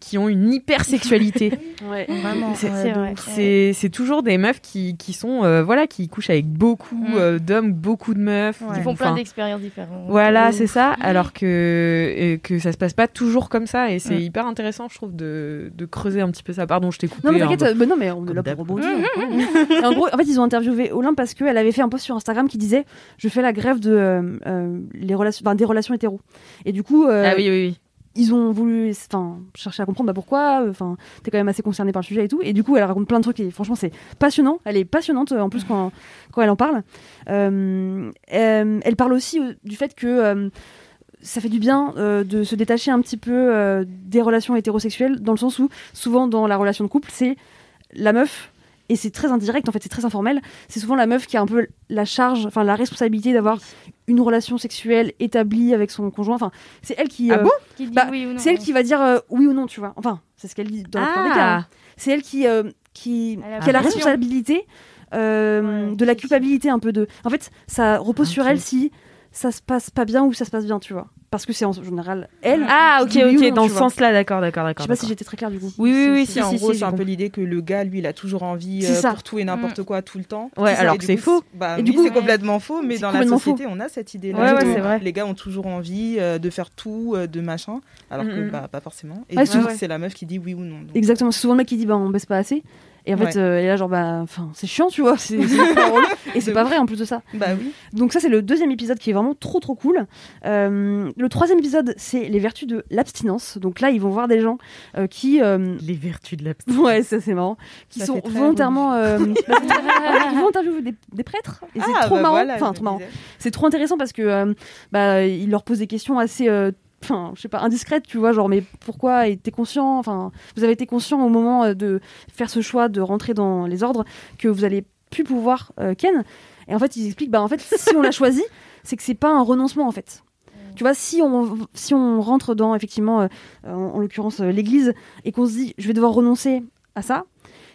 qui 0.03 0.19
ont 0.19 0.29
une 0.29 0.53
hypersexualité. 0.53 1.53
Ouais. 1.91 2.07
Vraiment, 2.09 2.55
C'est- 2.55 3.89
toujours 3.91 4.23
des 4.23 4.39
meufs 4.39 4.61
qui, 4.61 4.97
qui 4.97 5.13
sont, 5.13 5.43
euh, 5.45 5.63
voilà, 5.65 5.87
qui 5.89 6.09
couchent 6.09 6.31
avec 6.31 6.47
beaucoup 6.47 6.95
Mm. 6.95 7.15
euh, 7.17 7.39
d'hommes, 7.41 7.73
beaucoup 7.73 8.15
de 8.15 8.21
meufs. 8.21 8.63
Ils 8.77 8.83
font 8.83 8.95
plein 8.95 9.15
d'expériences 9.15 9.61
différentes. 9.61 10.07
voilà, 10.09 10.53
c'est 10.53 10.67
ça. 10.69 10.93
Alors 11.01 11.33
que, 11.33 12.39
que 12.43 12.59
ça 12.61 12.71
se 12.73 12.77
passe 12.79 12.95
pas 12.95 13.09
toujours 13.09 13.49
comme 13.49 13.67
ça. 13.67 13.91
Et 13.91 13.99
c'est 13.99 14.21
hyper 14.21 14.47
intéressant, 14.47 14.89
je 14.89 14.95
trouve, 14.95 15.15
de, 15.15 15.73
de 15.75 15.85
creuser 15.87 16.21
un 16.21 16.31
petit 16.31 16.43
peu 16.45 16.53
ça. 16.53 16.67
Pardon, 16.67 16.91
je 16.93 16.99
t'ai 16.99 17.09
coupé. 17.09 17.27
Non 17.27 17.33
mais 17.33 17.43
hein, 17.43 17.49
t'inquiète, 17.49 17.63
euh, 17.63 17.75
bah 17.75 17.87
non 17.87 17.97
mais 17.99 18.11
on 18.13 18.27
est 18.27 18.33
là 18.35 18.43
pour 18.43 18.59
rebondir. 18.61 18.89
Et 18.89 19.85
en 19.85 19.93
gros, 19.93 20.07
en 20.13 20.17
fait, 20.17 20.25
ils 20.25 20.39
ont 20.41 20.45
interviewé 20.45 20.93
Olympe 20.93 21.17
parce 21.17 21.35
qu'elle 21.35 21.59
avait 21.59 21.73
fait 21.73 21.83
un 21.83 21.89
post 21.89 22.05
sur 22.05 22.15
Instagram 22.17 22.49
qui 22.49 22.59
disait 22.59 22.85
je 23.19 23.29
fais 23.29 23.43
la 23.43 23.53
grève 23.53 23.81
de 23.81 23.91
euh, 23.93 24.23
euh, 24.47 24.79
les 24.95 25.15
relations, 25.15 25.53
des 25.55 25.65
relations 25.65 25.95
hétéro. 25.95 26.21
Et 26.65 26.73
du 26.73 26.83
coup, 26.85 27.07
euh, 27.07 27.25
Ah 27.31 27.35
oui, 27.37 27.49
oui, 27.51 27.67
oui. 27.67 27.79
Ils 28.15 28.35
ont 28.35 28.53
voulu, 28.53 28.93
chercher 29.55 29.83
à 29.83 29.87
comprendre 29.87 30.09
bah, 30.09 30.15
pourquoi. 30.15 30.65
Enfin, 30.69 30.97
t'es 31.23 31.31
quand 31.31 31.39
même 31.39 31.49
assez 31.49 31.63
concerné 31.63 31.93
par 31.93 32.03
le 32.03 32.07
sujet 32.07 32.25
et 32.25 32.29
tout. 32.29 32.41
Et 32.43 32.53
du 32.53 32.63
coup, 32.63 32.77
elle 32.77 32.85
raconte 32.85 33.09
plein 33.09 33.19
de 33.19 33.23
trucs 33.23 33.41
et 33.41 33.51
franchement, 33.51 33.75
c'est 33.75 33.93
passionnant. 34.19 34.61
Elle 34.65 34.77
est 34.77 34.85
passionnante 34.85 35.33
euh, 35.33 35.41
en 35.41 35.49
plus 35.49 35.65
quand 35.65 35.93
quand 36.33 36.43
elle 36.43 36.51
en 36.51 36.57
parle. 36.57 36.83
Euh, 37.29 38.11
euh, 38.33 38.81
elle 38.83 38.97
parle 38.97 39.13
aussi 39.13 39.41
du 39.65 39.77
fait 39.77 39.95
que 39.95 40.51
ça 41.21 41.41
fait 41.41 41.49
du 41.49 41.61
bien 41.61 41.95
de 41.97 42.43
se 42.43 42.55
détacher 42.57 42.91
un 42.91 43.01
petit 43.01 43.17
peu 43.17 43.85
des 43.87 44.21
relations 44.21 44.57
hétérosexuelles, 44.57 45.21
dans 45.21 45.33
le 45.33 45.39
sens 45.39 45.59
où 45.59 45.69
souvent 45.93 46.27
dans 46.27 46.47
la 46.47 46.57
relation 46.57 46.85
de 46.85 46.89
couple, 46.89 47.11
c'est 47.13 47.37
la 47.95 48.13
meuf. 48.13 48.52
Et 48.89 48.97
c'est 48.97 49.11
très 49.11 49.29
indirect, 49.29 49.69
en 49.69 49.73
fait, 49.73 49.83
c'est 49.83 49.89
très 49.89 50.05
informel. 50.05 50.41
C'est 50.69 50.81
souvent 50.81 50.97
la 50.97 51.07
meuf 51.07 51.27
qui 51.27 51.37
a 51.37 51.41
un 51.41 51.47
peu 51.47 51.67
la 51.89 52.05
charge, 52.05 52.47
enfin 52.47 52.65
la 52.65 52.75
responsabilité 52.75 53.33
d'avoir 53.33 53.59
une 54.07 54.21
relation 54.21 54.59
sexuelle 54.59 55.13
établie 55.21 55.73
avec 55.73 55.91
son 55.91 56.11
conjoint. 56.11 56.35
Enfin, 56.35 56.51
c'est 56.83 56.95
elle 56.99 57.09
qui. 57.09 57.31
Ah 57.31 57.39
euh, 57.39 57.43
bon 57.43 57.51
Qui 57.77 57.87
dit 57.87 57.93
bah, 57.93 58.09
oui 58.11 58.27
ou 58.27 58.33
non. 58.33 58.39
c'est 58.39 58.51
elle 58.51 58.59
qui 58.59 58.73
va 58.73 58.83
dire 58.83 59.01
euh, 59.01 59.19
oui 59.31 59.47
ou 59.47 59.53
non, 59.53 59.67
tu 59.67 59.81
vois. 59.81 59.93
Enfin, 59.97 60.21
c'est 60.37 60.49
ce 60.49 60.55
qu'elle 60.55 60.71
dit 60.71 60.83
dans 60.83 61.03
plupart 61.03 61.25
des 61.25 61.31
cas. 61.31 61.37
Ah. 61.39 61.57
hein. 61.59 61.67
C'est 61.97 62.11
elle 62.11 62.23
qui, 62.23 62.47
euh, 62.47 62.65
qui, 62.93 63.39
Elle 63.47 63.55
a 63.55 63.61
qui 63.61 63.69
a 63.71 63.73
la 63.73 63.81
responsabilité 63.81 64.67
euh, 65.15 65.91
Ouais, 65.91 65.95
de 65.95 66.05
la 66.05 66.15
culpabilité 66.15 66.69
un 66.69 66.79
peu 66.79 66.93
de. 66.93 67.07
En 67.25 67.31
fait, 67.31 67.51
ça 67.67 67.99
repose 67.99 68.29
sur 68.29 68.45
Ok. 68.45 68.51
elle 68.51 68.61
si 68.61 68.91
ça 69.33 69.51
se 69.51 69.61
passe 69.63 69.91
pas 69.91 70.05
bien 70.05 70.25
ou 70.25 70.33
ça 70.33 70.45
se 70.45 70.51
passe 70.51 70.65
bien, 70.67 70.79
tu 70.79 70.93
vois. 70.93 71.09
Parce 71.31 71.47
que 71.47 71.55
c'est 71.55 71.65
en 71.65 71.73
général 71.73 72.29
elle. 72.43 72.63
Ah, 72.69 73.01
ok, 73.03 73.09
ok, 73.17 73.41
non, 73.41 73.51
dans 73.55 73.69
ce 73.69 73.75
sens-là, 73.75 74.13
d'accord, 74.13 74.43
d'accord, 74.43 74.65
Je 74.65 74.69
d'accord. 74.69 74.83
sais 74.85 74.89
pas 74.89 74.97
si 74.97 75.07
j'étais 75.07 75.25
très 75.25 75.39
claire 75.39 75.51
du 75.51 75.59
coup. 75.59 75.73
Oui, 75.79 75.91
oui, 75.91 76.09
oui, 76.13 76.27
Si, 76.27 76.33
si, 76.33 76.43
en 76.43 76.51
si, 76.51 76.59
gros, 76.59 76.73
si, 76.75 76.81
c'est 76.81 76.85
un 76.85 76.93
peu 76.93 77.05
l'idée 77.05 77.31
que 77.31 77.41
le 77.41 77.61
gars, 77.63 77.85
lui, 77.85 78.01
il 78.01 78.07
a 78.07 78.13
toujours 78.13 78.43
envie 78.43 78.85
euh, 78.85 79.01
pour 79.11 79.23
tout 79.23 79.39
et 79.39 79.45
n'importe 79.45 79.83
quoi 79.83 80.03
tout 80.03 80.19
le 80.19 80.25
temps. 80.25 80.51
Ouais, 80.59 80.75
alors 80.75 80.99
que 80.99 81.05
c'est 81.05 81.17
faux. 81.17 81.43
Bah, 81.55 81.77
Et 81.79 81.83
oui, 81.83 81.85
du 81.85 81.95
coup, 81.95 82.03
c'est 82.05 82.13
complètement 82.13 82.61
faux, 82.61 82.83
mais 82.83 82.99
dans 82.99 83.11
la 83.11 83.27
société, 83.27 83.65
on 83.67 83.81
a 83.81 83.89
cette 83.89 84.13
idée-là. 84.13 84.39
Ouais, 84.39 84.53
ouais, 84.63 84.81
vrai. 84.81 84.99
Les 84.99 85.15
gars 85.15 85.25
ont 85.25 85.33
toujours 85.33 85.67
envie 85.67 86.17
euh, 86.19 86.39
de 86.39 86.51
faire 86.51 86.69
tout, 86.71 87.15
euh, 87.17 87.27
de 87.27 87.41
machin, 87.41 87.81
alors 88.11 88.27
que 88.27 88.41
Mhm. 88.41 88.51
bah, 88.51 88.69
pas 88.71 88.81
forcément. 88.83 89.25
Et 89.31 89.37
c'est 89.47 89.89
la 89.89 89.97
meuf 89.97 90.13
qui 90.13 90.27
dit 90.27 90.39
oui 90.39 90.53
ou 90.53 90.61
non. 90.61 90.81
Exactement, 90.95 91.31
c'est 91.31 91.41
souvent 91.41 91.55
le 91.55 91.59
mec 91.59 91.69
qui 91.69 91.79
dit 91.79 91.87
bah 91.87 91.97
on 91.97 92.11
baisse 92.11 92.27
pas 92.27 92.37
assez. 92.37 92.63
Et 93.05 93.15
en 93.15 93.17
fait, 93.17 93.25
Ouais. 93.25 93.37
euh, 93.39 93.67
là 93.67 93.77
genre 93.77 93.89
bah 93.89 94.21
enfin 94.23 94.51
c'est 94.55 94.67
chiant, 94.67 94.89
tu 94.89 95.01
vois, 95.03 95.19
c'est 95.19 95.41
c'est 95.47 95.75
pas 95.75 95.89
relou. 95.91 96.07
Et 96.35 96.41
c'est 96.41 96.53
pas 96.53 96.63
vrai 96.65 96.79
en 96.79 96.87
plus 96.87 96.97
de 96.99 97.05
ça. 97.05 97.23
Bah 97.35 97.49
oui. 97.59 97.73
Donc 97.93 98.13
ça 98.13 98.21
c'est 98.21 98.29
le 98.29 98.43
deuxième 98.43 98.71
épisode 98.71 98.99
qui 98.99 99.11
est 99.11 99.13
vraiment 99.13 99.35
trop 99.35 99.59
trop 99.61 99.75
cool. 99.75 100.07
Euh, 100.45 101.11
le 101.17 101.29
troisième 101.29 101.59
épisode 101.59 101.95
c'est 101.97 102.29
les 102.29 102.39
vertus 102.39 102.69
de 102.69 102.85
l'abstinence. 102.91 103.59
Donc 103.59 103.81
là 103.81 103.91
ils 103.91 104.01
vont 104.01 104.11
voir 104.11 104.29
des 104.29 104.41
gens 104.41 104.59
euh, 104.97 105.07
qui 105.07 105.43
euh, 105.43 105.77
Les 105.81 105.95
vertus 105.95 106.39
de 106.39 106.45
la 106.45 106.81
ouais 106.83 107.03
ça 107.03 107.21
c'est 107.21 107.35
marrant, 107.35 107.57
qui 107.89 108.01
Ça 108.01 108.07
sont 108.07 108.21
volontairement 108.25 108.95
euh, 108.95 109.19
bah, 109.49 109.57
ils 110.33 110.39
vont 110.39 110.49
interviewer 110.49 110.83
des, 110.83 110.95
des 111.13 111.23
prêtres 111.25 111.65
et 111.75 111.81
c'est 111.81 111.87
Ah, 111.99 112.07
trop 112.07 112.17
bah 112.17 112.23
marrant. 112.23 112.35
voilà, 112.35 112.55
enfin 112.55 112.73
trop 112.73 112.85
marrant. 112.85 113.01
C'est 113.39 113.51
trop 113.51 113.67
intéressant 113.67 113.97
parce 113.99 114.13
que 114.13 114.23
euh, 114.23 114.55
bah 114.93 115.25
ils 115.25 115.51
leur 115.51 115.63
posent 115.65 115.79
des 115.81 115.87
questions 115.87 116.19
assez 116.19 116.49
euh, 116.49 116.71
Enfin, 117.03 117.33
je 117.35 117.41
sais 117.41 117.49
pas, 117.49 117.61
indiscrètes, 117.61 118.05
tu 118.07 118.19
vois, 118.19 118.33
genre, 118.33 118.49
mais 118.49 118.63
pourquoi 118.81 119.27
était 119.27 119.51
conscient, 119.51 119.99
enfin, 119.99 120.31
vous 120.57 120.63
avez 120.63 120.73
été 120.73 120.87
conscient 120.87 121.21
au 121.25 121.29
moment 121.29 121.65
euh, 121.65 121.75
de 121.75 122.01
faire 122.33 122.49
ce 122.49 122.61
choix 122.61 122.89
de 122.89 123.01
rentrer 123.01 123.35
dans 123.35 123.67
les 123.67 123.83
ordres 123.83 124.05
que 124.39 124.49
vous 124.49 124.65
allez 124.65 124.85
plus 125.11 125.25
pouvoir 125.25 125.73
euh, 125.79 125.95
Ken. 125.95 126.25
Et 126.69 126.75
en 126.75 126.79
fait, 126.79 126.97
ils 126.97 127.07
expliquent, 127.07 127.31
bah, 127.31 127.43
en 127.43 127.49
fait, 127.49 127.61
si 127.61 127.95
on 127.95 128.03
l'a 128.03 128.11
choisi, 128.11 128.43
c'est 128.83 128.97
que 128.97 129.03
c'est 129.03 129.15
pas 129.15 129.31
un 129.31 129.43
renoncement, 129.43 129.87
en 129.87 129.93
fait. 129.93 130.23
Tu 130.75 130.85
vois, 130.85 130.95
si 130.95 131.21
on, 131.23 131.59
si 131.75 131.93
on 131.95 132.21
rentre 132.21 132.55
dans, 132.55 132.75
effectivement, 132.75 133.23
euh, 133.23 133.29
en, 133.67 133.95
en 133.95 133.99
l'occurrence, 133.99 134.41
euh, 134.41 134.51
l'église, 134.51 134.95
et 135.25 135.33
qu'on 135.33 135.47
se 135.47 135.53
dit, 135.53 135.75
je 135.79 135.87
vais 135.87 135.93
devoir 135.93 136.13
renoncer 136.13 136.63
à 136.95 137.03
ça, 137.03 137.25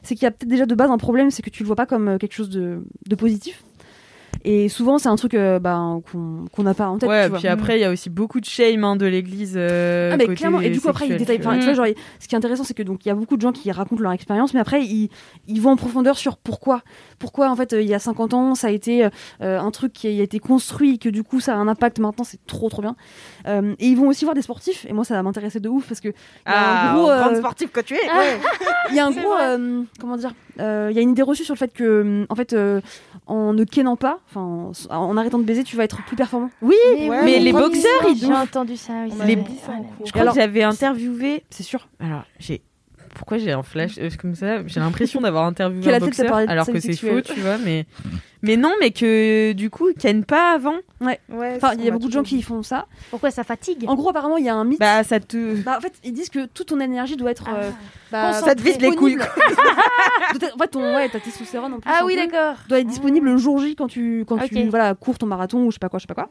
c'est 0.03 0.15
qu'il 0.15 0.23
y 0.23 0.27
a 0.27 0.31
peut-être 0.31 0.49
déjà 0.49 0.65
de 0.65 0.75
base 0.75 0.89
un 0.89 0.97
problème, 0.97 1.31
c'est 1.31 1.41
que 1.41 1.49
tu 1.49 1.63
le 1.63 1.67
vois 1.67 1.75
pas 1.75 1.85
comme 1.85 2.17
quelque 2.17 2.33
chose 2.33 2.49
de, 2.49 2.83
de 3.07 3.15
positif. 3.15 3.63
Et 4.43 4.69
souvent, 4.69 4.97
c'est 4.97 5.09
un 5.09 5.15
truc 5.15 5.33
euh, 5.33 5.59
bah, 5.59 5.79
qu'on 6.11 6.45
qu'on 6.51 6.63
n'a 6.63 6.73
pas 6.73 6.87
en 6.87 6.97
tête. 6.97 7.09
Ouais, 7.09 7.23
tu 7.25 7.29
vois. 7.29 7.39
puis 7.39 7.47
après, 7.47 7.77
il 7.77 7.81
y 7.81 7.85
a 7.85 7.91
aussi 7.91 8.09
beaucoup 8.09 8.39
de 8.39 8.45
shame 8.45 8.83
hein, 8.83 8.95
de 8.95 9.05
l'église. 9.05 9.55
euh, 9.57 10.11
Ah 10.13 10.17
mais 10.17 10.25
côté 10.25 10.37
clairement 10.37 10.61
et 10.61 10.69
du 10.69 10.79
coup 10.81 10.89
après 10.89 11.07
ils 11.07 11.17
détaillent 11.17 11.39
enfin, 11.39 11.53
tu 11.53 11.59
tu 11.59 11.65
vois 11.65 11.73
genre 11.73 11.85
ce 12.19 12.27
qui 12.27 12.35
est 12.35 12.37
intéressant 12.37 12.63
c'est 12.63 12.73
que 12.73 12.83
donc 12.83 13.05
il 13.05 13.09
y 13.09 13.11
a 13.11 13.15
beaucoup 13.15 13.35
de 13.35 13.41
gens 13.41 13.51
qui 13.51 13.71
racontent 13.71 14.01
leur 14.01 14.11
expérience 14.11 14.53
mais 14.53 14.59
après 14.59 14.83
ils, 14.83 15.09
ils 15.47 15.61
vont 15.61 15.71
en 15.71 15.75
profondeur 15.75 16.17
sur 16.17 16.37
pourquoi 16.37 16.81
pourquoi 17.19 17.49
en 17.49 17.55
fait 17.55 17.73
euh, 17.73 17.81
il 17.81 17.87
y 17.87 17.93
a 17.93 17.99
50 17.99 18.33
ans 18.33 18.55
ça 18.55 18.67
a 18.67 18.71
été 18.71 19.05
euh, 19.05 19.59
un 19.59 19.71
truc 19.71 19.93
qui 19.93 20.07
a 20.07 20.23
été 20.23 20.39
construit 20.39 20.95
et 20.95 20.97
que 20.97 21.09
du 21.09 21.23
coup 21.23 21.39
ça 21.39 21.53
a 21.53 21.57
un 21.57 21.67
impact 21.67 21.99
maintenant 21.99 22.23
c'est 22.23 22.39
trop 22.45 22.69
trop 22.69 22.81
bien 22.81 22.95
Euh, 23.47 23.75
et 23.79 23.87
ils 23.87 23.95
vont 23.95 24.07
aussi 24.07 24.25
voir 24.25 24.35
des 24.35 24.41
sportifs 24.41 24.85
et 24.89 24.93
moi 24.93 25.05
ça 25.05 25.23
m'intéressait 25.23 25.59
de 25.61 25.69
ouf 25.69 25.87
parce 25.87 26.01
que 26.01 26.09
y 26.09 26.11
a 26.11 26.13
Ah, 26.47 26.91
un 26.91 26.95
gros 26.95 27.09
euh, 27.09 27.35
sportive 27.35 27.69
que 27.69 27.79
tu 27.79 27.93
es. 27.95 27.99
il 28.89 28.95
y 28.95 28.99
a 28.99 29.05
un 29.05 29.11
gros 29.11 29.33
euh, 29.39 29.83
comment 30.01 30.17
dire 30.17 30.33
euh, 30.59 30.87
il 30.91 30.95
y 30.95 30.99
a 30.99 31.01
une 31.01 31.11
idée 31.11 31.21
reçue 31.21 31.43
sur 31.45 31.53
le 31.53 31.59
fait 31.59 31.71
que 31.73 32.25
en 32.29 32.35
fait 32.35 32.53
euh, 32.53 32.81
en 33.25 33.53
ne 33.53 33.63
kennant 33.63 33.95
pas 33.95 34.19
enfin 34.29 34.41
en, 34.89 34.95
en 34.95 35.17
arrêtant 35.17 35.39
de 35.39 35.43
baiser 35.43 35.63
tu 35.63 35.75
vas 35.77 35.83
être 35.85 36.03
plus 36.05 36.15
performant 36.15 36.49
oui 36.61 36.75
Mais, 36.97 37.09
Ouais, 37.09 37.19
oui, 37.19 37.25
mais 37.25 37.39
les 37.39 37.53
boxeurs, 37.53 37.91
ils 38.09 38.17
J'ai 38.17 38.25
ont- 38.27 38.35
entendu 38.35 38.75
ça. 38.75 38.93
Oui, 39.05 39.35
dit 39.37 39.43
ça 39.65 39.71
cours. 39.97 40.05
Je 40.05 40.11
crois 40.11 40.21
Alors- 40.23 40.33
que 40.33 40.39
j'avais 40.41 40.63
interviewé. 40.63 41.43
c'est 41.49 41.63
sûr 41.63 41.87
Alors, 41.99 42.23
j'ai. 42.39 42.61
Pourquoi 43.15 43.37
j'ai 43.39 43.51
un 43.51 43.63
flash 43.63 43.93
euh, 43.97 44.09
comme 44.21 44.35
ça 44.35 44.67
J'ai 44.67 44.79
l'impression 44.79 45.21
d'avoir 45.21 45.45
interviewé 45.45 45.83
Quelle 45.83 45.95
un 45.95 45.99
boxeur, 45.99 46.35
alors 46.35 46.67
que 46.67 46.79
c'est 46.79 46.93
faux, 46.95 47.21
tu 47.21 47.39
vois. 47.39 47.57
Mais 47.63 47.85
Mais 48.41 48.55
non, 48.57 48.71
mais 48.79 48.91
que 48.91 49.53
du 49.53 49.69
coup, 49.69 49.89
ils 49.89 49.95
tiennent 49.95 50.23
pas 50.25 50.53
avant. 50.53 50.75
Ouais. 51.01 51.19
Ouais, 51.29 51.53
Enfin, 51.57 51.73
il 51.77 51.83
y 51.83 51.87
a 51.87 51.91
beaucoup 51.91 52.07
de 52.07 52.11
gens 52.13 52.23
qui 52.23 52.41
font 52.41 52.63
ça. 52.63 52.85
Pourquoi 53.09 53.31
ça 53.31 53.43
fatigue? 53.43 53.85
En 53.87 53.95
gros, 53.95 54.09
apparemment, 54.09 54.37
il 54.37 54.45
y 54.45 54.49
a 54.49 54.55
un 54.55 54.63
mythe. 54.63 54.79
Bah, 54.79 55.03
ça 55.03 55.19
te. 55.19 55.55
Bah, 55.63 55.75
en 55.77 55.81
fait, 55.81 55.93
ils 56.03 56.13
disent 56.13 56.29
que 56.29 56.45
toute 56.45 56.67
ton 56.67 56.79
énergie 56.79 57.15
doit 57.17 57.31
être. 57.31 57.45
euh, 57.49 57.69
Ah. 57.71 58.31
bah, 58.31 58.33
Ça 58.33 58.55
te 58.55 58.61
vise 58.61 58.79
les 58.79 58.91
couilles, 58.91 59.17
en 60.55 60.57
fait, 60.59 60.67
ton, 60.69 60.81
ouais, 60.95 61.09
ta 61.09 61.19
testostérone 61.19 61.73
en 61.73 61.79
plus. 61.79 61.91
Ah 61.93 62.03
oui, 62.05 62.15
d'accord. 62.15 62.55
Doit 62.69 62.79
être 62.79 62.87
disponible 62.87 63.27
le 63.27 63.37
jour 63.37 63.59
J 63.59 63.75
quand 63.75 63.87
tu, 63.87 64.23
quand 64.27 64.37
tu 64.37 64.67
voilà, 64.69 64.93
cours 64.95 65.17
ton 65.17 65.25
marathon 65.25 65.65
ou 65.65 65.71
je 65.71 65.75
sais 65.75 65.79
pas 65.79 65.89
quoi, 65.89 65.99
je 65.99 66.03
sais 66.03 66.07
pas 66.07 66.13
quoi. 66.13 66.29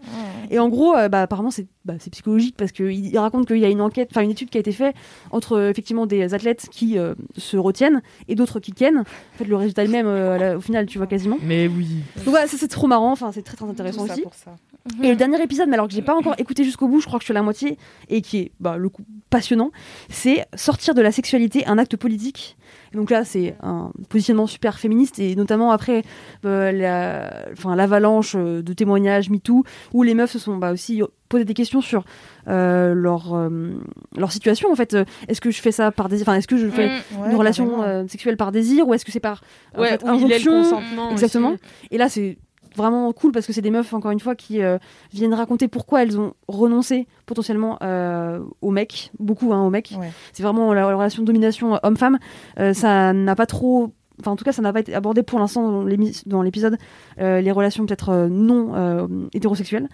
Et 0.51 0.59
en 0.59 0.69
gros, 0.69 0.95
euh, 0.97 1.09
bah, 1.09 1.23
apparemment, 1.23 1.51
c'est 1.51 1.67
bah, 1.85 1.95
c'est 1.99 2.11
psychologique 2.11 2.57
parce 2.57 2.73
qu'il 2.73 2.91
il 3.07 3.19
raconte 3.19 3.47
qu'il 3.47 3.59
y 3.59 3.65
a 3.65 3.69
une 3.69 3.81
enquête, 3.81 4.09
enfin 4.11 4.23
une 4.23 4.31
étude 4.31 4.51
qui 4.51 4.59
a 4.59 4.61
été 4.61 4.73
faite 4.73 4.95
entre 5.31 5.53
euh, 5.57 5.71
effectivement 5.71 6.07
des 6.07 6.35
athlètes 6.35 6.67
qui 6.71 6.99
euh, 6.99 7.15
se 7.37 7.57
retiennent 7.57 8.03
et 8.29 8.35
d'autres 8.35 8.59
qui 8.61 8.73
tiennent. 8.73 8.99
En 9.01 9.39
fait, 9.39 9.45
le 9.45 9.57
résultat 9.57 9.83
est 9.83 9.87
le 9.87 9.93
même 9.93 10.07
euh, 10.07 10.57
au 10.57 10.61
final, 10.61 10.87
tu 10.87 10.99
vois 10.99 11.07
quasiment. 11.07 11.39
Mais 11.43 11.69
oui. 11.69 11.96
Donc 12.17 12.27
voilà, 12.29 12.47
ça 12.47 12.57
c'est 12.59 12.69
trop 12.69 12.87
marrant, 12.87 13.13
enfin 13.13 13.31
c'est 13.33 13.43
très 13.43 13.57
très 13.57 13.65
Tout 13.67 13.71
intéressant 13.73 14.07
ça 14.07 14.13
aussi. 14.15 14.23
pour 14.23 14.35
ça. 14.35 14.57
Et 15.03 15.09
le 15.09 15.17
dernier 15.17 15.43
épisode, 15.43 15.69
mais 15.69 15.75
alors 15.75 15.89
que 15.89 15.95
j'ai 15.95 16.03
pas 16.03 16.15
encore 16.15 16.35
écouté 16.39 16.63
jusqu'au 16.63 16.87
bout, 16.87 17.01
je 17.01 17.07
crois 17.07 17.19
que 17.19 17.23
je 17.25 17.27
suis 17.27 17.33
à 17.33 17.35
la 17.35 17.43
moitié, 17.43 17.77
et 18.09 18.23
qui 18.23 18.39
est 18.39 18.53
bah, 18.61 18.77
le 18.77 18.89
coup 18.89 19.03
passionnant, 19.31 19.73
c'est 20.09 20.47
sortir 20.55 20.95
de 20.95 21.03
la 21.03 21.11
sexualité 21.11 21.67
un 21.67 21.77
acte 21.79 21.97
politique. 21.97 22.57
Et 22.93 22.97
donc 22.97 23.11
là, 23.11 23.25
c'est 23.25 23.57
un 23.63 23.91
positionnement 24.09 24.47
super 24.47 24.79
féministe, 24.79 25.19
et 25.19 25.35
notamment 25.35 25.73
après 25.73 26.05
euh, 26.45 26.71
la- 26.71 27.47
enfin, 27.53 27.75
l'avalanche 27.75 28.35
euh, 28.37 28.63
de 28.63 28.73
témoignages 28.75 29.29
MeToo, 29.29 29.65
où 29.93 30.03
les 30.05 30.15
meufs 30.15 30.31
se 30.31 30.39
sont 30.39 30.57
bah, 30.57 30.71
aussi 30.73 31.03
posé 31.29 31.45
des 31.45 31.55
questions 31.55 31.81
sur 31.81 32.05
euh, 32.49 32.95
leur, 32.95 33.35
euh, 33.35 33.75
leur 34.17 34.33
situation. 34.33 34.71
En 34.71 34.77
fait, 34.77 34.95
Euh, 34.95 35.05
est-ce 35.29 35.41
que 35.41 35.51
je 35.51 35.61
fais 35.61 35.73
ça 35.73 35.91
par 35.91 36.09
désir 36.09 36.25
Enfin, 36.29 36.37
est-ce 36.39 36.49
que 36.49 36.57
je 36.57 36.69
fais 36.69 36.87
Mm. 36.89 37.21
Ouais, 37.23 37.31
une 37.31 37.37
relation 37.37 37.83
euh, 37.83 38.05
sexuelle 38.09 38.37
par 38.37 38.53
désir, 38.53 38.87
ou 38.89 38.95
est-ce 38.95 39.05
que 39.05 39.13
c'est 39.13 39.21
par 39.21 39.43
en 39.77 39.81
Ouais, 39.83 39.89
fait, 39.91 40.03
où 40.05 40.07
il 40.15 40.31
est 40.33 40.39
le 40.39 40.51
injonction 40.51 40.63
consentement. 40.63 41.11
Exactement. 41.11 41.51
aussi. 41.51 41.61
Et 41.91 41.99
là, 41.99 42.09
c'est 42.09 42.39
vraiment 42.77 43.11
cool 43.13 43.33
parce 43.33 43.47
que 43.47 43.53
c'est 43.55 43.63
des 43.63 43.71
meufs, 43.71 43.93
encore 43.95 44.11
une 44.11 44.21
fois, 44.21 44.35
qui 44.35 44.63
euh, 44.63 44.77
viennent 45.13 45.33
raconter 45.35 45.67
pourquoi 45.67 46.03
elles 46.03 46.21
ont 46.21 46.35
renoncé 46.47 47.07
potentiellement 47.25 47.79
euh, 47.83 48.41
aux 48.61 48.71
mecs, 48.71 49.11
beaucoup 49.19 49.53
hein, 49.55 49.63
aux 49.63 49.71
mecs. 49.71 49.95
Ouais. 49.99 50.11
C'est 50.35 50.43
vraiment 50.43 50.75
la, 50.75 50.83
la 50.83 50.95
relation 50.95 51.23
de 51.23 51.27
domination 51.27 51.79
homme-femme. 51.83 52.19
Euh, 52.61 52.75
ça 52.75 53.13
n'a 53.15 53.35
pas 53.35 53.47
trop. 53.47 53.93
Enfin, 54.21 54.31
en 54.31 54.37
tout 54.37 54.45
cas, 54.45 54.53
ça 54.53 54.63
n'a 54.63 54.73
pas 54.73 54.81
été 54.81 54.95
abordé 54.95 55.23
pour 55.23 55.39
l'instant 55.39 55.85
dans 56.27 56.43
l'épisode. 56.43 56.79
euh, 57.21 57.41
les 57.41 57.53
relations 57.53 57.85
peut-être 57.85 58.09
euh, 58.11 58.29
non 58.29 58.75
euh, 58.75 59.07
hétérosexuelles. 59.35 59.89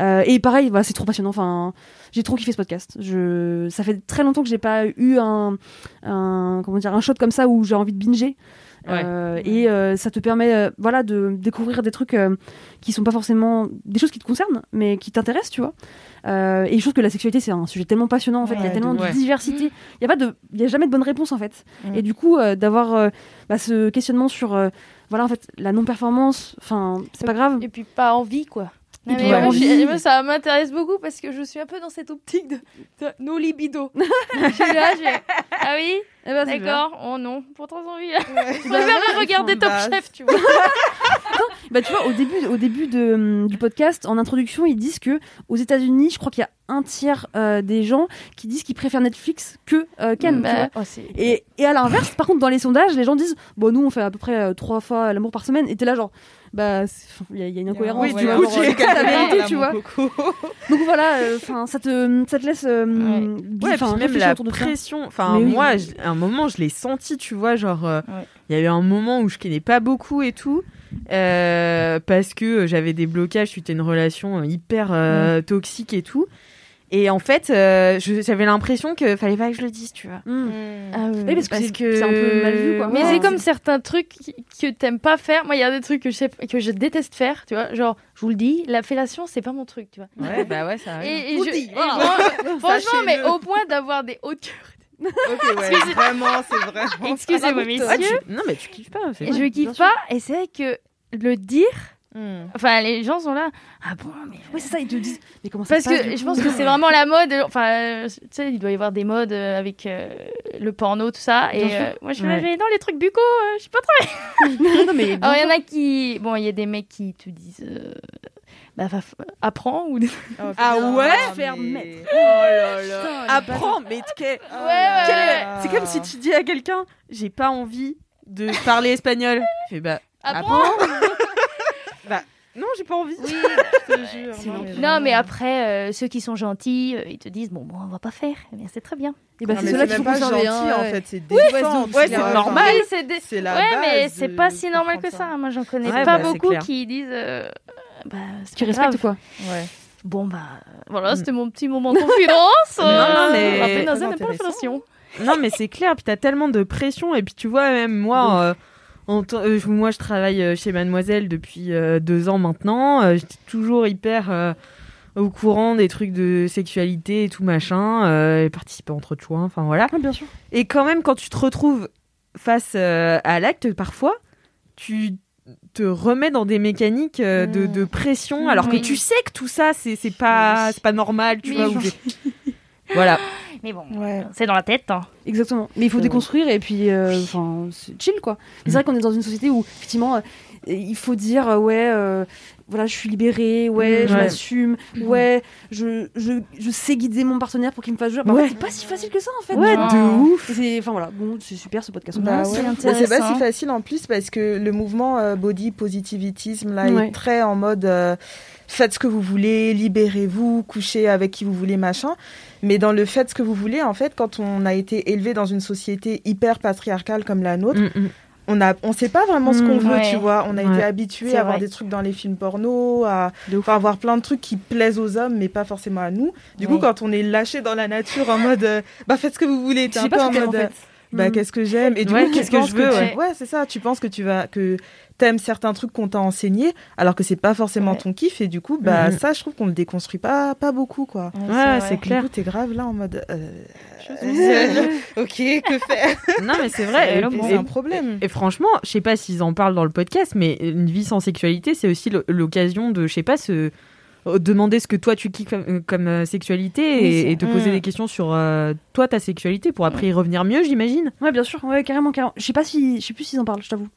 Euh, 0.00 0.22
et 0.26 0.38
pareil, 0.38 0.70
c'est 0.82 0.92
trop 0.92 1.04
passionnant. 1.04 1.30
Enfin, 1.30 1.72
j'ai 2.12 2.22
trop 2.22 2.36
kiffé 2.36 2.52
ce 2.52 2.56
podcast. 2.56 2.96
Je... 3.00 3.68
Ça 3.70 3.82
fait 3.82 4.06
très 4.06 4.22
longtemps 4.22 4.42
que 4.42 4.48
j'ai 4.48 4.58
pas 4.58 4.86
eu 4.86 5.18
un, 5.18 5.56
un 6.02 6.62
comment 6.64 6.78
dire 6.78 6.94
un 6.94 7.00
shot 7.00 7.14
comme 7.18 7.30
ça 7.30 7.48
où 7.48 7.64
j'ai 7.64 7.74
envie 7.74 7.92
de 7.92 7.98
binger. 7.98 8.36
Ouais. 8.88 9.02
Euh, 9.04 9.40
et 9.44 9.68
euh, 9.68 9.96
ça 9.96 10.10
te 10.10 10.20
permet 10.20 10.54
euh, 10.54 10.70
voilà 10.78 11.02
de 11.02 11.34
découvrir 11.38 11.82
des 11.82 11.90
trucs 11.90 12.14
euh, 12.14 12.36
qui 12.80 12.92
sont 12.92 13.02
pas 13.02 13.10
forcément 13.10 13.66
des 13.84 13.98
choses 13.98 14.10
qui 14.12 14.18
te 14.20 14.24
concernent 14.24 14.62
mais 14.72 14.96
qui 14.96 15.10
t'intéressent 15.10 15.50
tu 15.50 15.60
vois 15.60 15.72
Euh, 16.26 16.64
et 16.64 16.76
je 16.76 16.80
trouve 16.82 16.92
que 16.92 17.00
la 17.00 17.10
sexualité 17.10 17.38
c'est 17.40 17.52
un 17.52 17.66
sujet 17.66 17.84
tellement 17.84 18.08
passionnant 18.08 18.42
en 18.42 18.46
fait 18.46 18.54
il 18.54 18.60
y 18.60 18.64
a 18.64 18.66
Ouais, 18.68 18.72
tellement 18.72 18.94
de 18.94 19.06
diversité 19.12 19.64
il 19.66 20.02
y 20.02 20.04
a 20.04 20.08
pas 20.08 20.16
de 20.16 20.34
il 20.52 20.60
y 20.60 20.64
a 20.64 20.68
jamais 20.68 20.86
de 20.86 20.90
bonne 20.90 21.02
réponse 21.02 21.30
en 21.32 21.38
fait 21.38 21.64
Mm. 21.84 21.94
et 21.94 22.02
du 22.02 22.14
coup 22.14 22.36
euh, 22.36 22.54
d'avoir 22.56 22.94
euh, 22.94 23.08
bah, 23.48 23.58
ce 23.58 23.90
questionnement 23.90 24.28
sur 24.28 24.54
euh, 24.54 24.68
voilà 25.10 25.24
en 25.24 25.28
fait 25.28 25.46
la 25.58 25.72
non 25.72 25.84
performance 25.84 26.56
enfin 26.58 27.02
c'est 27.12 27.26
pas 27.26 27.34
grave 27.34 27.58
Et 27.62 27.68
puis 27.68 27.84
pas 27.84 28.14
envie, 28.14 28.46
quoi. 28.46 28.70
Et 29.08 29.10
Non, 29.10 29.16
puis 29.16 29.30
mais 29.68 29.76
moi, 29.84 29.86
moi, 29.92 29.98
ça 29.98 30.20
m'intéresse 30.24 30.72
beaucoup 30.72 30.98
parce 31.00 31.20
que 31.20 31.30
je 31.30 31.42
suis 31.42 31.60
un 31.60 31.66
peu 31.66 31.78
dans 31.80 31.90
cette 31.90 32.10
optique 32.10 32.48
de, 32.48 32.56
de 33.00 33.06
no 33.20 33.38
libido. 33.38 33.92
je 33.94 34.50
suis 34.52 34.72
là, 34.74 34.90
j'ai- 34.98 35.22
Ah 35.52 35.74
oui? 35.76 35.92
Eh 36.28 36.32
ben, 36.32 36.44
c'est. 36.46 36.58
D'accord. 36.58 36.98
Oh 37.06 37.18
non, 37.18 37.42
pour 37.54 37.66
très 37.68 37.76
envie. 37.78 38.06
Ouais. 38.08 38.60
Je 38.64 38.68
préfère 38.68 39.20
regarder 39.20 39.56
Top 39.58 39.68
Bah, 39.70 39.88
Chef, 39.90 40.10
tu 40.12 40.24
vois. 40.24 40.34
Bah, 41.72 41.82
tu 41.82 41.90
vois, 41.92 42.06
au 42.06 42.12
début, 42.12 42.46
au 42.48 42.56
début 42.56 42.86
de, 42.86 43.14
hum, 43.14 43.46
du 43.48 43.58
podcast, 43.58 44.06
en 44.06 44.18
introduction, 44.18 44.66
ils 44.66 44.76
disent 44.76 45.00
que 45.00 45.18
aux 45.48 45.56
États-Unis, 45.56 46.10
je 46.10 46.18
crois 46.18 46.30
qu'il 46.30 46.42
y 46.42 46.44
a 46.44 46.50
un 46.68 46.82
tiers 46.84 47.26
euh, 47.34 47.60
des 47.60 47.82
gens 47.82 48.06
qui 48.36 48.46
disent 48.46 48.62
qu'ils 48.62 48.76
préfèrent 48.76 49.00
Netflix 49.00 49.56
que 49.66 49.86
euh, 50.00 50.14
tu 50.14 50.30
Bah, 50.30 50.52
vois. 50.54 50.68
oh, 50.76 50.80
c'est- 50.84 51.06
Et, 51.16 51.42
et 51.58 51.66
à 51.66 51.72
l'inverse, 51.72 52.10
par 52.10 52.28
contre, 52.28 52.38
dans 52.38 52.48
les 52.48 52.60
sondages, 52.60 52.94
les 52.94 53.02
gens 53.02 53.16
disent 53.16 53.34
Bon, 53.56 53.72
nous, 53.72 53.84
on 53.84 53.90
fait 53.90 54.00
à 54.00 54.12
peu 54.12 54.18
près 54.18 54.40
euh, 54.40 54.54
trois 54.54 54.80
fois 54.80 55.12
l'amour 55.12 55.32
par 55.32 55.44
semaine. 55.44 55.68
Et 55.68 55.74
t'es 55.74 55.84
là, 55.84 55.96
genre, 55.96 56.12
bah, 56.52 56.84
il 57.30 57.38
y, 57.38 57.42
a- 57.42 57.48
il 57.48 57.54
y 57.54 57.58
a 57.58 57.60
une 57.60 57.68
incohérence. 57.70 58.02
Oui, 58.04 58.14
du 58.14 58.26
coup, 58.26 58.82
la 58.94 59.02
vérité, 59.02 59.38
tu 59.46 59.56
vois. 59.56 59.72
Donc 60.70 60.80
voilà, 60.84 61.18
euh, 61.18 61.36
enfin, 61.36 61.66
ça, 61.66 61.78
te, 61.78 62.24
ça 62.28 62.38
te 62.38 62.46
laisse. 62.46 62.64
euh, 62.68 63.36
Ouais, 63.62 63.72
enfin, 63.74 63.92
puis 63.98 64.00
même 64.08 64.16
la 64.16 64.34
pression. 64.34 65.04
Enfin, 65.06 65.36
oui. 65.38 65.44
moi, 65.44 65.72
à 66.02 66.08
un 66.08 66.14
moment, 66.14 66.48
je 66.48 66.58
l'ai 66.58 66.68
senti, 66.68 67.16
tu 67.16 67.34
vois, 67.34 67.56
genre, 67.56 67.86
euh, 67.86 68.00
il 68.08 68.14
Ouais. 68.14 68.26
y 68.50 68.54
a 68.54 68.60
eu 68.64 68.66
un 68.66 68.82
moment 68.82 69.20
où 69.20 69.28
je 69.28 69.38
connais 69.38 69.60
pas 69.60 69.80
beaucoup 69.80 70.22
et 70.22 70.32
tout, 70.32 70.62
euh, 71.12 72.00
parce 72.04 72.34
que 72.34 72.66
j'avais 72.66 72.92
des 72.92 73.06
blocages 73.06 73.48
suite 73.48 73.70
à 73.70 73.72
une 73.72 73.80
relation 73.82 74.42
hyper 74.42 74.88
toxique 75.46 75.92
et 75.94 76.02
tout. 76.02 76.26
Et 76.92 77.10
en 77.10 77.18
fait, 77.18 77.50
euh, 77.50 77.98
j'avais 77.98 78.44
l'impression 78.44 78.94
que 78.94 79.16
fallait 79.16 79.36
pas 79.36 79.50
que 79.50 79.56
je 79.56 79.62
le 79.62 79.70
dise, 79.70 79.92
tu 79.92 80.06
vois. 80.06 80.20
Hum. 80.26 80.52
Ah 80.94 80.98
oui, 81.12 81.24
Oui, 81.26 81.34
parce 81.34 81.48
que 81.48 81.50
Parce 81.50 81.64
c'est 81.66 81.72
que- 81.76 81.96
c'est 81.96 82.02
un 82.04 82.08
peu 82.08 82.42
mal 82.42 82.54
vu, 82.54 82.76
quoi. 82.78 82.86
Mais 82.88 83.02
Ouais. 83.02 83.10
c'est 83.14 83.18
comme 83.20 83.38
certains 83.38 83.80
trucs 83.80 84.10
que 84.60 84.70
t'aimes 84.70 85.00
pas 85.00 85.16
faire. 85.16 85.44
Moi, 85.44 85.56
il 85.56 85.60
y 85.60 85.64
a 85.64 85.70
des 85.72 85.80
trucs 85.80 86.00
que 86.02 86.10
je, 86.10 86.16
sais, 86.16 86.28
que 86.48 86.60
je 86.60 86.70
déteste 86.70 87.14
faire, 87.16 87.44
tu 87.44 87.54
vois. 87.54 87.74
Genre, 87.74 87.96
je 88.14 88.20
vous 88.20 88.28
le 88.28 88.34
dis, 88.36 88.62
la 88.68 88.82
fellation, 88.82 89.26
c'est 89.26 89.42
pas 89.42 89.52
mon 89.52 89.64
truc, 89.64 89.90
tu 89.90 89.98
vois. 90.00 90.08
Ouais, 90.28 90.44
bah 90.44 90.64
ouais, 90.66 90.78
ça 90.78 90.94
arrive. 90.96 91.10
Et, 91.10 91.32
et 91.32 91.36
Vous 91.36 91.44
je- 91.44 91.50
le 91.50 91.54
dis, 91.56 91.64
et 91.64 91.74
voilà. 91.74 91.92
fran- 91.94 92.58
franchement, 92.60 93.00
mais 93.04 93.20
au 93.24 93.38
point 93.40 93.64
d'avoir 93.68 94.04
des 94.04 94.18
hautes 94.22 94.40
cœurs. 94.40 95.08
Ok, 95.32 95.58
ouais, 95.58 95.92
vraiment, 95.94 96.26
c'est 96.48 96.56
vraiment. 96.70 97.12
Excusez-moi, 97.14 97.64
messieurs. 97.64 97.86
Ah, 97.90 97.98
tu- 97.98 98.32
Non, 98.32 98.42
mais 98.46 98.54
tu 98.54 98.68
kiffes 98.68 98.90
pas. 98.90 99.00
Et 99.20 99.32
je 99.32 99.44
kiffe 99.48 99.76
pas. 99.76 99.92
Et 100.08 100.20
c'est 100.20 100.32
vrai 100.34 100.46
que 100.46 100.78
le 101.12 101.36
dire, 101.36 101.66
Hmm. 102.16 102.46
enfin, 102.54 102.80
les 102.80 103.02
gens 103.04 103.20
sont 103.20 103.34
là. 103.34 103.50
Ah 103.84 103.94
bon, 103.94 104.08
mais. 104.30 104.36
Ouais, 104.54 104.58
c'est 104.58 104.68
ça, 104.70 104.78
ils 104.78 104.88
te 104.88 104.96
disent 104.96 105.20
Mais 105.44 105.50
comment 105.50 105.64
ça 105.64 105.74
Parce 105.74 105.84
se 105.84 105.90
passe, 105.90 106.02
que 106.06 106.16
je 106.16 106.24
pense 106.24 106.40
que 106.40 106.48
c'est 106.48 106.64
vraiment 106.64 106.88
la 106.88 107.04
mode. 107.04 107.32
Enfin, 107.44 107.66
euh, 108.04 108.08
tu 108.08 108.26
sais, 108.30 108.50
il 108.50 108.58
doit 108.58 108.70
y 108.70 108.74
avoir 108.74 108.90
des 108.92 109.04
modes 109.04 109.32
euh, 109.32 109.58
avec 109.58 109.84
euh, 109.84 110.08
le 110.58 110.72
porno, 110.72 111.10
tout 111.10 111.20
ça. 111.20 111.50
Et 111.52 111.62
euh, 111.76 111.92
moi, 112.00 112.12
je 112.12 112.18
suis 112.18 112.26
Ouais. 112.26 112.36
là, 112.36 112.40
mais 112.42 112.56
non, 112.56 112.64
les 112.72 112.78
trucs 112.78 112.98
buccaux, 112.98 113.20
euh, 113.20 113.58
je 113.58 113.64
sais 113.64 113.68
pas 113.70 113.80
trop. 113.80 114.48
non, 114.86 114.92
mais 114.94 115.18
Alors, 115.20 115.36
il 115.36 115.42
y 115.42 115.44
en 115.44 115.50
a 115.54 115.60
qui. 115.60 116.18
Bon, 116.20 116.36
il 116.36 116.44
y 116.44 116.48
a 116.48 116.52
des 116.52 116.64
mecs 116.66 116.88
qui 116.88 117.12
te 117.12 117.28
disent. 117.28 117.64
euh, 117.68 117.92
Bah, 118.78 118.86
va- 118.86 119.00
apprends 119.42 119.84
ou 119.88 119.98
des... 119.98 120.08
Oh, 120.40 120.52
Ah 120.56 120.76
ouais? 120.78 121.10
Faire 121.34 121.56
mais- 121.58 121.84
mettre. 121.84 122.10
Oh 122.12 122.16
là 122.16 122.82
là. 122.82 123.00
Putain, 123.02 123.34
Apprends, 123.34 123.80
mais 123.80 124.00
que- 124.16 124.22
Ouais, 124.24 124.38
ouais, 124.38 125.02
quel- 125.06 125.16
ouais. 125.16 125.46
c'est 125.60 125.68
comme 125.68 125.86
si 125.86 126.00
tu 126.00 126.16
dis 126.16 126.32
à 126.32 126.42
quelqu'un, 126.44 126.86
j'ai 127.10 127.28
pas 127.30 127.50
envie 127.50 127.96
de 128.26 128.50
parler 128.64 128.90
espagnol. 128.90 129.42
Il 129.70 129.74
fait 129.74 129.80
bah 129.80 130.00
Apprends. 130.22 130.58
bah 130.78 130.86
non, 132.56 132.66
j'ai 132.78 132.84
pas 132.84 132.94
envie. 132.96 133.14
Oui, 133.22 133.32
Je 133.88 133.94
te 133.94 133.98
jure, 134.16 134.34
C'est 134.34 134.46
non, 134.48 134.54
mais 134.62 134.70
Non, 134.72 134.80
vraiment. 134.80 135.00
mais 135.00 135.12
après, 135.12 135.88
euh, 135.88 135.92
ceux 135.92 136.08
qui 136.08 136.20
sont 136.20 136.36
gentils, 136.36 136.96
euh, 136.96 137.02
ils 137.08 137.18
te 137.18 137.28
disent 137.28 137.50
bon, 137.50 137.62
bon, 137.64 137.76
on 137.82 137.86
va 137.88 137.98
pas 137.98 138.10
faire. 138.10 138.36
Eh 138.52 138.56
bien, 138.56 138.66
c'est 138.72 138.80
très 138.80 138.96
bien. 138.96 139.14
Et 139.40 139.46
bah, 139.46 139.54
Non, 139.54 139.60
c'est 139.62 139.70
ceux-là 139.72 139.86
faut 139.96 140.02
pas 140.02 140.18
gentil 140.18 140.46
hein, 140.46 140.76
en 140.78 140.84
fait, 140.84 141.02
c'est 141.06 141.20
défendre. 141.26 141.94
ouais, 141.94 142.08
tu 142.08 142.14
c'est 142.14 142.32
normal. 142.34 142.64
Oui, 142.74 143.14
c'est 143.22 143.40
la 143.40 143.54
ouais, 143.56 143.78
mais 143.80 144.08
c'est 144.08 144.28
pas 144.28 144.50
si 144.50 144.70
normal 144.70 144.98
que 145.00 145.10
ça. 145.10 145.36
Moi, 145.36 145.50
j'en 145.50 145.64
connais 145.64 145.90
Ouais, 145.92 146.04
pas 146.04 146.18
bah, 146.18 146.32
beaucoup 146.32 146.54
qui 146.58 146.86
disent. 146.86 147.06
euh, 147.10 147.48
bah, 148.06 148.16
Tu 148.56 148.64
pas 148.64 148.70
respectes 148.72 148.98
grave. 148.98 149.00
quoi 149.00 149.16
Ouais. 149.52 149.64
Bon, 150.04 150.24
bah, 150.26 150.38
voilà, 150.88 151.12
Mm. 151.12 151.16
c'était 151.16 151.32
mon 151.32 151.50
petit 151.50 151.68
moment 151.68 151.92
de 151.92 151.98
confidence. 151.98 152.78
Non, 152.78 152.86
non, 152.86 153.32
mais-. 153.32 153.84
Non, 155.24 155.34
mais 155.40 155.50
c'est 155.50 155.68
clair. 155.68 155.94
Puis 155.96 156.04
t'as 156.04 156.16
tellement 156.16 156.48
de 156.48 156.62
pression. 156.62 157.14
Et 157.14 157.22
puis 157.22 157.34
tu 157.34 157.48
vois, 157.48 157.70
même 157.70 157.96
moi, 157.96 158.54
en 159.06 159.22
euh, 159.34 159.60
moi, 159.66 159.90
je 159.90 159.98
travaille 159.98 160.42
euh, 160.42 160.56
chez 160.56 160.72
Mademoiselle 160.72 161.28
depuis 161.28 161.72
euh, 161.72 162.00
deux 162.00 162.28
ans 162.28 162.38
maintenant. 162.38 163.02
Euh, 163.02 163.16
J'étais 163.16 163.36
toujours 163.46 163.86
hyper 163.86 164.54
au 165.14 165.30
courant 165.30 165.74
des 165.76 165.88
trucs 165.88 166.12
de 166.12 166.46
sexualité 166.48 167.24
et 167.24 167.28
tout 167.28 167.42
machin. 167.44 168.42
Et 168.44 168.50
participer 168.50 168.92
entre 168.92 169.16
choix. 169.20 169.40
Enfin 169.40 169.62
voilà. 169.64 169.86
Ah, 169.92 169.98
bien 169.98 170.12
sûr. 170.12 170.26
Et 170.52 170.64
quand 170.66 170.84
même, 170.84 171.02
quand 171.02 171.14
tu 171.14 171.30
te 171.30 171.36
retrouves 171.36 171.88
face 172.36 172.74
à 172.74 173.40
l'acte, 173.40 173.72
parfois, 173.72 174.14
tu 174.76 175.12
te 175.74 175.82
remets 175.84 176.30
dans 176.32 176.44
des 176.44 176.58
mécaniques 176.58 177.20
euh, 177.20 177.46
de, 177.46 177.66
de 177.66 177.84
pression, 177.84 178.48
alors 178.48 178.68
que 178.68 178.76
tu 178.76 178.96
sais 178.96 179.14
que 179.24 179.30
tout 179.32 179.46
ça, 179.46 179.70
c'est 179.74 179.96
pas, 180.16 180.70
pas 180.82 180.92
normal, 180.92 181.40
tu 181.40 181.50
Oui, 181.50 181.56
vois. 181.56 181.68
ou 181.68 181.80
voilà. 182.94 183.18
Mais 183.62 183.72
bon, 183.72 183.84
Ouais. 183.96 184.24
c'est 184.32 184.46
dans 184.46 184.54
la 184.54 184.62
tête. 184.62 184.90
hein. 184.90 185.00
Exactement. 185.26 185.68
Mais 185.76 185.86
il 185.86 185.90
faut 185.90 185.98
C'est 185.98 186.02
déconstruire 186.04 186.48
et 186.48 186.58
puis, 186.58 186.90
euh, 186.90 187.22
enfin, 187.22 187.68
c'est 187.72 188.00
chill 188.00 188.20
quoi. 188.22 188.38
C'est 188.66 188.72
vrai 188.72 188.84
qu'on 188.84 188.94
est 188.96 189.00
dans 189.00 189.12
une 189.12 189.22
société 189.22 189.50
où 189.50 189.60
effectivement, 189.60 190.16
euh, 190.16 190.20
il 190.66 190.94
faut 190.96 191.14
dire 191.14 191.48
euh, 191.48 191.56
ouais, 191.58 191.90
euh, 191.94 192.24
voilà, 192.68 192.86
je 192.86 192.92
suis 192.94 193.08
libérée, 193.08 193.68
ouais, 193.68 194.04
Mm, 194.04 194.08
je 194.08 194.12
ouais. 194.14 194.20
m'assume, 194.22 194.76
ouais, 195.02 195.42
je, 195.70 196.08
je, 196.16 196.40
je 196.58 196.70
sais 196.70 196.96
guider 196.96 197.22
mon 197.22 197.38
partenaire 197.38 197.72
pour 197.72 197.84
qu'il 197.84 197.92
me 197.92 197.98
fasse 197.98 198.12
jouer. 198.12 198.22
Bah, 198.24 198.32
en 198.32 198.36
Ouais. 198.36 198.42
fait, 198.48 198.54
c'est 198.54 198.58
pas 198.58 198.70
si 198.70 198.86
facile 198.86 199.10
que 199.10 199.20
ça 199.20 199.30
en 199.40 199.44
fait. 199.44 199.54
Ouais, 199.54 199.76
de 199.76 200.18
ouf. 200.22 200.50
Et 200.50 200.54
c'est- 200.54 200.78
Enfin 200.80 200.90
voilà, 200.92 201.10
bon, 201.12 201.36
c'est 201.40 201.54
super 201.54 201.84
ce 201.84 201.92
podcast. 201.92 202.18
Bah 202.20 202.44
c'est 202.44 202.60
ouais. 202.62 202.66
C'est 202.78 203.08
pas 203.08 203.32
si 203.32 203.38
facile 203.38 203.70
en 203.70 203.80
plus 203.80 204.06
parce 204.06 204.30
que 204.30 204.58
le 204.58 204.72
mouvement 204.72 205.18
euh, 205.18 205.36
body 205.36 205.70
positivisme 205.70 206.74
là 206.74 206.86
Ouais. 206.90 207.08
est 207.08 207.12
très 207.12 207.42
en 207.42 207.54
mode 207.54 207.84
euh, 207.84 208.16
faites 208.66 208.94
ce 208.94 208.98
que 208.98 209.06
vous 209.06 209.20
voulez, 209.20 209.72
libérez-vous, 209.74 210.64
couchez 210.64 211.08
avec 211.08 211.30
qui 211.30 211.44
vous 211.44 211.52
voulez, 211.54 211.76
machin. 211.76 212.16
Mais 212.62 212.78
dans 212.78 212.90
le 212.92 213.04
faites 213.04 213.30
ce 213.30 213.34
que 213.34 213.42
vous 213.42 213.54
voulez, 213.54 213.82
en 213.82 213.94
fait, 213.94 214.14
quand 214.16 214.40
on 214.40 214.66
a 214.66 214.74
été 214.74 215.12
élevé 215.12 215.34
dans 215.34 215.44
une 215.46 215.60
société 215.60 216.20
hyper 216.24 216.58
patriarcale 216.58 217.24
comme 217.24 217.42
la 217.44 217.56
nôtre, 217.56 217.80
Mm, 217.80 217.90
mm. 218.00 218.08
On 218.48 218.60
a, 218.60 218.74
on 218.82 218.92
sait 218.92 219.08
pas 219.08 219.24
vraiment 219.26 219.52
ce 219.52 219.60
qu'on 219.62 219.76
Mm, 219.76 219.78
veut, 219.80 219.94
ouais. 219.96 220.10
tu 220.10 220.16
vois. 220.16 220.46
On 220.48 220.56
a 220.56 220.62
Ouais. 220.64 220.74
été 220.74 220.82
habitué 220.82 221.36
à 221.36 221.40
avoir 221.40 221.56
vrai. 221.58 221.66
des 221.66 221.70
trucs 221.70 221.88
dans 221.88 222.00
les 222.00 222.12
films 222.12 222.36
porno, 222.36 223.04
à 223.04 223.32
avoir 223.66 223.96
plein 223.96 224.16
de 224.16 224.22
trucs 224.22 224.40
qui 224.40 224.56
plaisent 224.56 224.98
aux 224.98 225.16
hommes, 225.16 225.36
mais 225.36 225.48
pas 225.48 225.64
forcément 225.64 226.00
à 226.02 226.10
nous. 226.10 226.32
Du 226.58 226.68
coup, 226.68 226.78
quand 226.78 227.02
on 227.02 227.10
est 227.12 227.22
lâché 227.22 227.60
dans 227.60 227.74
la 227.74 227.88
nature 227.88 228.28
en 228.30 228.38
mode, 228.38 228.64
euh, 228.64 228.82
bah 229.06 229.16
faites 229.16 229.34
ce 229.34 229.38
que 229.38 229.44
vous 229.44 229.62
voulez, 229.62 229.88
t'es 229.88 229.98
un 229.98 230.08
pas 230.08 230.16
peu 230.16 230.22
en 230.22 230.30
t'aimes, 230.30 230.42
en 230.44 230.46
mode, 230.46 230.54
euh, 230.54 230.60
fait. 230.68 230.72
bah 231.12 231.28
Mm. 231.28 231.32
qu'est-ce 231.32 231.52
que 231.52 231.64
j'aime? 231.64 231.94
Et 231.96 232.04
du 232.04 232.12
coup 232.14 232.30
qu'est-ce 232.32 232.50
que 232.50 232.62
je 232.66 232.74
veux, 232.74 232.90
tu- 232.90 233.16
ouais 233.16 233.32
c'est 233.34 233.46
ça 233.46 233.64
tu 233.66 233.80
penses 233.80 234.00
que 234.00 234.06
tu 234.08 234.22
vas 234.22 234.46
que 234.48 234.76
t'aimes 235.18 235.38
certains 235.38 235.72
trucs 235.72 235.92
qu'on 235.92 236.08
t'a 236.08 236.20
enseigné 236.20 236.72
alors 236.96 237.14
que 237.14 237.22
c'est 237.24 237.36
pas 237.36 237.54
forcément 237.54 237.92
Ouais. 237.92 237.98
ton 237.98 238.12
kiff 238.12 238.40
et 238.40 238.48
du 238.48 238.60
coup 238.60 238.78
bah 238.80 239.10
Mhm. 239.10 239.18
ça 239.18 239.32
je 239.32 239.40
trouve 239.40 239.54
qu'on 239.54 239.66
le 239.66 239.72
déconstruit 239.72 240.18
pas 240.20 240.54
pas 240.54 240.72
beaucoup 240.72 241.06
quoi 241.06 241.32
Ouais, 241.48 241.78
c'est 241.88 241.96
clair. 241.98 242.22
du 242.22 242.28
coup 242.28 242.34
t'es 242.34 242.42
grave 242.42 242.72
là 242.72 242.86
en 242.86 242.92
mode 242.92 243.22
euh, 243.30 243.64
ok 245.16 245.36
que 245.36 245.78
faire? 245.78 246.16
Non, 246.42 246.54
mais 246.60 246.68
c'est 246.68 246.84
vrai. 246.84 247.22
C'est 247.42 247.54
un 247.54 247.64
problème 247.64 248.18
Et 248.22 248.28
franchement, 248.28 248.68
je 248.84 248.90
sais 248.90 249.00
pas 249.00 249.16
s'ils 249.16 249.42
en 249.42 249.52
parlent 249.52 249.74
dans 249.74 249.84
le 249.84 249.90
podcast, 249.90 250.32
mais 250.36 250.54
une 250.60 250.86
vie 250.86 251.04
sans 251.04 251.20
sexualité, 251.20 251.74
c'est 251.74 251.88
aussi 251.88 252.10
l'o- 252.10 252.22
l'occasion 252.28 252.90
de, 252.90 253.06
je 253.06 253.12
sais 253.14 253.22
pas, 253.22 253.36
se 253.36 253.70
euh, 254.26 254.38
demander 254.38 254.80
ce 254.80 254.86
que 254.86 254.96
toi 254.96 255.16
tu 255.16 255.30
kiffes 255.30 255.50
comme, 255.50 255.82
comme, 255.82 256.06
euh, 256.08 256.24
sexualité 256.24 256.82
Oui, 257.00 257.30
et, 257.32 257.36
te 257.36 257.46
poser 257.46 257.70
Mm. 257.70 257.74
des 257.74 257.80
questions 257.80 258.06
sur 258.06 258.32
euh, 258.32 258.74
toi 258.92 259.08
ta 259.08 259.18
sexualité 259.18 259.72
pour 259.72 259.86
après 259.86 260.08
y 260.08 260.12
revenir 260.12 260.44
mieux, 260.44 260.62
j'imagine. 260.62 261.12
Ouais, 261.20 261.32
bien 261.32 261.44
sûr, 261.44 261.62
ouais, 261.64 261.82
carrément, 261.84 262.12
carrément. 262.12 262.32
Je 262.36 262.44
sais 262.44 262.52
pas 262.52 262.64
si, 262.64 263.00
je 263.00 263.06
sais 263.06 263.14
plus 263.14 263.24
s'ils 263.24 263.40
en 263.40 263.44
parlent, 263.44 263.62
je 263.62 263.68
t'avoue. 263.68 263.88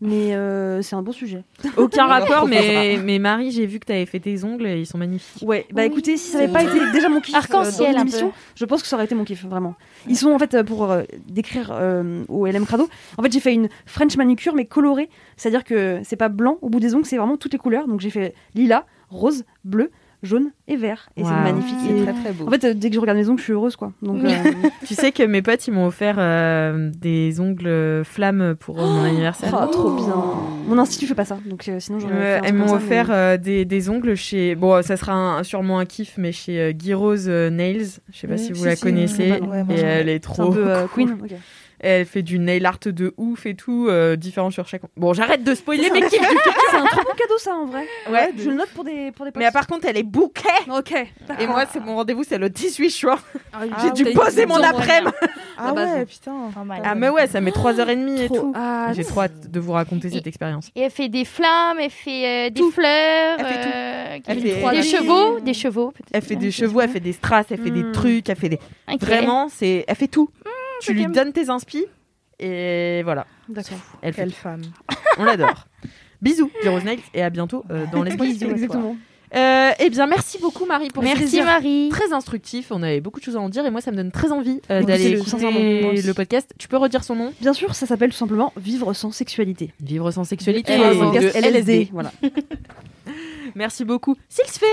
Mais 0.00 0.34
euh, 0.34 0.82
c'est 0.82 0.96
un 0.96 1.02
bon 1.02 1.12
sujet. 1.12 1.44
Aucun 1.76 2.06
rapport, 2.06 2.46
mais, 2.46 2.98
mais 3.02 3.18
Marie, 3.18 3.50
j'ai 3.50 3.66
vu 3.66 3.78
que 3.78 3.86
t'avais 3.86 4.06
fait 4.06 4.20
tes 4.20 4.44
ongles 4.44 4.66
et 4.66 4.80
ils 4.80 4.86
sont 4.86 4.98
magnifiques. 4.98 5.46
Ouais, 5.46 5.66
bah 5.72 5.82
Oui, 5.82 5.88
écoutez, 5.88 6.16
si 6.16 6.30
ça 6.30 6.38
c'est 6.38 6.44
avait 6.44 6.52
pas 6.52 6.62
été 6.62 6.78
déjà 6.92 7.08
mon 7.08 7.20
kiff 7.20 7.34
euh, 7.34 7.38
Arc-en-ciel, 7.38 7.92
dans 7.92 7.98
l'émission, 7.98 8.32
je 8.54 8.64
pense 8.64 8.82
que 8.82 8.88
ça 8.88 8.96
aurait 8.96 9.06
été 9.06 9.14
mon 9.14 9.24
kiff, 9.24 9.44
vraiment. 9.44 9.74
Ils 10.08 10.16
sont 10.16 10.32
en 10.32 10.38
fait 10.38 10.54
euh, 10.54 10.64
pour 10.64 10.90
euh, 10.90 11.02
décrire 11.28 11.70
euh, 11.72 12.24
au 12.28 12.46
LM 12.46 12.66
Crado. 12.66 12.88
En 13.16 13.22
fait, 13.22 13.32
j'ai 13.32 13.40
fait 13.40 13.54
une 13.54 13.68
French 13.86 14.16
manicure 14.16 14.54
mais 14.54 14.66
colorée, 14.66 15.08
c'est-à-dire 15.36 15.64
que 15.64 16.00
c'est 16.04 16.16
pas 16.16 16.28
blanc 16.28 16.58
au 16.62 16.68
bout 16.68 16.80
des 16.80 16.94
ongles, 16.94 17.06
c'est 17.06 17.16
vraiment 17.16 17.36
toutes 17.36 17.52
les 17.52 17.58
couleurs. 17.58 17.86
Donc 17.86 18.00
j'ai 18.00 18.10
fait 18.10 18.34
lilas, 18.54 18.84
rose, 19.10 19.44
bleu, 19.64 19.90
jaune 20.24 20.50
et 20.66 20.76
vert, 20.76 21.08
et 21.16 21.22
c'est 21.24 21.30
magnifique. 21.30 21.76
c'est 21.86 21.96
Et- 21.98 22.02
très 22.02 22.12
très 22.12 22.32
beau 22.32 22.46
En 22.46 22.50
fait, 22.50 22.64
euh, 22.64 22.74
dès 22.74 22.88
que 22.88 22.94
je 22.96 23.00
regarde 23.00 23.18
mes 23.18 23.28
ongles, 23.28 23.38
je 23.38 23.44
suis 23.44 23.52
heureuse, 23.52 23.76
quoi. 23.76 23.92
Donc, 24.02 24.24
euh, 24.24 24.28
Tu 24.86 24.94
sais 24.94 25.12
que 25.12 25.22
mes 25.22 25.42
potes, 25.42 25.66
ils 25.66 25.72
m'ont 25.72 25.86
offert 25.86 26.16
euh, 26.18 26.90
des 26.98 27.38
ongles 27.40 28.02
flammes 28.04 28.54
pour 28.58 28.78
euh, 28.80 28.86
mon 28.86 29.04
anniversaire. 29.04 29.54
oh, 29.62 29.66
trop 29.70 29.90
bien. 29.94 30.14
Mon 30.68 30.78
institut 30.78 31.06
fait 31.06 31.14
pas 31.14 31.24
ça, 31.26 31.38
donc 31.46 31.68
euh, 31.68 31.78
sinon 31.80 31.98
j'aurais. 32.00 32.14
Euh, 32.14 32.40
elles 32.42 32.54
m'ont 32.54 32.72
offert 32.72 33.08
mais- 33.08 33.14
euh, 33.14 33.36
des, 33.36 33.64
des 33.64 33.90
ongles 33.90 34.14
chez. 34.16 34.54
Bon, 34.54 34.82
ça 34.82 34.96
sera 34.96 35.12
un- 35.12 35.42
sûrement 35.42 35.78
un 35.78 35.84
kiff, 35.84 36.14
mais 36.16 36.32
chez 36.32 36.58
euh, 36.60 36.72
Guy 36.72 36.94
Rose 36.94 37.28
Nails. 37.28 37.86
Je 38.12 38.18
sais 38.18 38.26
pas 38.26 38.34
Oui, 38.34 38.38
si 38.40 38.52
vous 38.52 38.58
si, 38.60 38.64
la 38.64 38.76
si, 38.76 38.82
connaissez. 38.82 39.30
ouais, 39.32 39.64
et 39.70 39.80
elle 39.80 40.08
est 40.08 40.20
trop. 40.20 40.50
un 40.50 40.52
peu 40.52 40.70
euh, 40.70 40.86
cool. 40.94 41.04
Queen. 41.18 41.38
Elle 41.86 42.06
fait 42.06 42.22
du 42.22 42.38
nail 42.38 42.64
art 42.64 42.78
de 42.84 43.12
ouf 43.18 43.44
et 43.44 43.54
tout, 43.54 43.88
euh, 43.90 44.16
différent 44.16 44.50
sur 44.50 44.66
chaque. 44.66 44.80
Bon, 44.96 45.12
j'arrête 45.12 45.44
de 45.44 45.54
spoiler 45.54 45.90
mes 45.90 46.00
kiffs. 46.02 46.18
C'est 46.70 46.76
un 46.76 46.86
trop 46.86 47.02
bon 47.02 47.14
cadeau, 47.16 47.36
ça, 47.38 47.54
en 47.54 47.66
vrai. 47.66 47.84
Ouais, 48.10 48.32
je 48.38 48.48
le 48.48 48.56
note 48.56 48.70
pour 48.70 48.84
des, 48.84 49.12
pour 49.12 49.26
des. 49.26 49.32
Mais 49.36 49.50
par 49.50 49.66
contre, 49.66 49.86
elle 49.86 49.98
est 49.98 50.02
bouquet. 50.02 50.48
Ok. 50.74 50.94
Et 51.38 51.46
moi, 51.46 51.64
c'est 51.70 51.80
mon 51.80 51.96
rendez-vous, 51.96 52.24
c'est 52.24 52.38
le 52.38 52.48
18 52.48 52.88
juin. 52.96 53.18
Ah 53.52 53.58
J'ai 53.82 53.90
dû 53.90 54.04
oui. 54.04 54.14
poser 54.14 54.46
mon 54.46 54.62
après-midi. 54.62 55.12
ah 55.58 55.72
base. 55.72 55.90
ouais 55.98 56.06
putain. 56.06 56.32
Ah, 56.82 56.94
mais 56.94 57.08
ouais, 57.10 57.26
ça 57.26 57.40
met 57.42 57.50
3h30 57.50 58.18
et 58.22 58.26
Trop. 58.28 58.36
tout. 58.38 58.52
Ah, 58.56 58.88
J'ai 58.94 59.04
trop 59.04 59.20
hâte 59.22 59.50
de 59.50 59.60
vous 59.60 59.72
raconter 59.72 60.08
cette 60.10 60.26
expérience. 60.26 60.70
Et 60.74 60.80
elle 60.80 60.90
fait 60.90 61.08
des 61.10 61.24
flammes, 61.26 61.78
elle 61.80 61.90
fait 61.90 62.46
euh, 62.46 62.50
des 62.50 62.60
Tout. 62.60 62.70
fleurs, 62.70 63.36
Elle 63.38 63.46
fait 63.46 63.62
tout. 63.62 63.68
euh, 63.74 64.18
Elle 64.26 64.36
qui- 64.38 64.50
fait- 64.50 64.70
des 64.70 64.82
chevaux, 64.82 65.40
des 65.40 65.54
chevaux. 65.54 65.92
Elle 66.12 66.22
fait 66.22 66.36
des 66.36 66.50
chevaux, 66.50 66.80
elle 66.80 66.88
fait 66.90 67.00
des 67.00 67.12
strass, 67.12 67.46
elle 67.50 67.58
fait 67.58 67.70
des 67.70 67.82
Mm. 67.82 67.92
trucs, 67.92 68.28
elle 68.30 68.36
fait 68.36 68.48
des. 68.48 68.58
Vraiment, 69.00 69.48
c'est. 69.50 69.84
Elle 69.86 69.96
fait 69.96 70.08
tout. 70.08 70.30
Tu 70.84 70.94
lui 70.94 71.06
donnes 71.06 71.32
tes 71.32 71.48
inspi 71.50 71.84
et 72.38 73.02
voilà. 73.04 73.26
D'accord. 73.48 73.78
Elle 74.02 74.12
fait 74.12 74.22
quelle 74.22 74.32
femme 74.32 74.62
On 75.18 75.24
l'adore. 75.24 75.66
Bisous, 76.20 76.50
Rose 76.64 76.84
Nails, 76.84 77.00
et 77.12 77.22
à 77.22 77.30
bientôt 77.30 77.64
euh, 77.70 77.84
dans 77.92 78.02
les 78.04 78.16
Bisous. 78.16 78.50
Exactement. 78.50 78.96
Euh, 79.34 79.72
eh 79.80 79.90
bien, 79.90 80.06
merci 80.06 80.38
beaucoup 80.38 80.64
Marie 80.64 80.88
pour 80.90 81.02
Merci 81.02 81.42
Marie. 81.42 81.88
Très 81.90 82.12
instructif, 82.12 82.68
on 82.70 82.82
avait 82.84 83.00
beaucoup 83.00 83.18
de 83.18 83.24
choses 83.24 83.34
à 83.36 83.40
en 83.40 83.48
dire 83.48 83.66
et 83.66 83.70
moi 83.70 83.80
ça 83.80 83.90
me 83.90 83.96
donne 83.96 84.12
très 84.12 84.30
envie 84.30 84.60
euh, 84.70 84.82
d'aller 84.84 85.08
le- 85.10 85.18
écouter 85.18 86.02
le 86.02 86.12
podcast. 86.14 86.52
Tu 86.56 86.68
peux 86.68 86.76
redire 86.76 87.02
son 87.02 87.16
nom? 87.16 87.32
Bien 87.40 87.52
sûr, 87.52 87.74
ça 87.74 87.84
s'appelle 87.86 88.10
tout 88.10 88.16
simplement 88.16 88.52
Vivre 88.56 88.92
sans 88.92 89.10
sexualité. 89.10 89.72
Vivre 89.80 90.10
sans 90.12 90.22
sexualité 90.22 90.74
et 90.74 90.98
podcast 90.98 91.34
LSD. 91.36 91.88
Voilà. 91.92 92.12
Merci 93.54 93.84
beaucoup. 93.84 94.16
S'il 94.28 94.46
se 94.48 94.58
fait, 94.58 94.66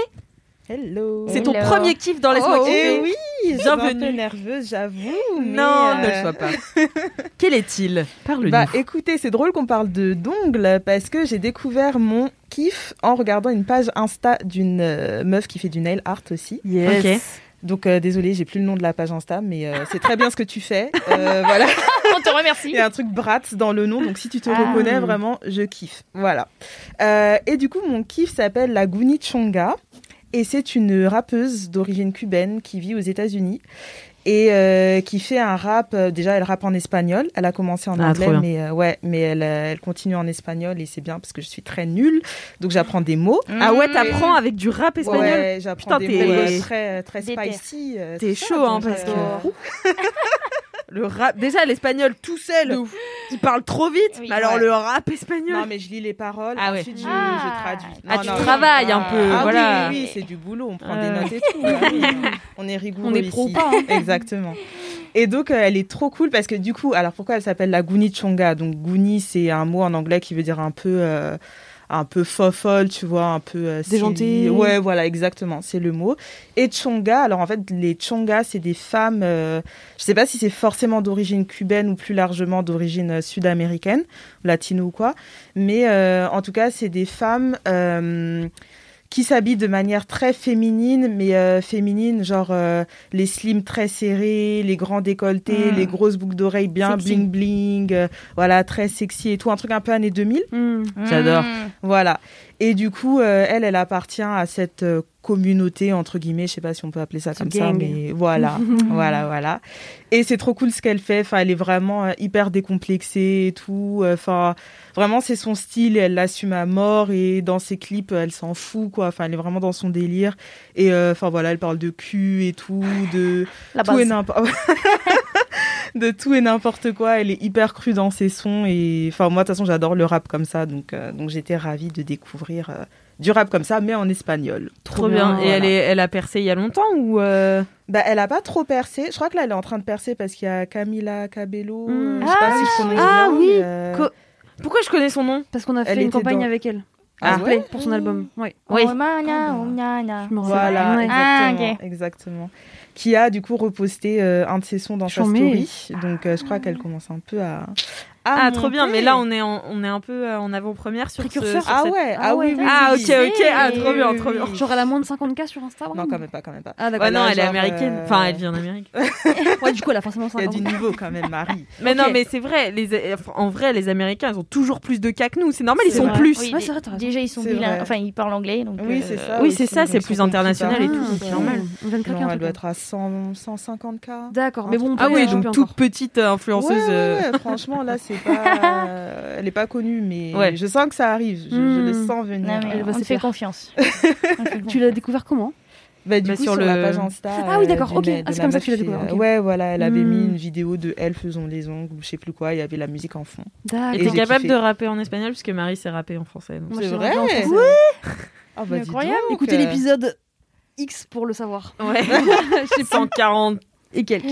hello 0.72 1.26
c'est 1.30 1.43
ton 1.43 1.53
Hello. 1.53 1.65
premier 1.69 1.95
kiff 1.95 2.19
dans 2.22 2.32
les 2.32 2.39
oh, 2.41 2.47
Laisse-moi 2.49 2.69
eh 2.69 2.99
oui 3.01 3.13
je 3.53 3.57
suis 3.57 3.67
un 3.67 3.78
peu 3.78 3.93
Bienvenue. 3.93 4.13
nerveuse 4.13 4.69
j'avoue 4.69 5.41
Non, 5.43 5.95
ne 5.97 6.05
euh, 6.05 6.07
le 6.07 6.22
sois 6.22 6.34
pas. 6.34 6.49
Quel 7.38 7.53
est-il? 7.55 8.05
Parle-nous. 8.24 8.51
Bah 8.51 8.65
écoutez, 8.76 9.17
c'est 9.17 9.32
drôle 9.32 9.51
qu'on 9.51 9.65
parle 9.65 9.91
de 9.91 10.13
d'ongles 10.13 10.80
parce 10.86 11.09
que 11.09 11.26
j'ai 11.26 11.39
découvert 11.39 11.97
mon 11.99 12.30
kiff 12.49 12.93
en 13.01 13.15
regardant 13.15 13.49
une 13.49 13.65
page 13.65 13.89
Insta 13.95 14.38
d'une 14.45 14.80
euh, 14.80 15.24
meuf 15.24 15.47
qui 15.47 15.57
fait 15.59 15.69
du 15.69 15.80
nail 15.82 16.01
art 16.05 16.22
aussi. 16.30 16.61
Yes. 16.63 17.39
Donc 17.63 17.86
euh, 17.88 17.99
désolée, 17.99 18.34
j'ai 18.36 18.45
plus 18.45 18.59
le 18.59 18.65
nom 18.65 18.76
de 18.76 18.84
la 18.84 18.93
page 18.93 19.11
Insta, 19.11 19.41
mais 19.41 19.65
euh, 19.67 19.86
c'est 19.91 19.99
très 19.99 20.15
bien 20.15 20.30
ce 20.30 20.36
que 20.36 20.43
tu 20.43 20.61
fais. 20.61 20.91
Euh, 21.09 21.41
voilà, 21.45 21.65
On 22.15 22.22
te 22.22 22.30
remercie. 22.30 22.69
il 22.69 22.76
y 22.76 22.80
a 22.80 22.86
un 22.86 22.89
truc 22.91 23.07
Bratz 23.07 23.55
dans 23.55 23.74
le 23.74 23.86
nom, 23.88 24.01
donc 24.03 24.17
si 24.19 24.30
tu 24.30 24.39
te 24.39 24.49
Ah. 24.51 24.69
reconnais 24.72 24.99
vraiment, 24.99 25.39
je 25.47 25.63
kiffe. 25.63 26.03
Voilà. 26.13 26.47
Euh, 27.01 27.38
et 27.47 27.57
du 27.57 27.69
coup, 27.69 27.80
mon 27.88 28.03
kiff 28.03 28.34
s'appelle 28.36 28.72
la 28.74 28.86
Guni 28.88 29.19
Chonga 29.22 29.76
et 30.34 30.43
c'est 30.43 30.75
une 30.75 31.05
rappeuse 31.07 31.69
d'origine 31.69 32.13
cubaine 32.13 32.61
qui 32.61 32.79
vit 32.79 32.95
aux 32.95 32.99
États-Unis. 32.99 33.61
Et 34.23 34.49
euh, 34.51 35.01
qui 35.01 35.19
fait 35.19 35.39
un 35.39 35.55
rap. 35.55 35.95
euh, 35.95 36.11
déjà, 36.11 36.34
elle 36.34 36.43
rappe 36.43 36.63
en 36.63 36.75
espagnol. 36.75 37.27
Elle 37.34 37.45
a 37.45 37.51
commencé 37.51 37.89
en 37.89 37.99
Ah, 37.99 38.09
anglais, 38.11 38.27
mais 38.39 38.61
euh, 38.61 38.69
ouais, 38.71 38.99
mais 39.01 39.19
elle, 39.19 39.41
elle 39.41 39.79
continue 39.79 40.15
en 40.15 40.27
espagnol 40.27 40.79
et 40.79 40.86
c'est 40.86 41.01
bien 41.01 41.19
parce 41.19 41.34
que 41.34 41.41
je 41.41 41.47
suis 41.47 41.63
très 41.63 41.88
nulle. 41.88 42.21
Donc 42.59 42.69
j'apprends 42.69 43.01
des 43.01 43.15
mots. 43.15 43.41
Ah 43.49 43.73
ouais, 43.73 43.91
t'apprends 43.91 44.36
avec 44.36 44.55
du 44.55 44.69
rap 44.69 44.95
espagnol 44.99 45.23
Ouais, 45.25 45.57
j'apprends 45.59 45.97
Putain, 45.97 46.07
des 46.07 46.19
t'es- 46.19 46.27
mots 46.27 46.59
très 46.61 47.01
très 47.01 47.21
spicy. 47.23 47.97
T'es 48.19 48.36
chaud, 48.36 48.63
hein, 48.63 48.79
parce 48.79 49.03
que 49.03 49.09
le 50.89 51.07
rap. 51.07 51.38
Déjà, 51.39 51.65
l'espagnol 51.65 52.13
tout 52.21 52.38
seul, 52.38 52.77
il 53.32 53.39
parle 53.39 53.63
trop 53.63 53.89
vite. 53.89 54.01
Oui. 54.19 54.27
mais 54.29 54.36
alors 54.36 54.53
Ouais. 54.55 54.59
le 54.59 54.71
rap 54.71 55.09
espagnol. 55.09 55.53
Non, 55.59 55.65
mais 55.67 55.79
je 55.79 55.89
lis 55.89 56.01
les 56.01 56.13
paroles. 56.13 56.55
Ah 56.59 56.71
ouais. 56.71 56.79
Ensuite, 56.82 56.99
je, 56.99 57.05
Ah. 57.07 57.38
je 57.43 57.63
traduis. 57.63 58.01
Ah, 58.07 58.17
tu 58.19 58.27
non, 58.27 58.36
travailles 58.36 58.91
un 58.91 59.03
ah, 59.07 59.11
peu, 59.11 59.32
ah 59.34 59.39
voilà. 59.43 59.88
Oui, 59.89 60.01
oui, 60.03 60.09
c'est 60.13 60.21
du 60.21 60.36
boulot. 60.38 60.69
On 60.71 60.77
prend 60.77 60.95
Euh. 60.95 61.01
des 61.01 61.19
notes 61.21 61.32
et 61.34 61.39
tout. 61.39 61.59
oui, 61.93 62.01
on 62.57 62.67
est 62.67 62.77
rigoureux 62.77 63.11
On 63.11 63.15
est 63.15 63.23
pro 63.29 63.45
ici. 63.47 63.53
pas, 63.53 63.69
hein. 63.73 63.84
Exactement. 63.89 64.53
Et 65.13 65.27
donc, 65.27 65.51
euh, 65.51 65.59
elle 65.61 65.75
est 65.77 65.89
trop 65.89 66.09
cool 66.09 66.29
parce 66.29 66.47
que 66.47 66.55
du 66.55 66.73
coup, 66.73 66.93
alors 66.93 67.11
pourquoi 67.11 67.36
elle 67.36 67.41
s'appelle 67.41 67.69
la 67.69 67.82
Guni 67.82 68.13
Chonga? 68.13 68.55
Donc, 68.55 68.75
Guni, 68.75 69.19
c'est 69.19 69.49
un 69.51 69.65
mot 69.65 69.82
en 69.82 69.93
anglais 69.93 70.19
qui 70.21 70.34
veut 70.34 70.43
dire 70.43 70.59
un 70.59 70.71
peu. 70.71 70.89
euh, 71.01 71.38
un 71.92 72.06
peu 72.06 72.24
fofolle, 72.24 72.89
tu 72.89 73.06
vois, 73.06 73.26
un 73.26 73.39
peu 73.39 73.68
euh, 73.68 73.84
Déjantée. 73.89 74.50
Ouais, 74.50 74.80
voilà, 74.80 75.06
exactement, 75.06 75.62
c'est 75.62 75.80
le 75.80 75.92
mot. 75.92 76.16
Et 76.56 76.72
Chonga, 76.72 77.22
alors 77.22 77.39
en 77.39 77.48
fait, 77.48 77.60
les 77.70 77.98
Chonga, 78.00 78.44
c'est 78.44 78.60
des 78.60 78.74
femmes, 78.74 79.22
euh, 79.24 79.62
je 79.98 80.04
sais 80.04 80.14
pas 80.14 80.26
si 80.26 80.38
c'est 80.38 80.50
forcément 80.50 81.02
d'origine 81.02 81.46
cubaine 81.46 81.89
ou 81.89 81.96
plus 81.96 82.14
largement 82.14 82.64
d'origine 82.64 83.12
euh, 83.12 83.22
sud-américaine, 83.22 84.04
latino 84.44 84.86
ou 84.86 84.92
quoi, 84.92 85.14
mais 85.56 85.88
euh, 85.89 86.28
en 86.30 86.42
tout 86.42 86.54
cas, 86.54 86.72
c'est 86.72 86.89
des 86.89 87.06
femmes 87.06 87.58
euh, 87.68 88.48
qui 89.12 89.24
s'habillent 89.26 89.57
de 89.57 89.68
manière 89.68 90.05
très 90.07 90.32
féminine, 90.34 91.14
mais 91.16 91.36
euh, 91.36 91.62
féminine, 91.62 92.24
genre 92.24 92.47
euh, 92.49 92.86
les 93.12 93.26
slims 93.28 93.62
très 93.62 93.88
serrés, 93.89 94.64
les 94.64 94.78
grands 94.78 95.01
décolletés, 95.01 95.72
Mm. 95.72 95.76
les 95.76 95.86
grosses 95.86 96.16
boucles 96.16 96.36
d'oreilles 96.38 96.70
bien 96.70 96.91
Sexy. 96.91 97.05
bling 97.16 97.30
bling, 97.30 97.93
euh, 97.93 98.07
voilà, 98.38 98.64
très 98.64 98.88
sexy 98.88 99.32
et 99.32 99.38
tout, 99.38 99.51
un 99.51 99.57
truc 99.57 99.72
un 99.72 99.82
peu 99.82 99.91
années 99.91 100.12
2000. 100.12 100.41
Hmm. 100.53 100.84
J'adore. 101.09 101.43
Mmh. 101.43 101.70
Voilà. 101.84 102.20
Et 102.62 102.74
du 102.74 102.89
coup, 102.89 103.20
euh, 103.20 103.45
elle, 103.49 103.64
elle 103.66 103.76
appartient 103.76 104.22
à 104.22 104.45
cette 104.45 104.84
euh, 104.84 105.01
communauté, 105.24 105.91
entre 105.93 106.18
guillemets, 106.18 106.47
je 106.47 106.53
sais 106.53 106.62
pas 106.62 106.74
si 106.74 106.86
on 106.86 106.91
peut 106.91 106.99
appeler 107.01 107.20
ça 107.20 107.34
comme 107.34 107.51
ça, 107.51 107.74
mais 107.74 108.12
voilà, 108.14 108.59
voilà, 108.89 109.26
voilà. 109.28 109.62
Et 110.12 110.24
c'est 110.24 110.38
trop 110.38 110.53
cool 110.53 110.72
ce 110.72 110.82
qu'elle 110.82 110.99
fait. 110.99 111.22
Enfin, 111.22 111.39
elle 111.39 111.51
est 111.51 111.55
vraiment 111.55 112.12
hyper 112.18 112.49
décomplexée 112.49 113.47
et 113.49 113.51
tout. 113.51 114.03
Enfin, 114.05 114.55
vraiment, 114.96 115.22
c'est 115.22 115.36
son 115.36 115.56
style 115.56 115.98
et 115.98 116.02
elle 116.02 116.14
l'assume 116.14 116.54
à 116.54 116.66
mort. 116.66 117.12
Et 117.12 117.42
dans 117.42 117.60
ses 117.60 117.78
clips, 117.78 118.12
elle 118.12 118.32
s'en 118.32 118.54
fout, 118.54 118.92
quoi. 118.92 119.08
Enfin, 119.08 119.26
elle 119.26 119.34
est 119.34 119.38
vraiment 119.38 119.60
dans 119.60 119.72
son 119.72 119.89
délire. 119.89 120.36
Et 120.76 120.92
euh, 120.92 121.12
enfin, 121.12 121.30
voilà, 121.30 121.52
elle 121.52 121.60
parle 121.60 121.78
de 121.78 121.89
cul 121.89 122.46
et 122.48 122.54
tout, 122.54 122.84
de 123.14 123.46
La 123.76 123.84
tout 123.84 124.00
et 124.00 124.06
n'importe 124.06 124.46
de 125.96 126.12
tout 126.12 126.34
et 126.34 126.42
n'importe 126.42 126.92
quoi. 126.94 127.20
Elle 127.20 127.32
est 127.32 127.42
hyper 127.42 127.74
crue 127.74 127.94
dans 127.94 128.12
ses 128.12 128.30
sons 128.30 128.66
et 128.66 129.10
enfin 129.12 129.30
moi 129.30 129.44
de 129.44 129.48
toute 129.48 129.56
façon 129.56 129.66
j'adore 129.66 129.96
le 129.96 130.06
rap 130.06 130.28
comme 130.28 130.46
ça 130.46 130.66
donc 130.66 130.94
euh, 130.94 131.12
donc 131.12 131.30
j'étais 131.30 131.58
ravie 131.58 131.89
de 131.89 132.02
découvrir 132.02 132.70
euh, 132.70 132.84
du 133.20 133.32
rap 133.32 133.50
comme 133.50 133.64
ça 133.66 133.82
mais 133.82 133.94
en 133.94 134.08
espagnol. 134.08 134.70
Trop 134.84 135.10
bien. 135.10 135.38
Et 135.42 135.48
elle, 135.48 135.66
est, 135.66 135.74
elle 135.76 136.00
a 136.00 136.08
percé 136.08 136.39
il 136.39 136.46
y 136.46 136.50
a 136.50 136.56
longtemps 136.56 136.88
ou 136.98 137.20
euh, 137.20 137.62
Bah 137.89 138.02
elle 138.06 138.20
a 138.20 138.28
pas 138.28 138.42
trop 138.42 138.64
percé. 138.64 139.08
Je 139.12 139.16
crois 139.16 139.30
que 139.30 139.36
là 139.36 139.44
elle 139.44 139.52
est 139.52 139.56
en 139.56 139.62
train 139.62 139.80
de 139.80 139.84
percer 139.84 140.16
parce 140.16 140.34
qu'il 140.34 140.48
y 140.48 140.52
a 140.52 140.66
Camila 140.66 141.28
Cabello. 141.28 141.88
euh, 141.89 142.20
Mm. 142.20 142.22
je 142.22 142.28
sais 142.28 142.39
pas 142.39 142.58
si 142.58 142.64
je 142.66 142.82
prononce 142.82 143.00
Ah 143.02 143.28
bien, 143.30 143.38
oui. 143.39 143.48
mais, 143.58 143.62
euh, 143.64 144.10
Pourquoi 144.62 144.82
je 144.84 144.89
connais 144.89 145.09
son 145.09 145.24
nom 145.24 145.43
Parce 145.51 145.66
qu'on 145.66 145.76
a 145.78 145.82
Elle 145.84 145.97
fait 145.99 146.03
une 146.03 146.12
campagne 146.12 146.39
dans- 146.39 146.45
avec 146.45 146.66
elle. 146.66 146.84
Ah 147.24 147.38
ouais 147.38 147.64
pour 147.70 147.82
son 147.84 147.91
album. 147.91 148.28
Ouais. 148.36 148.55
Oui. 148.70 148.82
Oh, 148.84 148.93
mana, 148.95 149.55
oh. 149.55 149.66
Je 149.68 150.34
me 150.34 150.39
rappelle. 150.39 150.49
Voilà, 150.74 150.95
Ouais. 150.97 151.03
exactement, 151.03 151.78
Ah, 151.80 151.86
exactement. 151.86 152.49
Qui 152.95 153.16
a 153.16 153.30
du 153.30 153.43
coup 153.43 153.57
reposté 153.57 154.22
euh, 154.24 154.47
un 154.47 154.57
de 154.57 154.66
ses 154.66 154.80
sons 154.80 154.97
dans 154.97 155.07
sa 155.07 155.22
Chambé. 155.22 155.66
story. 155.66 156.01
Donc 156.01 156.26
euh, 156.26 156.36
je 156.36 156.43
crois 156.43 156.59
qu'elle 156.59 156.80
commence 156.80 157.12
un 157.12 157.20
peu 157.20 157.39
à, 157.41 157.68
à 158.26 158.45
Ah, 158.45 158.51
trop 158.51 158.69
bien. 158.69 158.88
Mais 158.88 159.01
là, 159.01 159.17
on 159.17 159.30
est, 159.32 159.41
en- 159.41 159.61
on 159.69 159.84
est 159.84 159.88
un 159.88 159.99
peu 159.99 160.28
euh, 160.28 160.39
en 160.39 160.53
avant-première 160.53 161.09
sur 161.09 161.24
ce. 161.24 161.30
Sur 161.30 161.63
Ah 161.67 161.82
cette- 161.84 161.91
ouais, 161.91 162.15
ah 162.19 162.36
oui, 162.36 162.55
oui, 162.57 162.65
Ah, 162.67 162.91
oui, 162.93 163.03
ok, 163.03 163.15
oui. 163.19 163.28
ok. 163.30 163.45
Ah, 163.55 163.72
trop 163.72 163.93
bien, 163.93 164.11
Oui, 164.11 164.17
trop 164.17 164.30
oui, 164.30 164.36
bien. 164.36 164.45
oui. 164.49 164.55
Genre, 164.57 164.72
elle 164.72 164.80
a 164.80 164.86
moins 164.86 164.99
de 164.99 165.05
50K 165.05 165.47
sur 165.47 165.63
Instagram 165.63 165.97
Non, 165.97 166.05
quand 166.07 166.19
même 166.19 166.30
pas, 166.30 166.41
quand 166.41 166.51
même 166.51 166.63
pas. 166.63 166.74
Ah, 166.78 166.91
d'accord. 166.91 167.05
Ouais, 167.07 167.11
non, 167.11 167.22
Là, 167.24 167.30
elle 167.32 167.39
est 167.39 167.41
américaine. 167.41 167.93
euh, 167.99 168.03
Enfin, 168.05 168.24
elle 168.26 168.36
vit 168.36 168.47
en 168.47 168.53
Amérique. 168.53 168.91
Ouais, 169.61 169.72
du 169.74 169.82
coup, 169.82 169.91
elle 169.91 169.97
a 169.97 170.01
forcément 170.01 170.28
Il 170.34 170.39
y 170.39 170.43
a 170.43 170.51
50. 170.51 170.55
du 170.63 170.74
niveau 170.74 170.91
quand 170.97 171.11
même, 171.11 171.30
Marie. 171.30 171.65
Mais 171.82 171.91
Ok. 171.91 171.97
non, 171.97 172.03
mais 172.11 172.26
c'est 172.30 172.39
vrai. 172.39 172.72
Les, 172.72 172.89
en 173.36 173.49
vrai, 173.49 173.74
les 173.74 173.89
Américains, 173.89 174.30
ils 174.32 174.38
ont 174.39 174.43
toujours 174.43 174.80
plus 174.80 174.99
de 174.99 175.11
cas 175.11 175.30
que 175.30 175.39
nous. 175.39 175.51
C'est 175.51 175.63
normal, 175.63 175.86
ils 175.88 175.93
sont 175.93 176.07
vrai. 176.07 176.17
plus. 176.19 176.39
Oui, 176.39 176.51
Ouais, 176.53 176.59
vrai, 176.59 176.82
déjà 176.97 177.19
ils 177.19 177.28
sont 177.28 177.43
bilingues, 177.43 177.80
enfin 177.82 177.95
ils 177.95 178.11
parlent 178.13 178.34
anglais 178.34 178.63
donc. 178.63 178.80
Oui, 178.84 178.99
euh, 179.01 179.05
c'est 179.07 179.17
ça. 179.17 179.39
Oui, 179.41 179.51
c'est 179.51 179.65
ça, 179.67 179.86
c'est 179.86 179.99
plus 179.99 180.19
international 180.22 180.82
et 180.82 180.88
tout, 180.88 180.95
c'est 181.19 181.32
normal. 181.32 181.61
Elle 182.32 182.39
doit 182.39 182.49
être 182.49 182.65
à 182.65 182.74
100, 182.74 183.34
150K. 183.34 184.32
D'accord, 184.32 184.67
mais 184.69 184.78
bon, 184.78 184.91
on 184.91 184.95
Ah 184.99 185.07
oui, 185.11 185.26
donc 185.28 185.51
toute 185.51 185.74
petite 185.74 186.17
euh, 186.17 186.32
influenceuse. 186.34 186.72
Euh, 186.89 187.32
franchement, 187.39 187.84
là, 187.84 187.97
c'est 187.97 188.11
pas. 188.18 188.88
euh, 188.88 189.36
Elle 189.39 189.47
est 189.47 189.51
pas 189.51 189.68
connue, 189.68 190.01
mais 190.01 190.34
Ouais. 190.36 190.55
je 190.55 190.66
sens 190.68 190.88
que 190.88 190.95
ça 190.95 191.12
arrive. 191.14 191.43
Je, 191.49 191.55
je 191.55 191.55
le 191.82 191.91
Hmm. 191.93 192.07
sens 192.07 192.26
venir. 192.26 192.47
Non, 192.47 192.59
mais 192.68 192.84
on 192.86 192.93
se 192.93 192.99
te 192.99 193.03
fait 193.05 193.18
confiance. 193.20 193.74
Tu 194.68 194.80
l'as 194.80 194.91
découvert 194.91 195.24
comment 195.26 195.53
Bah, 196.05 196.20
du 196.20 196.30
Bah, 196.32 196.36
coup, 196.36 196.43
sur 196.43 196.53
sur, 196.53 196.62
le- 196.62 196.66
la 196.68 196.76
page 196.78 196.97
Insta. 196.97 197.30
Ah 197.47 197.57
oui, 197.59 197.66
euh, 197.66 197.68
d'accord, 197.68 198.01
d'une- 198.01 198.14
ok. 198.20 198.24
Ah, 198.26 198.32
c'est 198.34 198.41
comme 198.41 198.51
ça 198.51 198.59
que 198.59 198.66
tu 198.66 198.72
l'as 198.72 198.78
découvert, 198.78 199.01
euh. 199.12 199.16
Ouais, 199.16 199.39
voilà, 199.39 199.66
elle 199.66 199.84
avait 199.84 200.01
Hmm. 200.03 200.09
mis 200.09 200.26
une 200.26 200.36
vidéo 200.36 200.76
de 200.78 200.93
elle 200.97 201.14
faisant 201.14 201.45
les 201.45 201.70
ongles 201.70 201.93
ou 201.93 202.01
je 202.01 202.07
sais 202.07 202.18
plus 202.18 202.34
quoi. 202.34 202.53
Il 202.53 202.57
y 202.57 202.62
avait 202.62 202.78
la 202.78 202.88
musique 202.88 203.16
en 203.16 203.24
fond. 203.24 203.43
Et 203.93 203.99
t'es 203.99 204.05
capable 204.09 204.41
kiffé. 204.41 204.47
de 204.47 204.55
rapper 204.55 204.88
en 204.88 204.97
espagnol 204.99 205.30
puisque 205.32 205.49
Marie 205.49 205.76
s'est 205.78 205.89
rappée 205.91 206.18
en 206.18 206.26
français. 206.26 206.59
C'est 206.80 206.88
vrai. 206.88 207.16
Ouais. 207.18 207.45
Ah 208.57 208.64
bah, 208.66 208.76
Incroyable. 208.78 209.16
Écoutez 209.32 209.55
euh, 209.55 209.59
l'épisode 209.59 210.18
X 210.78 211.05
pour 211.09 211.26
le 211.26 211.34
savoir. 211.34 211.74
Ouais. 211.80 212.01
140 212.91 213.59
Et 213.94 214.04
quelques. 214.06 214.26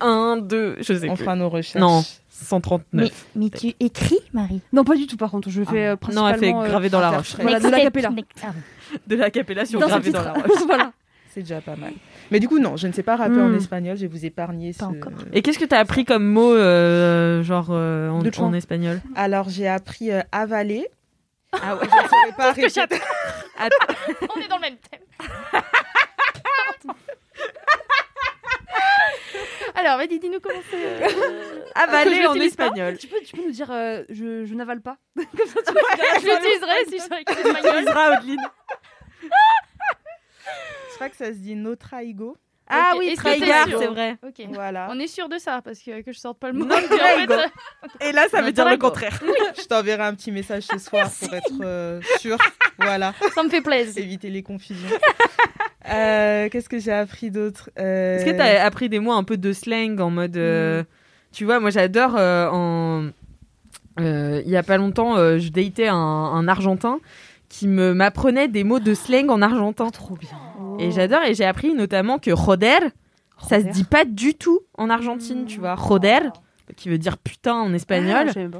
1, 0.00 0.36
2, 0.38 0.76
je 0.78 0.82
sais 0.94 1.08
On 1.08 1.14
plus. 1.14 1.24
fera 1.24 1.36
nos 1.36 1.48
recherches. 1.48 1.80
Non, 1.80 1.98
Mais, 2.00 2.04
139. 2.30 3.26
mais 3.36 3.50
tu 3.50 3.74
écris 3.80 4.18
Marie? 4.32 4.60
Non, 4.72 4.84
pas 4.84 4.96
du 4.96 5.06
tout, 5.06 5.16
par 5.16 5.30
contre. 5.30 5.50
Je 5.50 5.62
fais 5.64 5.86
euh, 5.86 5.90
Non, 5.92 5.96
principalement. 5.96 6.28
elle 6.30 6.38
fait 6.38 6.54
euh, 6.54 6.68
graver 6.68 6.88
dans 6.90 7.00
la 7.00 7.10
roche. 7.10 7.34
Voilà, 7.40 7.60
de 7.60 7.66
step, 7.68 7.96
next- 7.96 8.42
ah. 8.44 8.52
De 9.06 9.16
la 9.16 9.30
capellation 9.30 9.78
Dans 9.80 9.86
ce 9.86 9.90
gravée 9.92 10.10
dans 10.10 10.20
titre. 10.22 10.32
la 10.34 10.42
roche. 10.42 10.62
voilà. 10.66 10.92
C'est 11.28 11.40
déjà 11.42 11.60
pas 11.60 11.76
mal. 11.76 11.92
Mais 12.30 12.40
du 12.40 12.48
coup, 12.48 12.58
non, 12.58 12.76
je 12.78 12.86
ne 12.86 12.92
sais 12.92 13.02
pas 13.02 13.16
rapper 13.16 13.40
en 13.40 13.48
Hmm. 13.50 13.56
espagnol. 13.56 13.96
Je 13.96 14.02
vais 14.02 14.06
vous 14.08 14.24
épargner 14.24 14.72
Pas 14.72 14.86
ce... 14.86 14.90
encore. 14.90 15.12
Et 15.34 15.42
qu'est-ce 15.42 15.58
que 15.58 15.66
t'as 15.66 15.78
appris 15.78 16.04
comme 16.06 16.24
mot, 16.26 16.52
euh, 16.54 17.42
genre 17.42 17.66
euh, 17.70 18.08
en, 18.10 18.52
espagnol? 18.54 19.00
Alors, 19.14 19.50
j'ai 19.50 19.68
appris 19.68 20.10
euh, 20.10 20.22
avaler. 20.32 20.86
Ah 21.52 21.76
ouais. 21.76 21.82
Je 21.90 21.94
ne 21.96 22.08
saurais 22.08 22.32
pas 22.36 22.52
répéter. 22.52 22.80
On 24.34 24.40
est 24.40 24.48
dans 24.48 24.56
le 24.56 24.60
même 24.62 24.76
thème. 24.90 25.00
Alors, 29.74 29.96
vas-y, 29.98 30.18
dis-nous 30.18 30.40
comment 30.40 30.60
c'est. 30.70 31.02
euh, 31.02 31.64
Avaler 31.74 32.22
je 32.22 32.26
en 32.28 32.34
espagnol. 32.34 32.98
Tu 32.98 33.06
peux, 33.08 33.20
tu 33.20 33.36
peux 33.36 33.42
nous 33.42 33.50
dire 33.50 33.70
euh, 33.70 34.04
je, 34.08 34.44
je 34.44 34.54
n'avale 34.54 34.80
pas 34.80 34.96
Comme 35.16 35.24
ça, 35.46 35.60
tu 35.62 35.72
Je 35.72 36.26
l'utiliserai 36.26 36.84
si 36.88 36.96
je 36.98 37.02
suis 37.02 37.12
avec 37.12 37.28
l'espagnol. 37.28 37.82
Isra 37.82 38.12
Odeline. 38.18 38.40
Je 39.22 40.94
crois 40.94 41.08
que 41.10 41.16
ça 41.16 41.26
se 41.26 41.38
dit 41.38 41.54
no 41.56 41.76
traigo. 41.76 42.36
Ah 42.68 42.92
Ok, 42.94 42.98
oui, 43.00 43.14
Traigar, 43.14 43.66
c'est 43.68 43.86
vrai. 43.86 44.16
Ok. 44.26 44.44
Voilà. 44.52 44.88
On 44.90 44.98
est 44.98 45.06
sûr 45.06 45.28
de 45.28 45.38
ça 45.38 45.60
parce 45.64 45.78
que 45.78 46.02
que 46.02 46.12
je 46.12 46.18
sorte 46.18 46.38
pas 46.38 46.48
le 46.50 46.58
mot. 46.58 46.64
Non, 46.64 46.74
Et 46.74 46.78
en 46.78 46.88
fait, 46.88 46.96
Traigo. 46.96 47.34
Et 48.00 48.12
là, 48.12 48.26
ça 48.28 48.40
Non, 48.40 48.46
veut 48.46 48.52
dire 48.52 48.68
le 48.68 48.76
contraire. 48.76 49.18
Je 49.56 49.64
t'enverrai 49.66 50.02
un 50.02 50.14
petit 50.14 50.32
message 50.32 50.64
ce 50.64 50.78
soir 50.78 51.08
pour 51.20 51.32
être 51.34 51.52
euh, 51.62 52.00
sûr. 52.18 52.36
Voilà. 52.78 53.14
ça 53.34 53.42
me 53.44 53.48
fait 53.48 53.60
plaisir. 53.60 54.02
Éviter 54.02 54.30
les 54.30 54.42
confusions. 54.42 54.88
Euh, 55.88 56.48
Qu'est-ce 56.48 56.68
que 56.68 56.80
j'ai 56.80 56.90
appris 56.92 57.30
d'autre 57.30 57.70
Euh, 57.78 58.16
Est-ce 58.16 58.24
que 58.24 58.36
t'as 58.36 58.64
appris 58.64 58.88
des 58.88 58.98
mots 58.98 59.12
un 59.12 59.22
peu 59.22 59.36
de 59.36 59.52
slang 59.52 60.00
en 60.00 60.10
mode. 60.10 60.36
euh, 60.36 60.82
Tu 61.30 61.44
vois, 61.44 61.60
moi 61.60 61.70
j'adore 61.70 62.16
euh, 62.18 62.48
en. 62.50 63.10
euh, 64.00 64.42
Il 64.44 64.50
y 64.50 64.56
a 64.56 64.64
pas 64.64 64.78
longtemps, 64.78 65.16
euh, 65.16 65.38
je 65.38 65.48
datais 65.50 65.86
un, 65.86 65.94
un 65.94 66.48
Argentin 66.48 66.98
qui 67.48 67.68
me 67.68 67.94
m'apprenait 67.94 68.48
des 68.48 68.64
mots 68.64 68.80
de 68.80 68.94
slang 68.94 69.30
en 69.30 69.40
argentin. 69.42 69.90
Trop 69.90 70.16
bien. 70.16 70.30
Et 70.78 70.90
j'adore, 70.90 71.22
et 71.22 71.34
j'ai 71.34 71.44
appris 71.44 71.74
notamment 71.74 72.18
que 72.18 72.34
joder, 72.34 72.78
ça 73.48 73.60
se 73.60 73.66
dit 73.66 73.84
pas 73.84 74.04
du 74.04 74.34
tout 74.34 74.60
en 74.78 74.90
Argentine, 74.90 75.44
tu 75.46 75.60
vois. 75.60 75.76
Joder, 75.76 76.18
qui 76.76 76.88
veut 76.88 76.98
dire 76.98 77.18
putain 77.18 77.54
en 77.54 77.72
Ah, 77.72 77.76
espagnol. 77.76 78.32
pas. 78.50 78.58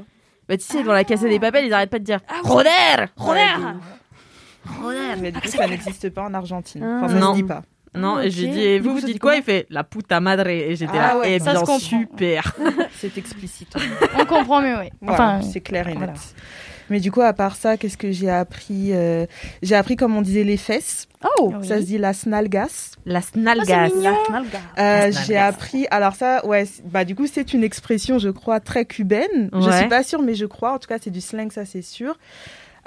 Bah 0.49 0.55
tu 0.57 0.63
sais, 0.63 0.83
dans 0.83 0.93
la 0.93 1.03
Casa 1.03 1.27
des 1.27 1.39
Papels, 1.39 1.65
ils 1.65 1.73
arrêtent 1.73 1.89
pas 1.89 1.99
de 1.99 2.03
dire 2.05 2.19
joder, 2.45 2.69
Ouais, 2.97 3.07
joder. 3.17 3.39
de- 5.15 5.21
Mais 5.21 5.31
du 5.31 5.39
coup, 5.41 5.47
ça 5.47 5.67
n'existe 5.67 6.09
pas 6.09 6.23
en 6.23 6.33
Argentine. 6.33 6.83
Ah. 6.83 6.99
Enfin, 7.03 7.13
ça 7.13 7.19
Non. 7.19 7.31
se 7.31 7.35
dit 7.37 7.43
pas. 7.43 7.63
Non, 7.95 8.19
et 8.19 8.29
j'ai 8.29 8.47
dit, 8.47 8.59
et 8.61 8.79
vous, 8.79 8.89
coup, 8.89 8.95
vous 8.99 9.05
dites 9.05 9.13
dit 9.13 9.19
quoi? 9.19 9.35
Il 9.37 9.41
fait 9.43 9.65
la 9.69 9.83
puta 9.83 10.19
madre. 10.19 10.47
Et 10.47 10.75
j'étais 10.75 10.97
Ah 10.99 11.13
là, 11.15 11.17
ouais, 11.19 11.35
eh 11.35 11.39
bien, 11.39 11.79
super. 11.79 12.53
C'est 12.93 13.17
explicite. 13.17 13.73
On 14.19 14.25
comprend 14.25 14.61
mieux, 14.61 14.77
oui. 14.79 14.89
Voilà, 15.01 15.37
Enfin, 15.37 15.41
c'est 15.41 15.61
clair 15.61 15.87
et 15.87 15.95
net. 15.95 16.11
Mais 16.89 16.99
du 16.99 17.11
coup, 17.11 17.21
à 17.21 17.33
part 17.33 17.55
ça, 17.55 17.77
qu'est-ce 17.77 17.97
que 17.97 18.11
j'ai 18.11 18.29
appris 18.29 18.93
euh, 18.93 19.25
J'ai 19.61 19.75
appris 19.75 19.95
comme 19.95 20.15
on 20.15 20.21
disait 20.21 20.43
les 20.43 20.57
fesses. 20.57 21.07
Oh 21.39 21.53
Oui. 21.59 21.67
Ça 21.67 21.77
se 21.79 21.83
dit 21.85 21.97
las 21.97 22.25
nalgas. 22.25 22.91
La 23.05 23.19
Ah, 23.19 23.21
snalgas. 23.21 23.89
c'est 23.89 23.95
mignon. 23.95 24.15
Euh, 24.77 25.11
j'ai 25.25 25.37
appris. 25.37 25.87
Alors 25.91 26.15
ça, 26.15 26.45
ouais, 26.45 26.65
bah 26.85 27.03
du 27.05 27.15
coup, 27.15 27.27
c'est 27.27 27.53
une 27.53 27.63
expression, 27.63 28.19
je 28.19 28.29
crois, 28.29 28.59
très 28.59 28.85
cubaine. 28.85 29.49
Je 29.53 29.57
Ouais. 29.67 29.77
suis 29.79 29.87
pas 29.89 30.03
sûre, 30.03 30.21
mais 30.21 30.35
je 30.35 30.45
crois. 30.45 30.73
En 30.73 30.79
tout 30.79 30.87
cas, 30.87 30.97
c'est 31.01 31.09
du 31.11 31.21
slang, 31.21 31.51
ça 31.51 31.65
c'est 31.65 31.81
sûr. 31.81 32.17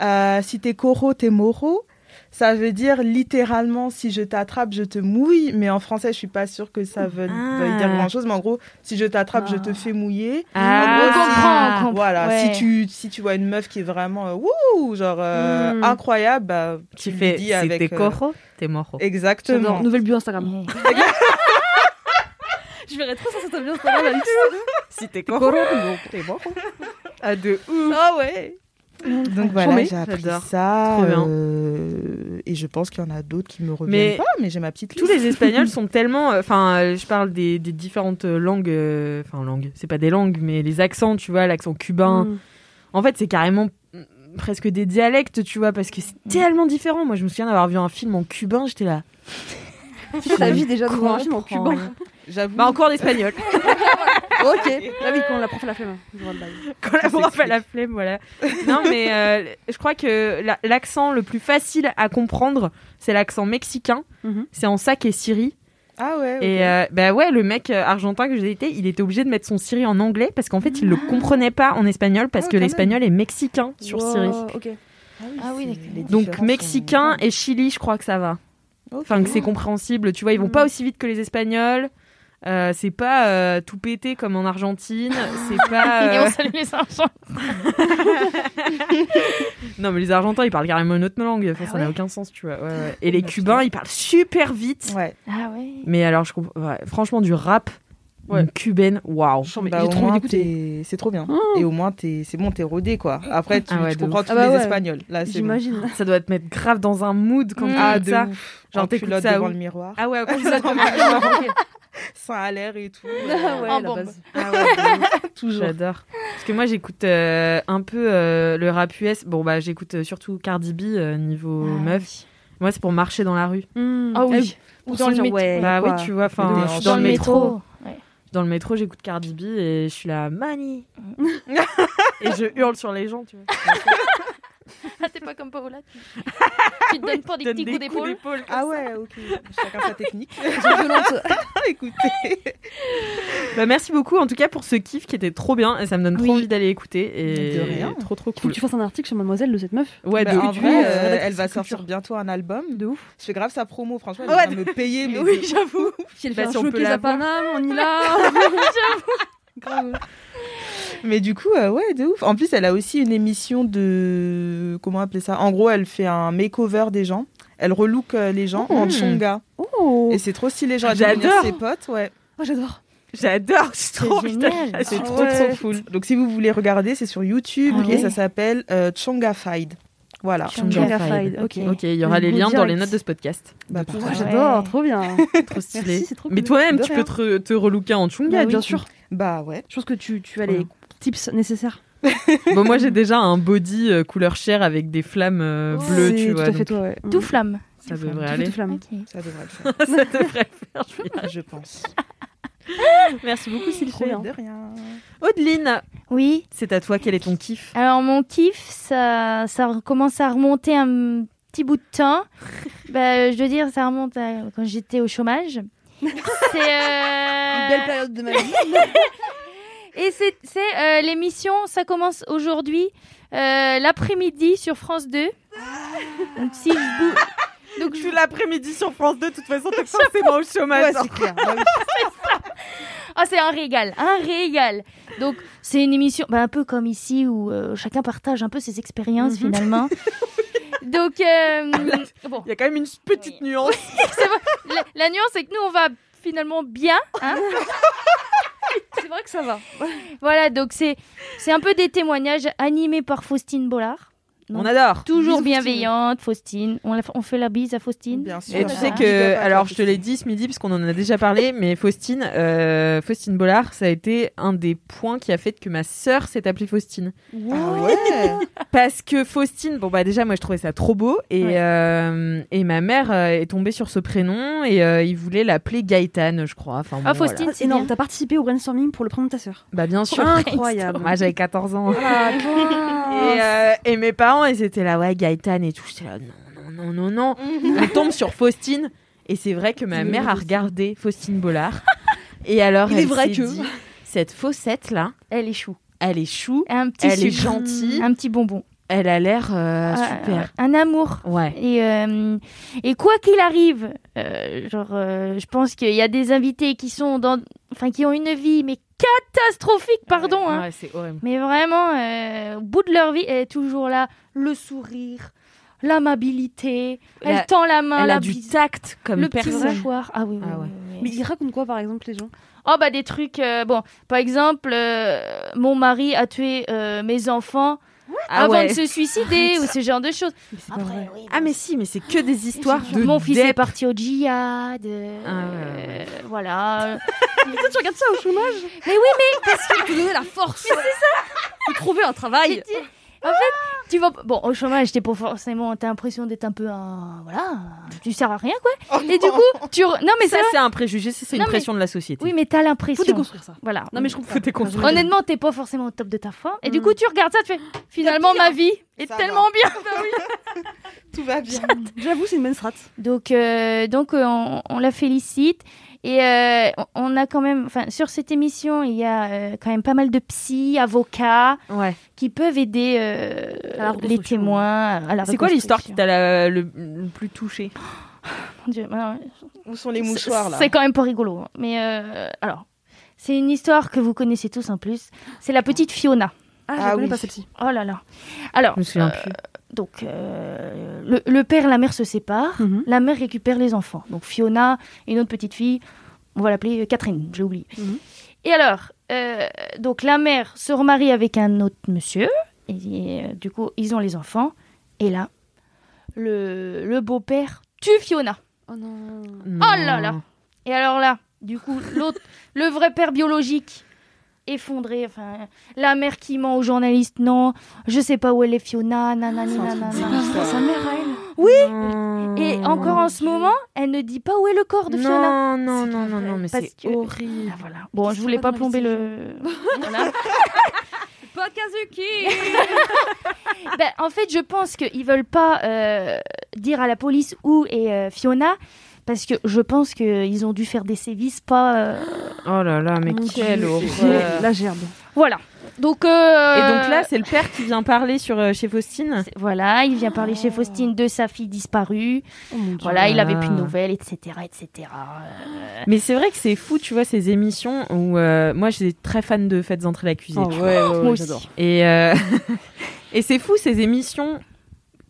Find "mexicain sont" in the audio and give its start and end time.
76.40-77.26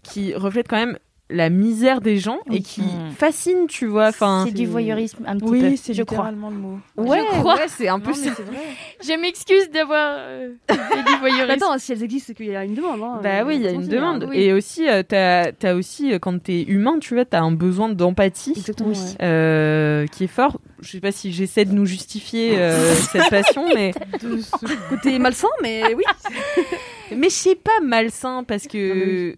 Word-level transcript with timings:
qui 0.03 0.35
reflètent 0.35 0.69
quand 0.69 0.77
même 0.79 0.99
la 1.31 1.51
misère 1.51 2.01
des 2.01 2.19
gens 2.19 2.39
et 2.51 2.61
qui 2.61 2.81
Mm. 2.83 3.11
fascinent, 3.17 3.67
tu 3.69 3.87
vois. 3.87 4.09
Enfin, 4.09 4.45
c'est 4.47 4.55
du 4.55 4.67
voyeurisme 4.67 5.25
un 5.27 5.35
petit 5.37 5.45
peu. 5.45 5.51
Oui, 5.69 5.77
c'est 5.77 5.95
je 5.95 6.03
crois. 6.03 6.31
le 6.31 6.37
mot. 6.37 6.79
ouais, 6.97 7.21
je 7.33 7.39
crois. 7.39 7.55
ouais, 7.57 7.69
c'est 7.69 7.89
un 7.89 7.99
peu 8.01 8.11
Non, 8.11 8.17
c'est 8.17 8.31
vrai. 8.31 8.57
Je 9.03 9.19
m'excuse 9.21 9.71
d'avoir 9.71 10.17
euh, 10.19 10.53
fait 10.69 10.75
du 11.07 11.17
voyeurisme. 11.21 11.51
Attends, 11.51 11.79
si 11.79 11.93
elles 11.93 12.03
existent, 12.03 12.27
c'est 12.29 12.35
qu'il 12.35 12.47
y 12.53 12.57
a 12.57 12.65
une 12.65 12.75
demande. 12.75 13.01
Hein. 13.03 13.21
Bah 13.23 13.45
oui, 13.47 13.57
il 13.57 13.63
y 13.63 13.67
a 13.69 13.71
une 13.71 13.87
demande. 13.89 14.27
oui. 14.29 14.41
Et 14.41 14.53
aussi, 14.53 14.89
euh, 14.89 15.03
t'as 15.07 15.53
as 15.63 15.75
aussi, 15.75 16.13
euh, 16.13 16.19
quand 16.19 16.39
t'es 16.43 16.63
humain, 16.63 16.99
tu 17.01 17.15
vois, 17.15 17.25
t'as 17.25 17.41
un 17.41 17.53
besoin 17.53 17.89
d'empathie 17.89 18.55
ouais. 18.81 18.95
euh, 19.23 20.07
qui 20.09 20.25
est 20.25 20.27
fort. 20.29 20.59
Je 20.83 20.91
sais 20.93 21.01
pas 21.01 21.13
si 21.13 21.33
j'essaie 21.33 21.65
de 21.65 21.73
nous 21.73 21.87
justifier 21.87 22.59
euh, 22.59 22.95
cette 23.13 23.29
passion, 23.31 23.65
mais 23.75 23.93
De 24.23 24.39
ce 24.39 24.89
côté 24.89 25.19
malsain, 25.19 25.49
mais 25.63 25.83
oui. 25.95 26.05
mais 27.17 27.29
je 27.29 27.35
sais 27.35 27.55
pas 27.55 27.81
malsain 27.83 28.45
parce 28.45 28.67
que 28.67 29.35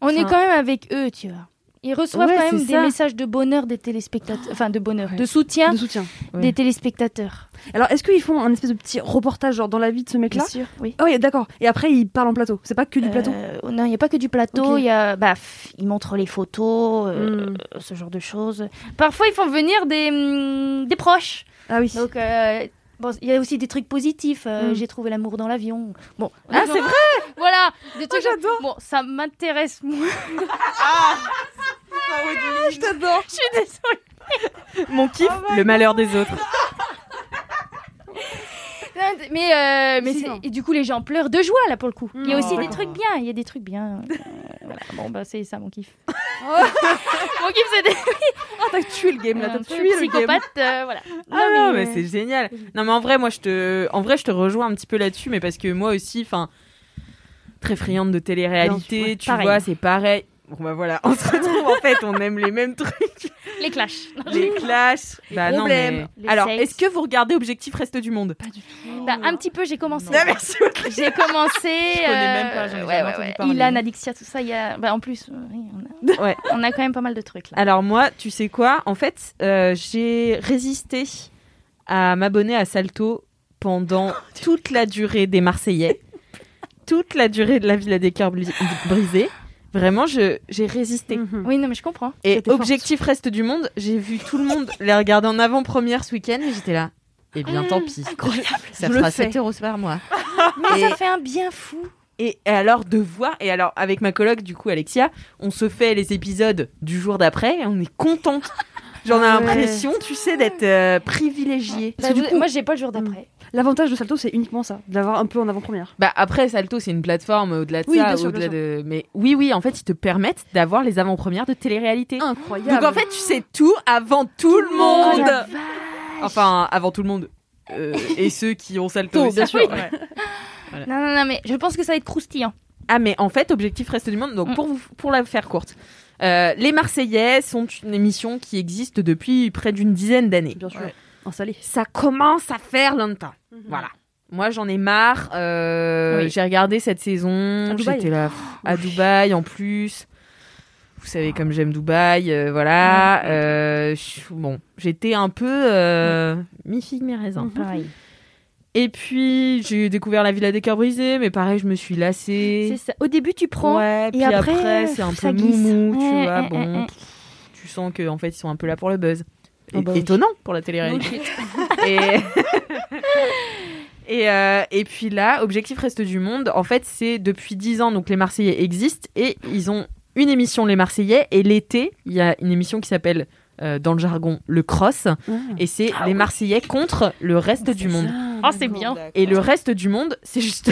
On 0.00 0.08
est 0.08 0.24
quand 0.24 0.38
même 0.38 0.58
avec 0.58 0.92
eux, 0.92 1.10
tu 1.10 1.28
vois. 1.28 1.48
Ils 1.84 1.94
reçoivent 1.94 2.28
Ouais, 2.28 2.36
quand 2.36 2.52
même 2.52 2.64
des 2.64 2.72
ça. 2.74 2.80
messages 2.82 3.16
de 3.16 3.24
bonheur 3.24 3.66
des 3.66 3.76
téléspectateurs, 3.76 4.46
enfin 4.52 4.70
de 4.70 4.78
bonheur, 4.78 5.10
Ouais. 5.10 5.16
de 5.16 5.24
soutien 5.26 5.72
De 5.72 5.76
soutien. 5.76 6.04
Ouais. 6.32 6.40
des 6.40 6.52
téléspectateurs. 6.52 7.48
Alors, 7.74 7.90
est-ce 7.90 8.04
qu'ils 8.04 8.22
font 8.22 8.40
un 8.40 8.52
espèce 8.52 8.70
de 8.70 8.76
petit 8.76 9.00
reportage 9.00 9.56
genre 9.56 9.68
dans 9.68 9.80
la 9.80 9.90
vie 9.90 10.04
de 10.04 10.08
ce 10.08 10.16
mec-là 10.16 10.44
sûr, 10.44 10.66
oui. 10.80 10.94
Oh, 11.00 11.04
oui, 11.06 11.18
d'accord. 11.18 11.48
Et 11.60 11.66
après, 11.66 11.90
ils 11.90 12.06
parlent 12.06 12.28
en 12.28 12.34
plateau. 12.34 12.60
C'est 12.62 12.76
pas 12.76 12.86
que 12.86 13.00
du 13.00 13.10
plateau. 13.10 13.32
Euh, 13.34 13.58
non, 13.72 13.84
il 13.84 13.88
n'y 13.88 13.94
a 13.96 13.98
pas 13.98 14.08
que 14.08 14.16
du 14.16 14.28
plateau. 14.28 14.76
Il 14.78 14.84
y 14.84 14.90
a, 14.90 15.16
bah, 15.16 15.34
ils 15.76 15.86
montrent 15.88 16.16
les 16.16 16.26
photos, 16.26 17.08
euh, 17.08 17.46
Hmm. 17.50 17.56
euh, 17.74 17.80
ce 17.80 17.94
genre 17.94 18.10
de 18.10 18.20
choses. 18.20 18.68
Parfois, 18.96 19.26
ils 19.26 19.34
font 19.34 19.48
venir 19.48 19.84
des, 19.86 20.08
hum, 20.12 20.86
des 20.86 20.96
proches. 20.96 21.46
Ah 21.68 21.80
oui. 21.80 21.92
Donc, 21.96 22.14
euh, 22.14 22.64
bon, 23.02 23.10
il 23.20 23.28
y 23.28 23.34
a 23.34 23.40
aussi 23.40 23.58
des 23.58 23.66
trucs 23.68 23.86
positifs. 23.88 24.44
euh, 24.46 24.70
Hmm. 24.70 24.74
J'ai 24.74 24.86
trouvé 24.86 25.10
l'amour 25.10 25.36
dans 25.36 25.48
l'avion. 25.48 25.92
Bon, 26.18 26.30
ah 26.50 26.62
c'est 26.66 26.80
vrai. 26.80 26.92
voilà. 27.36 27.70
Des 27.98 28.06
trucs. 28.06 28.22
j'adore. 28.22 28.58
Bon, 28.62 28.74
ça 28.78 29.02
m'intéresse 29.02 29.82
moins. 29.82 30.06
je 32.70 32.78
t'adore. 32.78 33.22
Je 33.26 33.32
suis 33.34 33.42
désolée. 33.52 34.86
Mon 34.88 35.08
kiff, 35.08 35.28
le 35.56 35.64
malheur 35.64 35.94
des 35.94 36.14
autres. 36.16 36.32
Mais, 39.30 39.54
euh, 39.54 40.00
mais 40.02 40.14
et 40.42 40.50
du 40.50 40.62
coup, 40.62 40.72
les 40.72 40.84
gens 40.84 41.00
pleurent 41.02 41.30
de 41.30 41.42
joie 41.42 41.58
là 41.68 41.76
pour 41.76 41.88
le 41.88 41.92
coup. 41.94 42.10
Il 42.14 42.28
y 42.28 42.32
a 42.32 42.36
Oh, 42.36 42.38
aussi 42.38 42.56
des 42.58 42.68
trucs 42.68 42.90
bien. 42.90 43.16
Il 43.18 43.24
y 43.24 43.30
a 43.30 43.32
des 43.32 43.44
trucs 43.44 43.62
bien. 43.62 44.02
Euh, 44.10 44.16
voilà. 44.64 44.80
Bon, 44.94 45.10
bah, 45.10 45.24
c'est 45.24 45.44
ça 45.44 45.58
mon 45.58 45.70
kiff. 45.70 45.88
mon 46.08 47.48
kiff, 47.48 47.64
c'est 47.74 47.82
des 47.88 47.96
Ah, 48.60 48.64
t'as 48.70 48.82
tué 48.82 49.12
le 49.12 49.22
game 49.22 49.40
là. 49.40 49.48
T'as 49.48 49.58
peu 49.58 49.64
tué 49.64 50.06
le 50.06 50.06
game. 50.06 50.30
euh, 50.30 50.82
voilà. 50.84 51.00
Ah 51.30 51.46
non, 51.54 51.72
mais 51.72 51.86
euh, 51.86 51.90
c'est 51.94 52.04
génial. 52.06 52.50
Non, 52.74 52.84
mais 52.84 52.92
en 52.92 53.00
vrai, 53.00 53.18
moi, 53.18 53.30
je 53.30 53.40
te, 53.40 53.88
en 53.92 54.02
vrai, 54.02 54.16
je 54.16 54.24
te 54.24 54.30
rejoins 54.30 54.66
un 54.66 54.74
petit 54.74 54.86
peu 54.86 54.96
là-dessus, 54.98 55.30
mais 55.30 55.40
parce 55.40 55.56
que 55.58 55.72
moi 55.72 55.90
aussi, 55.94 56.22
enfin, 56.22 56.48
très 57.60 57.76
friande 57.76 58.10
de 58.12 58.18
télé-réalité, 58.18 59.16
tu 59.16 59.26
pareil. 59.30 59.46
vois, 59.46 59.60
c'est 59.60 59.74
pareil. 59.74 60.24
Bon 60.58 60.64
bah 60.64 60.74
voilà, 60.74 61.00
on 61.02 61.14
se 61.14 61.24
retrouve 61.28 61.66
en 61.66 61.80
fait, 61.80 61.96
on 62.04 62.14
aime 62.16 62.38
les 62.38 62.50
mêmes 62.50 62.74
trucs, 62.74 63.32
les 63.62 63.70
clashs. 63.70 64.08
les 64.32 64.50
clashs. 64.50 65.18
bah 65.30 65.50
non, 65.50 65.58
problèmes, 65.60 66.08
mais- 66.18 66.22
les 66.24 66.28
Alors, 66.28 66.46
est-ce 66.50 66.74
que 66.74 66.84
vous 66.90 67.00
regardez 67.00 67.34
Objectif 67.34 67.74
Reste 67.74 67.96
du 67.96 68.10
Monde? 68.10 68.36
Bah, 69.06 69.16
un 69.22 69.34
petit 69.34 69.50
peu, 69.50 69.64
j'ai 69.64 69.78
commencé. 69.78 70.08
Ah, 70.12 70.24
merci. 70.26 70.54
J'ai 70.90 71.10
commencé. 71.10 71.70
Je 71.94 72.04
connais 72.04 72.42
même 72.42 72.52
pas, 72.52 72.68
j'en 72.68 72.76
euh, 72.78 72.86
ouais, 72.86 73.02
ouais, 73.02 73.18
ouais. 73.18 73.46
Ilan, 73.48 73.74
Adixia, 73.76 74.12
tout 74.12 74.24
ça. 74.24 74.42
Il 74.42 74.48
y 74.48 74.52
a... 74.52 74.76
bah, 74.76 74.92
en 74.92 75.00
plus, 75.00 75.30
euh, 75.30 75.34
oui, 75.50 75.60
on, 75.74 76.12
a... 76.12 76.22
Ouais. 76.22 76.36
on 76.52 76.62
a 76.62 76.70
quand 76.70 76.82
même 76.82 76.92
pas 76.92 77.00
mal 77.00 77.14
de 77.14 77.22
trucs 77.22 77.50
là. 77.50 77.56
Alors 77.58 77.82
moi, 77.82 78.10
tu 78.18 78.30
sais 78.30 78.50
quoi? 78.50 78.82
En 78.84 78.94
fait, 78.94 79.34
euh, 79.40 79.74
j'ai 79.74 80.38
résisté 80.42 81.04
à 81.86 82.14
m'abonner 82.14 82.56
à 82.56 82.66
Salto 82.66 83.24
pendant 83.58 84.12
toute 84.42 84.70
la 84.70 84.84
durée 84.84 85.26
des 85.26 85.40
Marseillais, 85.40 86.00
toute 86.86 87.14
la 87.14 87.28
durée 87.28 87.58
de 87.58 87.66
la 87.66 87.76
Villa 87.76 87.98
des 87.98 88.12
cœurs 88.12 88.32
brisés. 88.32 89.30
Vraiment, 89.74 90.06
je 90.06 90.38
j'ai 90.48 90.66
résisté. 90.66 91.16
Mhm. 91.16 91.44
Oui, 91.46 91.58
non, 91.58 91.68
mais 91.68 91.74
je 91.74 91.82
comprends. 91.82 92.12
Et 92.24 92.36
forte. 92.36 92.48
objectif 92.48 93.00
reste 93.00 93.28
du 93.28 93.42
monde, 93.42 93.70
j'ai 93.76 93.98
vu 93.98 94.18
tout 94.18 94.38
le 94.38 94.44
monde 94.44 94.70
les 94.80 94.94
regarder 94.94 95.28
en 95.28 95.38
avant-première 95.38 96.04
ce 96.04 96.12
week-end 96.14 96.38
et 96.46 96.52
j'étais 96.52 96.72
là. 96.74 96.90
Eh 97.34 97.42
bien, 97.42 97.64
tant 97.64 97.80
pis. 97.80 98.04
Incroyable. 98.10 98.46
Ça 98.72 98.88
Je 98.88 98.92
fera 98.92 99.10
fais. 99.10 99.24
7 99.24 99.36
euros 99.36 99.52
par 99.58 99.78
mois. 99.78 99.98
Mais 100.74 100.80
Et- 100.80 100.88
ça 100.88 100.96
fait 100.96 101.06
un 101.06 101.18
bien 101.18 101.50
fou. 101.50 101.78
Et 102.18 102.38
alors 102.44 102.84
de 102.84 102.98
voir, 102.98 103.34
et 103.40 103.50
alors 103.50 103.72
avec 103.74 104.00
ma 104.02 104.12
coloc 104.12 104.42
du 104.42 104.54
coup 104.54 104.68
Alexia, 104.68 105.10
on 105.40 105.50
se 105.50 105.68
fait 105.70 105.94
les 105.94 106.12
épisodes 106.12 106.68
du 106.82 107.00
jour 107.00 107.16
d'après 107.18 107.60
et 107.60 107.66
on 107.66 107.80
est 107.80 107.90
contente. 107.96 108.52
J'en 109.06 109.20
ai 109.22 109.26
Ah 109.26 109.38
ouais. 109.40 109.46
l'impression, 109.46 109.92
tu 110.00 110.14
sais, 110.14 110.36
d'être 110.36 110.62
euh, 110.62 111.00
privilégiée. 111.00 111.96
Bah, 112.00 112.08
vous- 112.14 112.22
coup- 112.22 112.36
Moi, 112.36 112.46
j'ai 112.46 112.62
pas 112.62 112.74
le 112.74 112.78
jour 112.78 112.92
d'après. 112.92 113.28
L'avantage 113.54 113.90
de 113.90 113.96
Salto, 113.96 114.16
c'est 114.16 114.30
uniquement 114.30 114.62
ça, 114.62 114.80
de 114.88 114.94
l'avoir 114.94 115.18
un 115.18 115.26
peu 115.26 115.38
en 115.40 115.46
avant-première. 115.48 115.94
Bah 115.98 116.10
après 116.16 116.48
Salto 116.48 116.80
c'est 116.80 116.90
une 116.90 117.02
plateforme 117.02 117.52
au-delà 117.52 117.82
de 117.82 117.90
Oui, 117.90 117.98
ça, 117.98 118.04
bien 118.06 118.16
sûr, 118.16 118.28
au-delà 118.28 118.48
de 118.48 118.82
mais 118.86 119.04
oui 119.14 119.34
oui 119.34 119.52
en 119.52 119.60
fait 119.60 119.78
ils 119.80 119.84
te 119.84 119.92
permettent 119.92 120.44
d'avoir 120.54 120.82
les 120.82 120.98
avant-premières 120.98 121.44
de 121.46 121.52
télé-réalité. 121.52 122.18
Incroyable. 122.20 122.70
Donc 122.80 122.82
en 122.90 122.92
fait 122.94 123.06
tu 123.10 123.18
sais 123.18 123.42
tout 123.52 123.74
avant 123.84 124.24
tout 124.24 124.58
le 124.58 124.76
monde. 124.76 125.26
vache. 125.26 125.46
enfin 126.22 126.66
avant 126.70 126.90
tout 126.92 127.02
le 127.02 127.08
monde 127.08 127.28
euh, 127.70 127.94
et 128.16 128.30
ceux 128.30 128.54
qui 128.54 128.78
ont 128.78 128.88
Salto 128.88 129.30
bien 129.30 129.46
sûr. 129.46 129.60
Oui. 129.60 129.66
ouais. 129.70 130.86
Non, 130.86 130.96
non, 130.98 131.14
non, 131.14 131.24
mais 131.26 131.40
je 131.44 131.54
pense 131.54 131.76
que 131.76 131.82
ça 131.84 131.92
va 131.92 131.96
être 131.96 132.04
croustillant. 132.04 132.54
Ah 132.88 132.98
mais 132.98 133.14
en 133.18 133.28
fait 133.28 133.50
objectif 133.50 133.88
reste 133.90 134.08
du 134.08 134.16
monde 134.16 134.34
donc 134.34 134.48
Mm. 134.48 134.54
pour 134.54 134.66
vous, 134.66 134.80
pour 134.96 135.10
la 135.10 135.24
faire 135.24 135.48
courte. 135.48 135.76
euh, 136.22 136.54
les 136.56 136.72
Marseillais 136.72 137.42
sont 137.42 137.66
une 137.84 137.92
émission 137.94 138.38
qui 138.38 138.58
existe 138.58 138.98
depuis 139.00 139.50
près 139.50 139.72
d'une 139.72 139.92
dizaine 139.92 140.30
d'années. 140.30 140.54
Bien 140.56 140.70
sûr. 140.70 140.80
Installé. 141.26 141.54
Ça 141.60 141.84
commence 141.84 142.50
à 142.50 142.58
faire 142.58 142.96
longtemps. 142.96 143.32
Voilà. 143.68 143.88
Moi, 144.30 144.50
j'en 144.50 144.66
ai 144.66 144.78
marre. 144.78 145.28
euh, 145.34 146.22
Oui. 146.22 146.30
J'ai 146.30 146.42
regardé 146.42 146.80
cette 146.80 147.00
saison. 147.00 147.76
J'étais 147.76 148.08
là 148.10 148.28
pff, 148.28 148.38
à 148.64 148.76
Dubaï 148.76 149.34
en 149.34 149.42
plus. 149.42 150.06
Vous 150.98 151.06
savez 151.08 151.32
comme 151.32 151.50
j'aime 151.50 151.72
Dubaï, 151.72 152.30
euh, 152.32 152.52
voilà. 152.52 153.24
Euh, 153.26 153.94
je- 153.96 154.20
bon, 154.32 154.60
j'étais 154.78 155.14
un 155.14 155.28
peu 155.28 155.46
euh, 155.48 156.36
mi 156.64 156.80
figue 156.80 157.02
mi 157.02 157.16
raisin. 157.16 157.50
Pareil. 157.54 157.86
Et 158.74 158.88
puis 158.88 159.62
j'ai 159.64 159.90
découvert 159.90 160.22
la 160.22 160.32
Villa 160.32 160.50
des 160.52 160.60
cœurs 160.60 160.76
brisés, 160.76 161.18
mais 161.18 161.28
pareil, 161.30 161.58
je 161.58 161.66
me 161.66 161.74
suis 161.74 161.96
lassée. 161.96 162.68
C'est 162.70 162.76
ça. 162.78 162.92
Au 163.00 163.08
début, 163.08 163.34
tu 163.34 163.48
prends. 163.48 163.76
Ouais, 163.78 164.10
puis 164.12 164.22
après, 164.24 164.52
après, 164.52 164.86
c'est 164.86 165.02
un 165.02 165.12
peu 165.12 165.32
moumou, 165.32 165.94
tu 165.98 166.22
vois. 166.22 166.42
bon, 166.42 166.86
pff, 166.86 166.96
tu 167.52 167.68
sens 167.68 167.92
qu'en 167.94 168.16
fait 168.16 168.28
ils 168.28 168.32
sont 168.38 168.48
un 168.48 168.56
peu 168.56 168.66
là 168.68 168.76
pour 168.76 168.88
le 168.88 168.96
buzz. 168.96 169.24
Oh 169.74 169.78
É- 169.78 169.82
bah 169.82 169.92
oui. 169.94 170.00
Étonnant 170.00 170.26
pour 170.44 170.54
la 170.54 170.62
télé-réalité. 170.62 171.20
et 171.86 171.98
et, 174.08 174.28
euh, 174.28 174.62
et 174.70 174.84
puis 174.84 175.10
là, 175.10 175.42
Objectif 175.42 175.78
Reste 175.78 176.02
du 176.02 176.18
Monde, 176.18 176.50
en 176.54 176.64
fait, 176.64 176.82
c'est 176.84 177.18
depuis 177.18 177.56
10 177.56 177.80
ans, 177.82 177.92
donc 177.92 178.08
les 178.08 178.16
Marseillais 178.16 178.62
existent 178.62 179.08
et 179.16 179.36
ils 179.52 179.70
ont 179.70 179.86
une 180.16 180.28
émission, 180.28 180.66
les 180.66 180.76
Marseillais, 180.76 181.26
et 181.30 181.42
l'été, 181.42 181.92
il 182.04 182.12
y 182.12 182.20
a 182.20 182.36
une 182.40 182.52
émission 182.52 182.80
qui 182.80 182.88
s'appelle, 182.88 183.26
euh, 183.62 183.78
dans 183.78 183.92
le 183.94 183.98
jargon, 183.98 184.40
le 184.46 184.62
cross, 184.62 185.06
et 185.58 185.66
c'est 185.66 185.90
les 186.04 186.12
Marseillais 186.14 186.60
contre 186.60 187.14
le 187.20 187.38
reste 187.38 187.70
du 187.70 187.88
monde. 187.88 188.08
Oh, 188.44 188.48
c'est 188.58 188.68
bien. 188.68 188.94
Et 189.14 189.24
le 189.24 189.38
reste 189.38 189.70
du 189.70 189.88
monde, 189.88 190.18
c'est 190.22 190.40
juste 190.42 190.70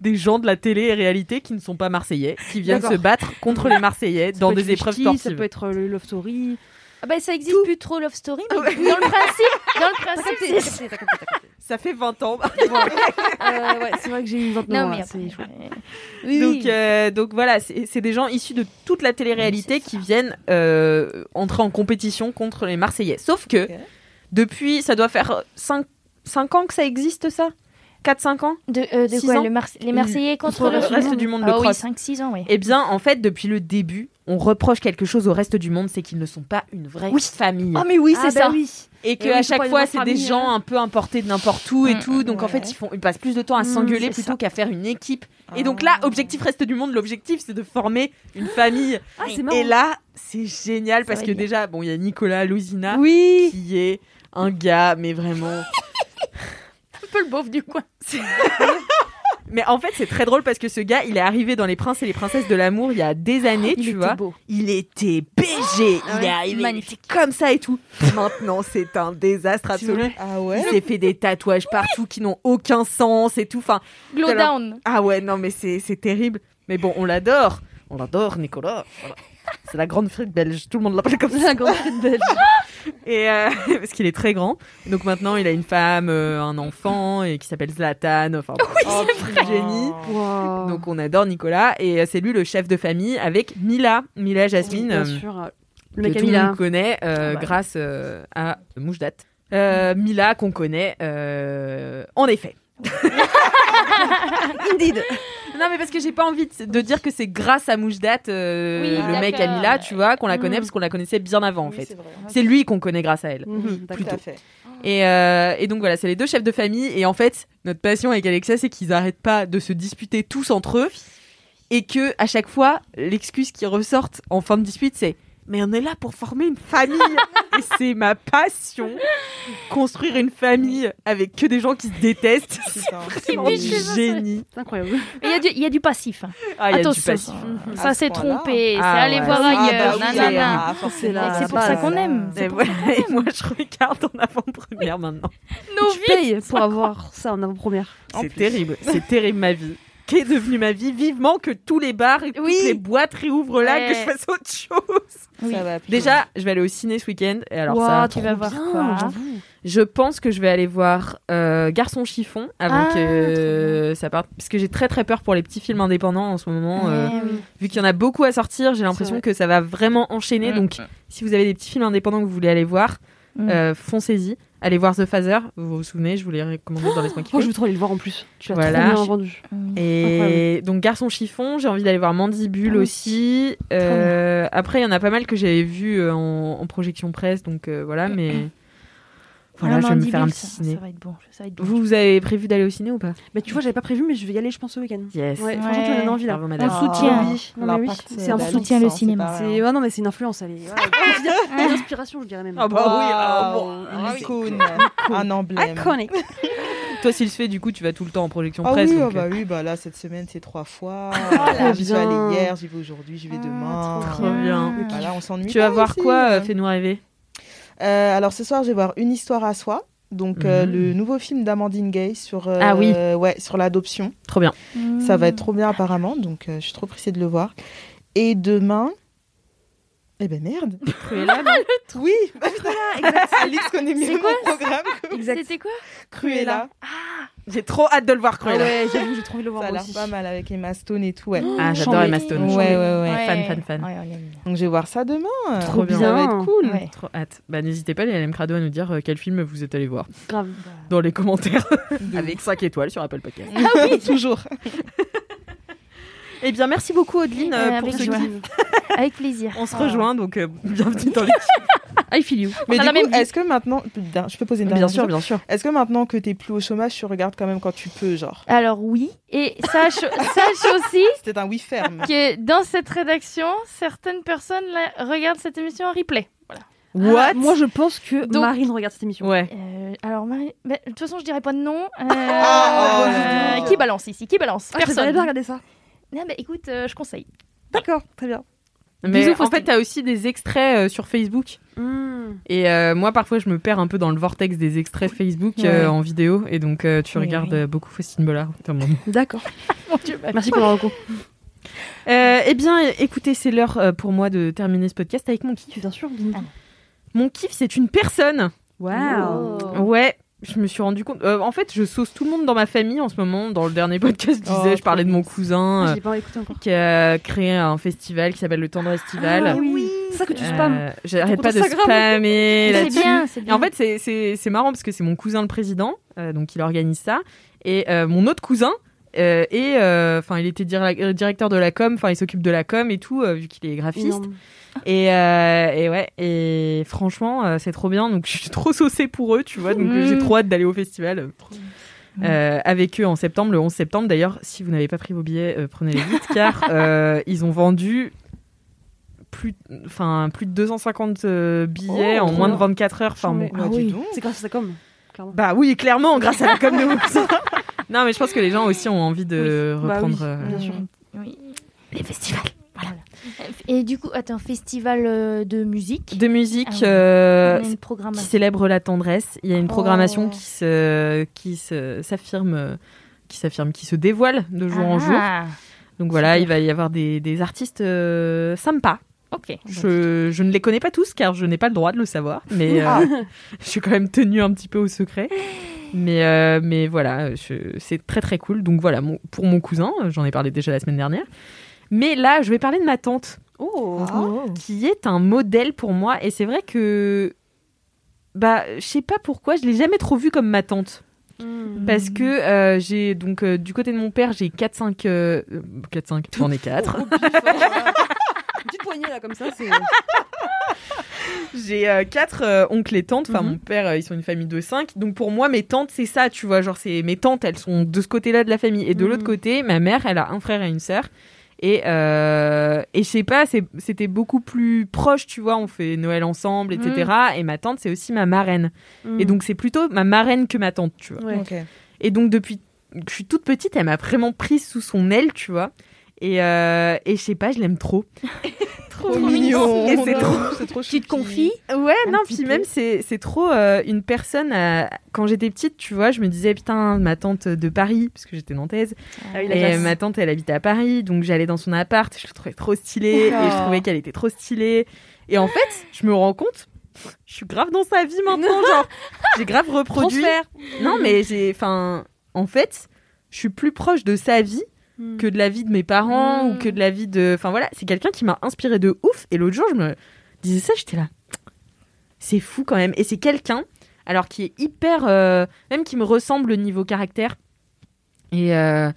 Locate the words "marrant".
49.42-49.56, 324.50-324.70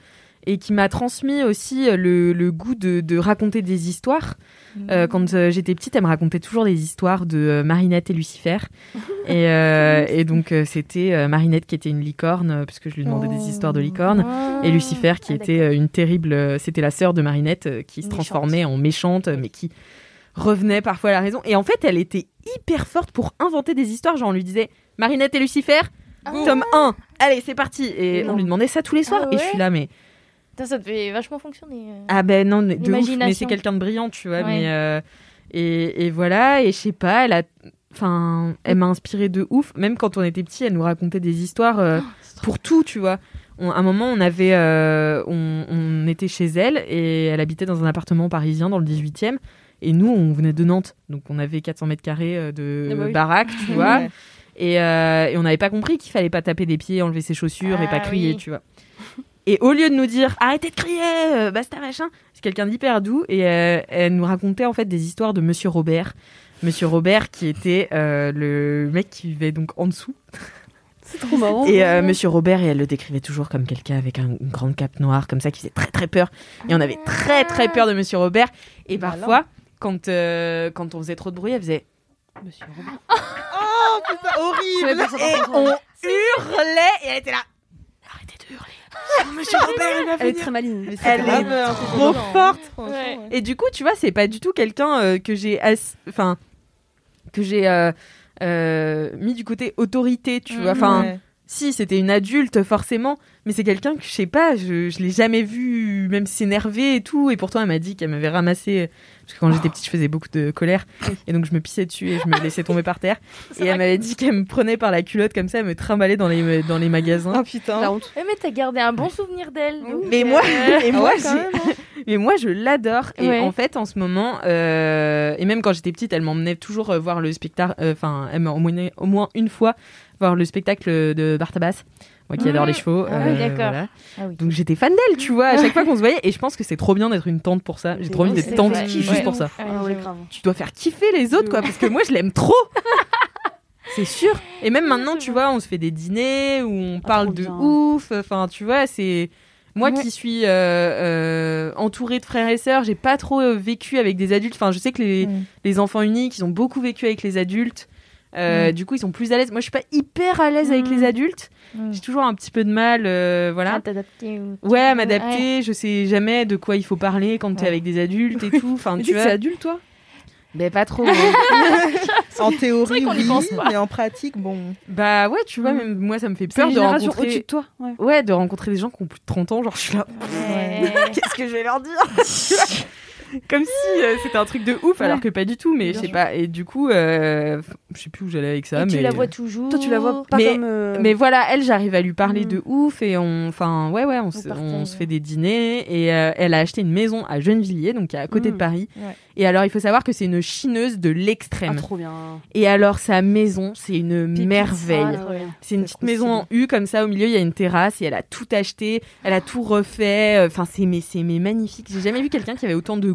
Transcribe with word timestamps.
et 0.46 0.58
qui 0.58 0.74
m'a 0.74 0.89
transmis 0.89 1.43
aussi 1.43 1.89
euh, 1.89 1.98
le, 1.98 2.34
le 2.34 2.52
goût 2.52 2.76
de, 2.76 3.02
de 3.02 3.18
raconter 3.18 3.62
des 3.62 3.89
histoires. 3.89 4.36
Euh, 4.91 5.08
quand 5.08 5.34
euh, 5.34 5.50
j'étais 5.52 5.74
petite, 5.74 5.96
elle 5.96 6.04
me 6.04 6.08
racontait 6.08 6.39
toujours 6.39 6.66
des 6.66 6.84
histoires 6.84 7.26
de 7.26 7.38
euh, 7.38 7.64
Marinette 7.64 8.10
et 8.10 8.14
Lucifer. 8.14 8.58
et, 9.28 9.48
euh, 9.50 10.06
et 10.10 10.24
donc, 10.26 10.54
c'était 10.66 11.28
Marinette 11.28 11.66
qui 11.66 11.76
était 11.76 11.89
une 11.89 12.02
licorne, 12.02 12.52
euh, 12.52 12.66
parce 12.66 12.80
que 12.80 12.89
je 12.89 12.96
lui 12.96 13.06
demandais 13.06 13.28
des 13.28 13.50
histoires 13.50 13.74
de 13.74 13.80
licorne. 13.80 14.26
Et 14.64 14.72
Lucifer 14.72 15.14
qui 15.22 15.32
Ah, 15.34 15.36
était 15.36 15.76
une 15.76 15.88
terrible. 15.89 16.60
C'était 16.60 16.82
la 16.82 16.91
sœur 16.91 17.14
de 17.14 17.22
Marinette 17.22 17.86
qui 17.88 18.02
se 18.02 18.08
Méchante. 18.08 18.12
transformait 18.26 18.66
en 18.66 18.78
méchante, 18.78 19.28
mais 19.30 19.50
qui 19.50 19.70
revenait 20.34 20.82
parfois 20.82 21.12
à 21.12 21.14
la 21.14 21.22
raison. 21.22 21.41
Et 21.46 21.56
en 21.56 21.64
fait, 21.64 21.84
elle 21.84 21.98
était 21.98 22.28
hyper 22.58 22.88
forte 22.88 23.12
pour 23.12 23.34
inventer 23.39 23.74
des 23.74 23.89
histoires. 23.91 24.18
Genre, 24.18 24.30
on 24.30 24.34
lui 24.34 24.43
disait 24.43 24.70
Marinette 24.98 25.34
et 25.36 25.39
Lucifer, 25.39 25.80
tome 26.46 26.64
1. 26.74 26.96
Allez, 27.20 27.41
c'est 27.46 27.56
parti. 27.56 27.86
Et 27.98 28.26
on 28.28 28.36
lui 28.36 28.43
demandait 28.43 28.68
ça 28.68 28.82
tous 28.84 28.96
les 28.96 29.04
soirs. 29.04 29.22
Ah 29.26 29.34
Et 29.34 29.38
je 29.38 29.43
suis 29.43 29.58
là, 29.58 29.70
mais. 29.70 29.88
Ça 30.64 30.78
devait 30.78 31.12
vachement 31.12 31.39
fonctionner. 31.39 31.89
euh. 31.91 32.06
Ah 32.08 32.24
ben 32.24 32.47
non, 32.47 32.62
mais 32.62 32.76
de 32.78 32.91
ouf, 32.93 33.10
mais 33.18 33.34
c'est 33.34 33.45
quelqu'un 33.45 33.74
de 33.74 33.80
brillant, 33.80 34.10
tu 34.10 34.28
vois. 34.30 34.38
Ouais. 34.38 34.43
Mais 34.45 34.64
euh, 34.70 35.01
et, 35.51 36.06
et 36.06 36.10
voilà, 36.12 36.62
et 36.64 36.68
je 36.68 36.78
sais 36.78 36.91
pas, 36.91 37.26
elle 37.26 37.34
a, 37.34 37.43
enfin, 37.93 38.56
elle 38.64 38.76
m'a 38.78 38.86
inspiré 38.88 39.30
de 39.30 39.45
ouf. 39.49 39.74
Même 39.76 39.97
quand 39.97 40.18
on 40.18 40.24
était 40.24 40.43
petit, 40.43 40.64
elle 40.66 40.74
nous 40.74 40.82
racontait 40.82 41.20
des 41.20 41.43
histoires 41.43 41.80
euh, 41.80 41.99
pour 42.43 42.60
tout, 42.60 42.84
tu 42.84 42.99
vois. 42.99 43.20
On- 43.58 43.72
à 43.72 43.76
un 43.78 43.84
moment, 43.84 44.06
on 44.08 44.20
avait, 44.22 44.53
euh, 44.53 45.24
on, 45.28 45.66
on 45.70 46.08
était 46.08 46.28
chez 46.28 46.45
elle 46.45 46.84
et 46.88 47.26
elle 47.26 47.39
habitait 47.39 47.66
dans 47.66 47.84
un 47.84 47.88
appartement 47.88 48.28
parisien 48.30 48.70
dans 48.70 48.80
le 48.80 48.86
18e. 48.86 49.38
Et 49.82 49.91
nous, 49.93 50.08
on 50.10 50.32
venait 50.34 50.53
de 50.53 50.64
Nantes, 50.64 50.95
donc 51.10 51.24
on 51.30 51.38
avait 51.38 51.60
400 51.62 51.86
mètres 51.86 52.01
carrés 52.01 52.51
de 52.53 52.89
Ah 52.91 52.95
bah 52.95 53.03
oui. 53.08 53.12
baraque, 53.12 53.49
tu 53.66 53.72
vois. 53.74 53.97
Ouais. 53.99 54.10
Et, 54.58 54.74
et 54.76 55.38
on 55.38 55.43
n'avait 55.43 55.58
pas 55.58 55.70
compris 55.70 55.97
qu'il 55.97 56.12
fallait 56.14 56.30
pas 56.30 56.41
taper 56.41 56.66
des 56.66 56.78
pieds, 56.78 57.01
enlever 57.01 57.20
ses 57.22 57.34
chaussures 57.34 57.82
et 57.82 57.86
Ah 57.88 57.91
pas 57.91 57.99
crier, 57.99 58.30
oui. 58.32 58.36
tu 58.38 58.49
vois. 58.51 58.62
Et 59.48 59.58
au 59.62 59.74
lieu 59.74 59.89
de 59.89 59.96
nous 59.96 60.08
dire 60.08 60.36
arrêtez 60.39 60.70
de 60.72 60.76
crier, 60.76 61.00
euh, 61.34 61.52
basta 61.52 61.80
machin, 61.80 62.10
c'est 62.34 62.41
quelqu'un 62.41 62.66
d'hyper 62.66 63.02
doux 63.02 63.24
et 63.30 63.46
euh, 63.48 63.82
elle 63.89 64.16
nous 64.16 64.26
racontait 64.26 64.66
en 64.66 64.74
fait 64.74 64.86
des 64.86 65.06
histoires 65.06 65.34
de 65.34 65.41
Monsieur 65.41 65.70
Robert. 65.70 66.14
Monsieur 66.64 66.88
Robert 66.88 67.30
qui 67.30 67.48
était 67.48 67.88
euh, 67.93 68.32
le 68.34 68.89
mec 68.91 69.10
qui 69.10 69.28
vivait 69.28 69.52
donc 69.52 69.72
en 69.78 69.86
dessous. 69.88 70.16
C'est 71.04 71.20
trop 71.20 71.38
marrant. 71.38 71.66
Et 71.68 71.86
euh, 71.86 72.02
Monsieur 72.02 72.30
Robert, 72.30 72.62
et 72.64 72.66
elle 72.68 72.80
le 72.80 72.88
décrivait 72.88 73.20
toujours 73.20 73.48
comme 73.50 73.66
quelqu'un 73.68 73.98
avec 73.98 74.18
un- 74.18 74.38
une 74.41 74.50
grande 74.50 74.76
cape 74.76 75.00
noire, 75.00 75.28
comme 75.28 75.39
ça, 75.39 75.52
qui 75.52 75.60
faisait 75.60 75.70
très 75.70 75.91
très 75.91 76.08
peur. 76.08 76.32
Et 76.68 76.74
on 76.74 76.82
avait 76.82 76.98
très 77.06 77.43
très 77.43 77.68
peur 77.70 77.86
de 77.86 77.93
Monsieur 77.93 78.18
Robert. 78.18 78.48
Et 78.88 78.98
parfois, 78.98 79.46
quand, 79.80 80.08
euh, 80.08 80.72
quand 80.72 80.96
on 80.96 81.00
faisait 81.00 81.16
trop 81.16 81.30
de 81.30 81.36
bruit, 81.36 81.52
elle 81.52 81.62
faisait 81.62 81.86
Monsieur 82.43 82.66
Robert. 82.76 83.00
Oh 83.97 84.01
putain, 84.09 84.42
horrible. 84.42 85.01
et 85.20 85.36
on 85.54 85.66
hurlait 85.67 86.96
et 87.04 87.08
elle 87.08 87.17
était 87.20 87.32
là. 87.32 87.38
Arrêtez 88.13 88.34
de 88.39 88.54
hurler. 88.54 88.74
Monsieur 89.36 89.58
Robert, 89.59 90.00
il 90.01 90.05
va 90.05 90.16
Elle 90.20 90.28
est 90.28 90.34
très 90.34 90.51
maligne. 90.51 90.96
Elle 91.05 91.24
grave 91.24 91.51
est 91.51 91.63
trop 91.97 92.13
forte. 92.34 92.59
Ouais. 92.78 93.20
Et 93.32 93.42
du 93.42 93.55
coup, 93.55 93.66
tu 93.74 93.84
vois, 93.84 93.93
c'est 93.96 94.12
pas 94.12 94.28
du 94.28 94.39
tout 94.39 94.54
quelqu'un 94.54 95.00
euh, 95.00 95.20
que 95.20 95.36
j'ai 95.36 95.59
enfin 96.08 96.38
que 97.34 97.42
j'ai 97.42 97.67
euh, 97.67 97.92
euh, 98.43 99.09
mis 99.17 99.34
du 99.34 99.43
côté 99.43 99.74
autorité, 99.78 100.42
tu 100.42 100.58
vois. 100.62 100.72
Enfin, 100.72 101.01
Ouais. 101.01 101.20
si 101.47 101.74
c'était 101.74 102.00
une 102.00 102.09
adulte 102.09 102.63
forcément, 102.63 103.17
mais 103.46 103.51
c'est 103.54 103.63
quelqu'un 103.63 103.96
que 103.96 104.04
je 104.04 104.09
sais 104.09 104.26
pas, 104.26 104.55
je, 104.55 104.89
je 104.89 105.00
l'ai 105.00 105.12
jamais 105.12 105.43
vu 105.43 106.08
même 106.09 106.26
s'énerver 106.26 106.96
et 106.96 107.01
tout. 107.01 107.30
Et 107.30 107.38
pourtant, 107.38 107.62
elle 107.62 107.67
m'a 107.67 107.80
dit 107.80 107.96
qu'elle 107.96 108.09
m'avait 108.09 108.30
ramassé 108.30 108.89
parce 109.26 109.34
que 109.34 109.39
quand 109.39 109.51
j'étais 109.51 109.70
petite, 109.70 109.86
je 109.86 109.89
faisais 109.89 110.08
beaucoup 110.08 110.28
de 110.32 110.51
colère 110.51 110.86
et 111.28 111.34
donc 111.34 111.46
je 111.46 111.54
me 111.54 111.59
pissais 111.59 111.86
dessus 111.86 112.09
et 112.09 112.20
je 112.20 112.28
me 112.28 112.42
laissais 112.43 112.63
tomber 112.63 112.84
par 112.84 113.00
terre. 113.00 113.17
et 113.59 113.66
elle 113.66 113.78
m'avait 113.78 113.97
dit 113.97 114.16
qu'elle 114.16 114.34
me 114.34 114.46
prenait 114.46 114.78
par 114.78 114.92
la 114.92 115.01
culotte 115.04 115.34
comme 115.34 115.47
ça, 115.47 115.59
elle 115.59 115.66
me 115.66 115.76
trimballait 115.76 116.17
dans 116.17 116.28
les 116.28 116.63
dans 116.63 116.78
les 116.78 116.89
magasins. 116.89 117.34
Oh 117.38 117.43
putain. 117.43 117.82
La 117.82 117.92
honte. 117.92 118.12
Ouais, 118.16 118.24
mais 118.28 118.34
t'as 118.39 118.51
gardé 118.51 118.80
un 118.80 118.93
bon 118.93 119.09
souvenir 119.09 119.51
d'elle. 119.51 119.82
Mais 120.09 120.24
euh, 120.24 120.28
moi, 120.28 120.42
et 120.84 120.89
Ah 120.89 120.92
moi, 120.92 121.09
ouais, 121.16 121.24
même, 121.24 121.47
hein. 121.54 121.72
mais 122.08 122.17
moi, 122.17 122.34
je 122.42 122.50
l'adore. 122.50 123.12
Et 123.17 123.28
Ouais. 123.28 123.39
en 123.39 123.51
fait, 123.51 123.78
en 123.78 123.86
ce 123.86 123.97
moment, 124.00 124.39
euh, 124.46 125.36
et 125.38 125.46
même 125.46 125.62
quand 125.62 125.74
j'étais 125.74 125.92
petite, 125.92 126.13
elle 126.13 126.22
m'emmenait 126.22 126.55
toujours 126.55 126.89
euh, 126.92 127.00
voir 127.00 127.22
le 127.22 127.32
spectacle. 127.34 127.74
Enfin, 127.80 128.28
elle 128.34 128.42
m'a 128.42 128.51
emmené 128.51 128.92
au 128.97 129.05
moins 129.05 129.30
une 129.36 129.50
fois 129.50 129.76
voir 130.20 130.36
le 130.36 130.46
spectacle 130.46 130.89
de 130.89 131.36
Bartabas. 131.39 131.84
Moi 132.30 132.38
qui 132.38 132.46
Mmh. 132.46 132.50
adore 132.50 132.66
les 132.66 132.74
chevaux. 132.74 133.06
Ah 133.08 133.20
oui, 133.24 133.32
euh, 133.34 133.38
d'accord. 133.38 133.56
voilà. 133.72 133.88
Ah 134.18 134.22
oui. 134.28 134.36
Donc 134.36 134.50
j'étais 134.52 134.76
fan 134.76 134.92
d'elle, 134.92 135.18
tu 135.18 135.32
vois, 135.32 135.47
à 135.50 135.58
chaque 135.58 135.74
fois 135.74 135.86
qu'on 135.86 135.93
se 135.96 136.00
voyait. 136.00 136.20
Et 136.24 136.32
je 136.32 136.39
pense 136.39 136.56
que 136.56 136.64
c'est 136.64 136.76
trop 136.78 136.96
bien 136.96 137.10
d'être 137.12 137.28
une 137.28 137.39
tante 137.39 137.62
pour 137.62 137.78
ça. 137.80 137.97
J'ai 138.02 138.10
trop 138.10 138.24
envie 138.24 138.34
d'être 138.34 138.56
tante 138.56 138.76
juste 138.88 139.12
Ouais. 139.12 139.22
pour 139.24 139.36
ça. 139.36 139.50
Ah, 139.60 139.64
Ah 139.80 139.84
ouais. 139.84 139.96
Tu 140.32 140.42
dois 140.42 140.54
faire 140.56 140.72
kiffer 140.72 141.06
les 141.14 141.34
autres, 141.36 141.50
quoi, 141.50 141.62
parce 141.62 141.78
que 141.78 141.86
moi, 141.86 142.02
je 142.08 142.12
l'aime 142.14 142.32
trop. 142.32 142.54
C'est 143.96 144.06
sûr. 144.06 144.34
Et 144.64 144.72
même 144.72 144.88
maintenant, 144.88 145.16
tu 145.16 145.32
vois, 145.32 145.52
on 145.52 145.60
se 145.60 145.68
fait 145.68 145.78
des 145.78 145.92
dîners 145.92 146.64
où 146.64 146.72
on 146.74 147.00
parle 147.00 147.28
trop 147.28 147.36
de 147.36 147.42
bien. 147.43 147.56
ouf. 147.60 148.12
Enfin, 148.12 148.47
tu 148.50 148.64
vois, 148.66 148.88
c'est. 148.88 149.30
Moi 149.78 149.92
Ouais. 149.92 150.02
qui 150.02 150.10
suis 150.10 150.46
euh, 150.46 150.50
euh, 150.50 151.72
entourée 151.76 152.20
de 152.20 152.26
frères 152.26 152.47
et 152.50 152.56
sœurs, 152.58 152.86
j'ai 152.86 152.96
pas 152.96 153.18
trop 153.18 153.42
euh, 153.42 153.56
vécu 153.56 153.97
avec 153.97 154.16
des 154.16 154.32
adultes. 154.32 154.56
Enfin, 154.56 154.72
je 154.72 154.80
sais 154.80 154.92
que 154.93 155.02
les, 155.02 155.28
Mm. 155.28 155.43
les 155.66 155.80
enfants 155.80 156.02
uniques, 156.02 156.38
ils 156.38 156.46
ont 156.46 156.50
beaucoup 156.50 156.80
vécu 156.82 157.06
avec 157.06 157.24
les 157.24 157.38
adultes. 157.38 157.88
Euh, 158.37 158.70
Mm. 158.70 158.71
Du 158.74 158.86
coup, 158.86 158.95
ils 158.95 158.99
sont 158.99 159.12
plus 159.12 159.32
à 159.32 159.37
l'aise. 159.37 159.51
Moi, 159.51 159.62
je 159.62 159.66
suis 159.66 159.71
pas 159.71 159.83
hyper 159.91 160.41
à 160.41 160.49
l'aise 160.51 160.71
avec 160.71 160.87
Mm. 160.89 160.93
les 160.95 161.03
adultes. 161.05 161.49
Mm. 161.74 161.93
J'ai 161.93 162.01
toujours 162.01 162.24
un 162.24 162.33
petit 162.33 162.51
peu 162.51 162.63
de 162.63 162.70
mal, 162.71 163.03
euh, 163.05 163.51
voilà. 163.53 163.75
À 163.75 163.79
t'adapter 163.82 164.39
ou- 164.39 164.57
Ouais, 164.62 164.82
à 164.82 164.95
m'adapter. 164.95 165.62
Je 165.62 165.71
sais 165.71 166.05
jamais 166.05 166.45
de 166.45 166.55
quoi 166.57 166.75
il 166.75 166.83
faut 166.83 166.97
parler 166.97 167.37
quand 167.39 167.53
t'es 167.55 167.63
Ouais. 167.63 167.67
avec 167.70 167.83
des 167.83 167.99
adultes 167.99 168.43
et 168.43 168.49
tout. 168.59 168.71
Enfin, 168.74 168.97
Tu 168.97 169.03
tu 169.05 169.12
que 169.13 169.17
c'est 169.17 169.24
vois. 169.24 169.32
adulte, 169.33 169.59
toi? 169.59 169.79
Mais 170.53 170.70
pas 170.70 170.86
trop. 170.86 171.05
En 172.39 172.51
théorie, 172.51 173.01
qu'on 173.03 173.13
y 173.13 173.20
oui, 173.20 173.28
pense 173.28 173.47
pas. 173.47 173.70
mais 173.70 173.78
en 173.78 173.87
pratique, 173.87 174.37
bon. 174.37 174.57
bah 174.89 175.29
ouais, 175.29 175.39
tu 175.47 175.62
vois, 175.62 175.71
Mm. 175.71 175.78
même 175.78 175.97
moi, 175.99 176.20
ça 176.20 176.28
me 176.28 176.36
fait 176.36 176.47
peur 176.47 176.70
de 176.70 176.79
rencontrer. 176.79 177.21
au-dessus 177.21 177.39
de 177.39 177.43
toi. 177.45 177.63
Ouais. 177.79 177.93
Ouais, 177.97 178.24
de 178.24 178.33
rencontrer 178.33 178.71
des 178.71 178.78
gens 178.78 178.89
qui 178.89 179.01
ont 179.03 179.05
plus 179.05 179.20
de 179.20 179.25
30 179.25 179.53
ans, 179.53 179.63
genre 179.63 179.75
je 179.75 179.82
suis 179.82 179.97
là. 179.97 180.05
Ouais. 180.09 180.93
Qu'est-ce 181.13 181.33
que 181.33 181.47
je 181.47 181.53
vais 181.53 181.63
leur 181.63 181.79
dire? 181.79 181.93
Comme 183.49 183.63
si 183.63 184.01
euh, 184.03 184.16
c'était 184.24 184.37
un 184.37 184.45
truc 184.45 184.63
de 184.63 184.75
ouf, 184.83 185.01
alors 185.01 185.20
que 185.20 185.29
pas 185.29 185.45
du 185.45 185.57
tout, 185.57 185.75
mais 185.75 185.93
je 185.93 185.99
sais 185.99 186.07
pas. 186.09 186.33
Et 186.33 186.47
du 186.47 186.66
coup, 186.66 186.89
euh, 186.89 187.62
je 187.95 188.01
sais 188.01 188.09
plus 188.09 188.25
où 188.25 188.29
j'allais 188.29 188.49
avec 188.49 188.66
ça, 188.66 188.82
Et 188.82 188.86
mais. 188.86 188.91
tu 188.91 188.99
la 189.01 189.12
vois 189.12 189.28
toujours. 189.28 189.70
Toi, 189.70 189.79
tu 189.79 189.89
la 189.89 189.99
vois 189.99 190.24
pas 190.29 190.37
Mais- 190.37 190.53
comme. 190.53 190.63
euh, 190.63 190.97
Mais 191.01 191.13
voilà, 191.13 191.45
elle, 191.51 191.63
j'arrive 191.63 191.95
à 191.95 192.01
lui 192.01 192.13
parler 192.13 192.45
Mm. 192.45 192.49
de 192.49 192.62
ouf 192.66 193.01
et 193.01 193.17
on, 193.17 193.47
enfin, 193.47 193.89
ouais, 193.91 194.05
ouais, 194.05 194.20
on, 194.20 194.32
se, 194.32 194.47
partage, 194.47 194.87
fait 194.89 195.05
des 195.05 195.20
dîners 195.20 195.86
et 195.89 196.13
euh, 196.13 196.32
elle 196.36 196.53
a 196.53 196.59
acheté 196.59 196.82
une 196.82 196.91
maison 196.91 197.25
à 197.25 197.39
Gennevilliers, 197.39 197.93
donc 197.93 198.09
qui 198.09 198.16
est 198.16 198.20
à 198.20 198.28
côté 198.28 198.49
de 198.49 198.55
Mm. 198.55 198.59
Paris. 198.59 198.89
Ouais. 198.97 199.16
Et 199.37 199.45
alors, 199.45 199.66
il 199.66 199.70
faut 199.70 199.79
savoir 199.82 200.03
que 200.05 200.13
c'est 200.13 200.25
une 200.25 200.41
chineuse 200.41 200.97
de 200.97 201.09
Ah, 201.09 201.13
l'extrême. 201.13 201.75
trop 201.75 201.97
bien. 201.97 202.12
et 202.53 202.67
alors, 202.67 202.99
sa 202.99 203.21
maison, 203.21 203.74
c'est 203.75 203.97
une 203.97 204.28
Pépite. 204.33 204.47
merveille. 204.47 205.17
Ah, 205.20 205.29
ouais. 205.29 205.41
C'est 205.62 205.75
une 205.75 205.83
petite 205.83 205.97
trop 205.97 206.05
maison 206.05 206.32
en 206.32 206.47
U 206.51 206.67
comme 206.67 206.86
ça 206.86 207.03
au 207.03 207.07
milieu 207.09 207.25
il 207.28 207.32
y 207.33 207.36
a 207.36 207.39
une 207.41 207.51
terrasse 207.53 208.01
et 208.01 208.05
elle 208.05 208.13
a 208.13 208.24
tout 208.24 208.45
acheté, 208.53 209.01
elle 209.24 209.33
a 209.33 209.41
tout 209.41 209.62
refait. 209.62 210.41
Enfin 210.45 210.63
c'est 210.66 210.86
mais 210.86 211.01
c'est 211.01 211.24
mais 211.24 211.39
magnifique. 211.39 211.87
J'ai 211.91 211.99
jamais 212.01 212.21
vu 212.21 212.29
quelqu'un 212.29 212.55
qui 212.55 212.66
avait 212.66 212.74
autant 212.75 212.95
de 212.97 213.12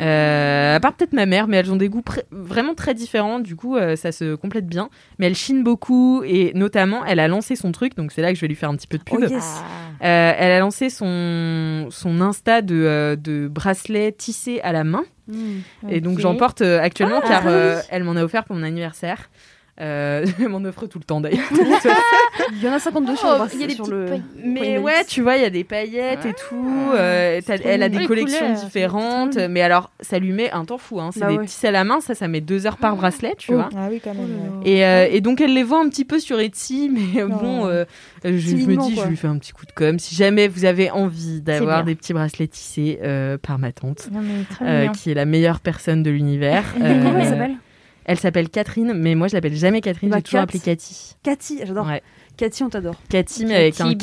Euh, 0.00 0.76
à 0.76 0.80
part 0.80 0.94
peut-être 0.94 1.12
ma 1.12 1.26
mère, 1.26 1.46
mais 1.46 1.58
elles 1.58 1.70
ont 1.70 1.76
des 1.76 1.88
goûts 1.88 2.02
vraiment 2.30 2.74
très 2.74 2.94
différents. 2.94 3.38
Du 3.40 3.56
coup 3.56 3.76
euh, 3.76 3.96
ça 3.96 4.12
se 4.12 4.34
complète 4.34 4.66
bien. 4.66 4.88
Mais 5.18 5.26
elle 5.26 5.34
chine 5.34 5.62
beaucoup 5.62 6.22
et 6.24 6.52
notamment 6.54 7.04
elle 7.04 7.20
a 7.20 7.28
lancé 7.28 7.56
son 7.56 7.72
truc. 7.72 7.96
Donc 7.96 8.12
c'est 8.12 8.22
là 8.22 8.30
que 8.30 8.36
je 8.36 8.40
vais 8.40 8.48
lui 8.48 8.54
faire 8.56 8.70
un 8.70 8.76
petit 8.76 8.86
peu 8.86 8.98
de 8.98 9.02
pub. 9.02 9.18
Oh, 9.20 9.26
yes. 9.26 9.62
Ah. 9.62 10.06
Euh, 10.06 10.32
elle 10.38 10.52
a 10.52 10.58
lancé 10.60 10.88
son 10.90 11.88
son 11.90 12.20
Insta 12.20 12.62
de 12.62 13.18
de 13.22 13.48
bracelets 13.48 14.12
tissés 14.12 14.60
à 14.62 14.72
la 14.72 14.84
main. 14.84 15.04
Mm. 15.28 15.58
Et 15.90 16.00
donc 16.00 16.18
j'en 16.18 16.34
porte 16.36 16.62
actuellement 16.62 17.20
Ah, 17.22 17.28
car 17.28 17.42
oui. 17.44 17.52
euh, 17.52 17.80
elle 17.90 18.04
m'en 18.04 18.16
a 18.16 18.24
offert 18.24 18.44
pour 18.44 18.56
mon 18.56 18.62
anniversaire. 18.62 19.30
Euh, 19.80 20.26
elle 20.38 20.48
m'en 20.48 20.58
offre 20.64 20.86
tout 20.86 20.98
le 20.98 21.04
temps 21.04 21.20
d'ailleurs. 21.20 21.48
Il 22.52 22.62
y 22.62 22.68
en 22.68 22.72
a 22.72 22.78
52 22.78 23.16
sur 23.16 23.28
Oh, 23.28 23.32
le 23.32 23.38
bracelet, 23.38 23.56
il 23.58 23.60
y 23.60 23.64
a 23.64 23.66
des 23.68 23.74
sur 23.74 23.86
le. 23.86 24.04
paillettes. 24.06 24.22
Mais 24.44 24.78
ouais, 24.78 25.04
tu 25.06 25.22
vois, 25.22 25.36
il 25.36 25.42
y 25.42 25.44
a 25.46 25.50
des 25.50 25.62
paillettes 25.64 26.26
et 26.26 26.32
tout. 26.32 26.90
euh, 26.94 27.40
elle 27.64 27.82
a 27.82 27.88
des 27.88 28.04
collections 28.06 28.46
couleurs, 28.46 28.64
différentes. 28.64 29.36
Mais 29.36 29.62
alors, 29.62 29.90
ça 30.00 30.18
lui 30.18 30.32
met 30.32 30.50
un 30.50 30.64
temps 30.64 30.78
fou. 30.78 31.00
Hein. 31.00 31.10
C'est 31.12 31.20
Bah 31.20 31.28
des 31.28 31.38
ouais. 31.38 31.44
petits 31.44 31.66
à 31.66 31.70
la 31.70 31.84
main, 31.84 32.00
ça, 32.00 32.14
ça 32.14 32.28
met 32.28 32.40
deux 32.40 32.66
heures 32.66 32.76
par 32.76 32.96
bracelet, 32.96 33.34
tu 33.38 33.52
Oh. 33.52 33.56
vois. 33.56 33.68
Ah 33.76 33.88
oui, 33.90 34.00
quand 34.02 34.14
même. 34.14 34.26
Et, 34.64 34.84
euh, 34.84 35.06
et 35.10 35.20
donc, 35.20 35.40
elle 35.40 35.54
les 35.54 35.62
vend 35.62 35.84
un 35.84 35.88
petit 35.88 36.04
peu 36.04 36.18
sur 36.18 36.40
Etsy. 36.40 36.90
Mais 37.14 37.22
bon, 37.24 37.62
Oh. 37.64 37.68
euh, 37.68 37.84
je, 38.24 38.30
je 38.38 38.54
me 38.56 38.76
dis, 38.76 38.94
quoi. 38.94 39.04
je 39.04 39.08
lui 39.10 39.16
fais 39.16 39.28
un 39.28 39.38
petit 39.38 39.52
coup 39.52 39.64
de 39.66 39.72
com. 39.72 39.98
Si 39.98 40.14
jamais 40.14 40.48
vous 40.48 40.64
avez 40.64 40.90
envie 40.90 41.40
d'avoir 41.40 41.84
des 41.84 41.94
petits 41.94 42.12
bracelets 42.12 42.48
tissés 42.48 42.98
euh, 43.02 43.38
par 43.38 43.58
ma 43.58 43.72
tante, 43.72 44.08
Non, 44.12 44.20
euh, 44.62 44.88
qui 44.88 45.10
est 45.10 45.14
la 45.14 45.24
meilleure 45.24 45.60
personne 45.60 46.02
de 46.02 46.10
l'univers. 46.10 46.64
Comment 46.76 47.18
elle 47.18 47.26
s'appelle? 47.26 47.54
Elle 48.10 48.18
s'appelle 48.18 48.48
Catherine, 48.48 48.92
mais 48.92 49.14
moi, 49.14 49.28
je 49.28 49.34
l'appelle 49.34 49.54
jamais 49.54 49.80
Catherine. 49.80 50.10
Bah, 50.10 50.16
J'ai 50.16 50.22
toujours 50.24 50.40
appelé 50.40 50.58
Cathy. 50.58 51.14
Cathy, 51.22 51.60
j'adore. 51.64 51.86
Ouais. 51.86 52.02
Cathy, 52.36 52.64
on 52.64 52.68
t'adore. 52.68 52.96
Cathy, 53.08 53.46
mais 53.46 53.54
avec 53.54 53.80
un 53.80 53.94
K. 53.94 53.98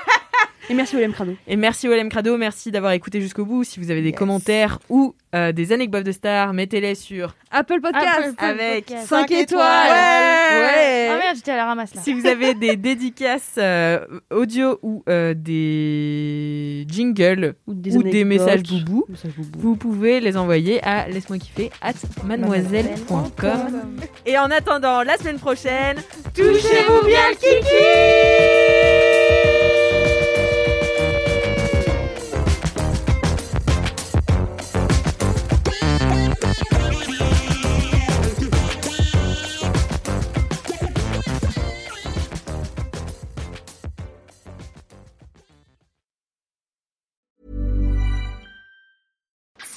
Et, 0.71 0.75
merci 0.75 0.97
William 0.97 1.13
Crado. 1.13 1.35
et 1.47 1.57
merci 1.57 1.89
Olem 1.89 2.09
Crado, 2.11 2.37
merci 2.37 2.71
d'avoir 2.71 2.93
écouté 2.93 3.21
jusqu'au 3.21 3.45
bout. 3.47 3.65
Si 3.65 3.81
vous 3.81 3.91
avez 3.91 4.03
des 4.03 4.13
commentaires 4.13 4.79
ou 4.91 5.15
euh, 5.35 5.53
des 5.53 5.73
anecdotes 5.73 6.05
de 6.05 6.13
stars, 6.13 6.53
mettez-les 6.53 6.95
sur 6.95 7.35
Apple 7.51 7.81
Podcast 7.81 8.35
Apple 8.39 8.45
avec 8.45 8.87
Podcast. 8.87 9.09
5 9.09 9.31
étoiles. 9.31 9.63
Ouais. 9.63 11.09
Ah 11.11 11.17
merde, 11.19 11.37
j'étais 11.37 11.53
à 11.53 11.57
la 11.57 11.65
ramasse 11.67 11.95
là. 11.95 12.03
Si 12.03 12.13
vous 12.13 12.27
avez 12.27 12.55
des 12.55 12.77
dédicaces 12.89 13.55
euh, 13.59 14.01
audio 14.31 14.79
ou 14.83 15.03
euh, 15.09 15.33
des 15.35 16.87
jingles 16.89 17.55
Ou 17.67 17.75
des, 17.75 17.97
ou 17.97 18.03
des 18.03 18.11
anecdotes. 18.23 18.27
messages 18.27 18.63
boubou, 18.63 19.05
Messages 19.09 19.33
boubou. 19.37 19.59
vous 19.61 19.77
pouvez 19.77 20.21
les 20.21 20.37
envoyer 20.37 20.83
à 20.85 21.09
laisse-moi 21.09 21.39
kiffer 21.39 21.71
at 21.81 21.95
mademoiselle.com. 22.25 23.99
Et 24.27 24.39
en 24.39 24.51
attendant 24.51 25.03
la 25.03 25.17
semaine 25.17 25.39
prochaine, 25.39 25.97
touchez-vous 26.35 27.07
bien 27.07 27.31
le 27.31 28.88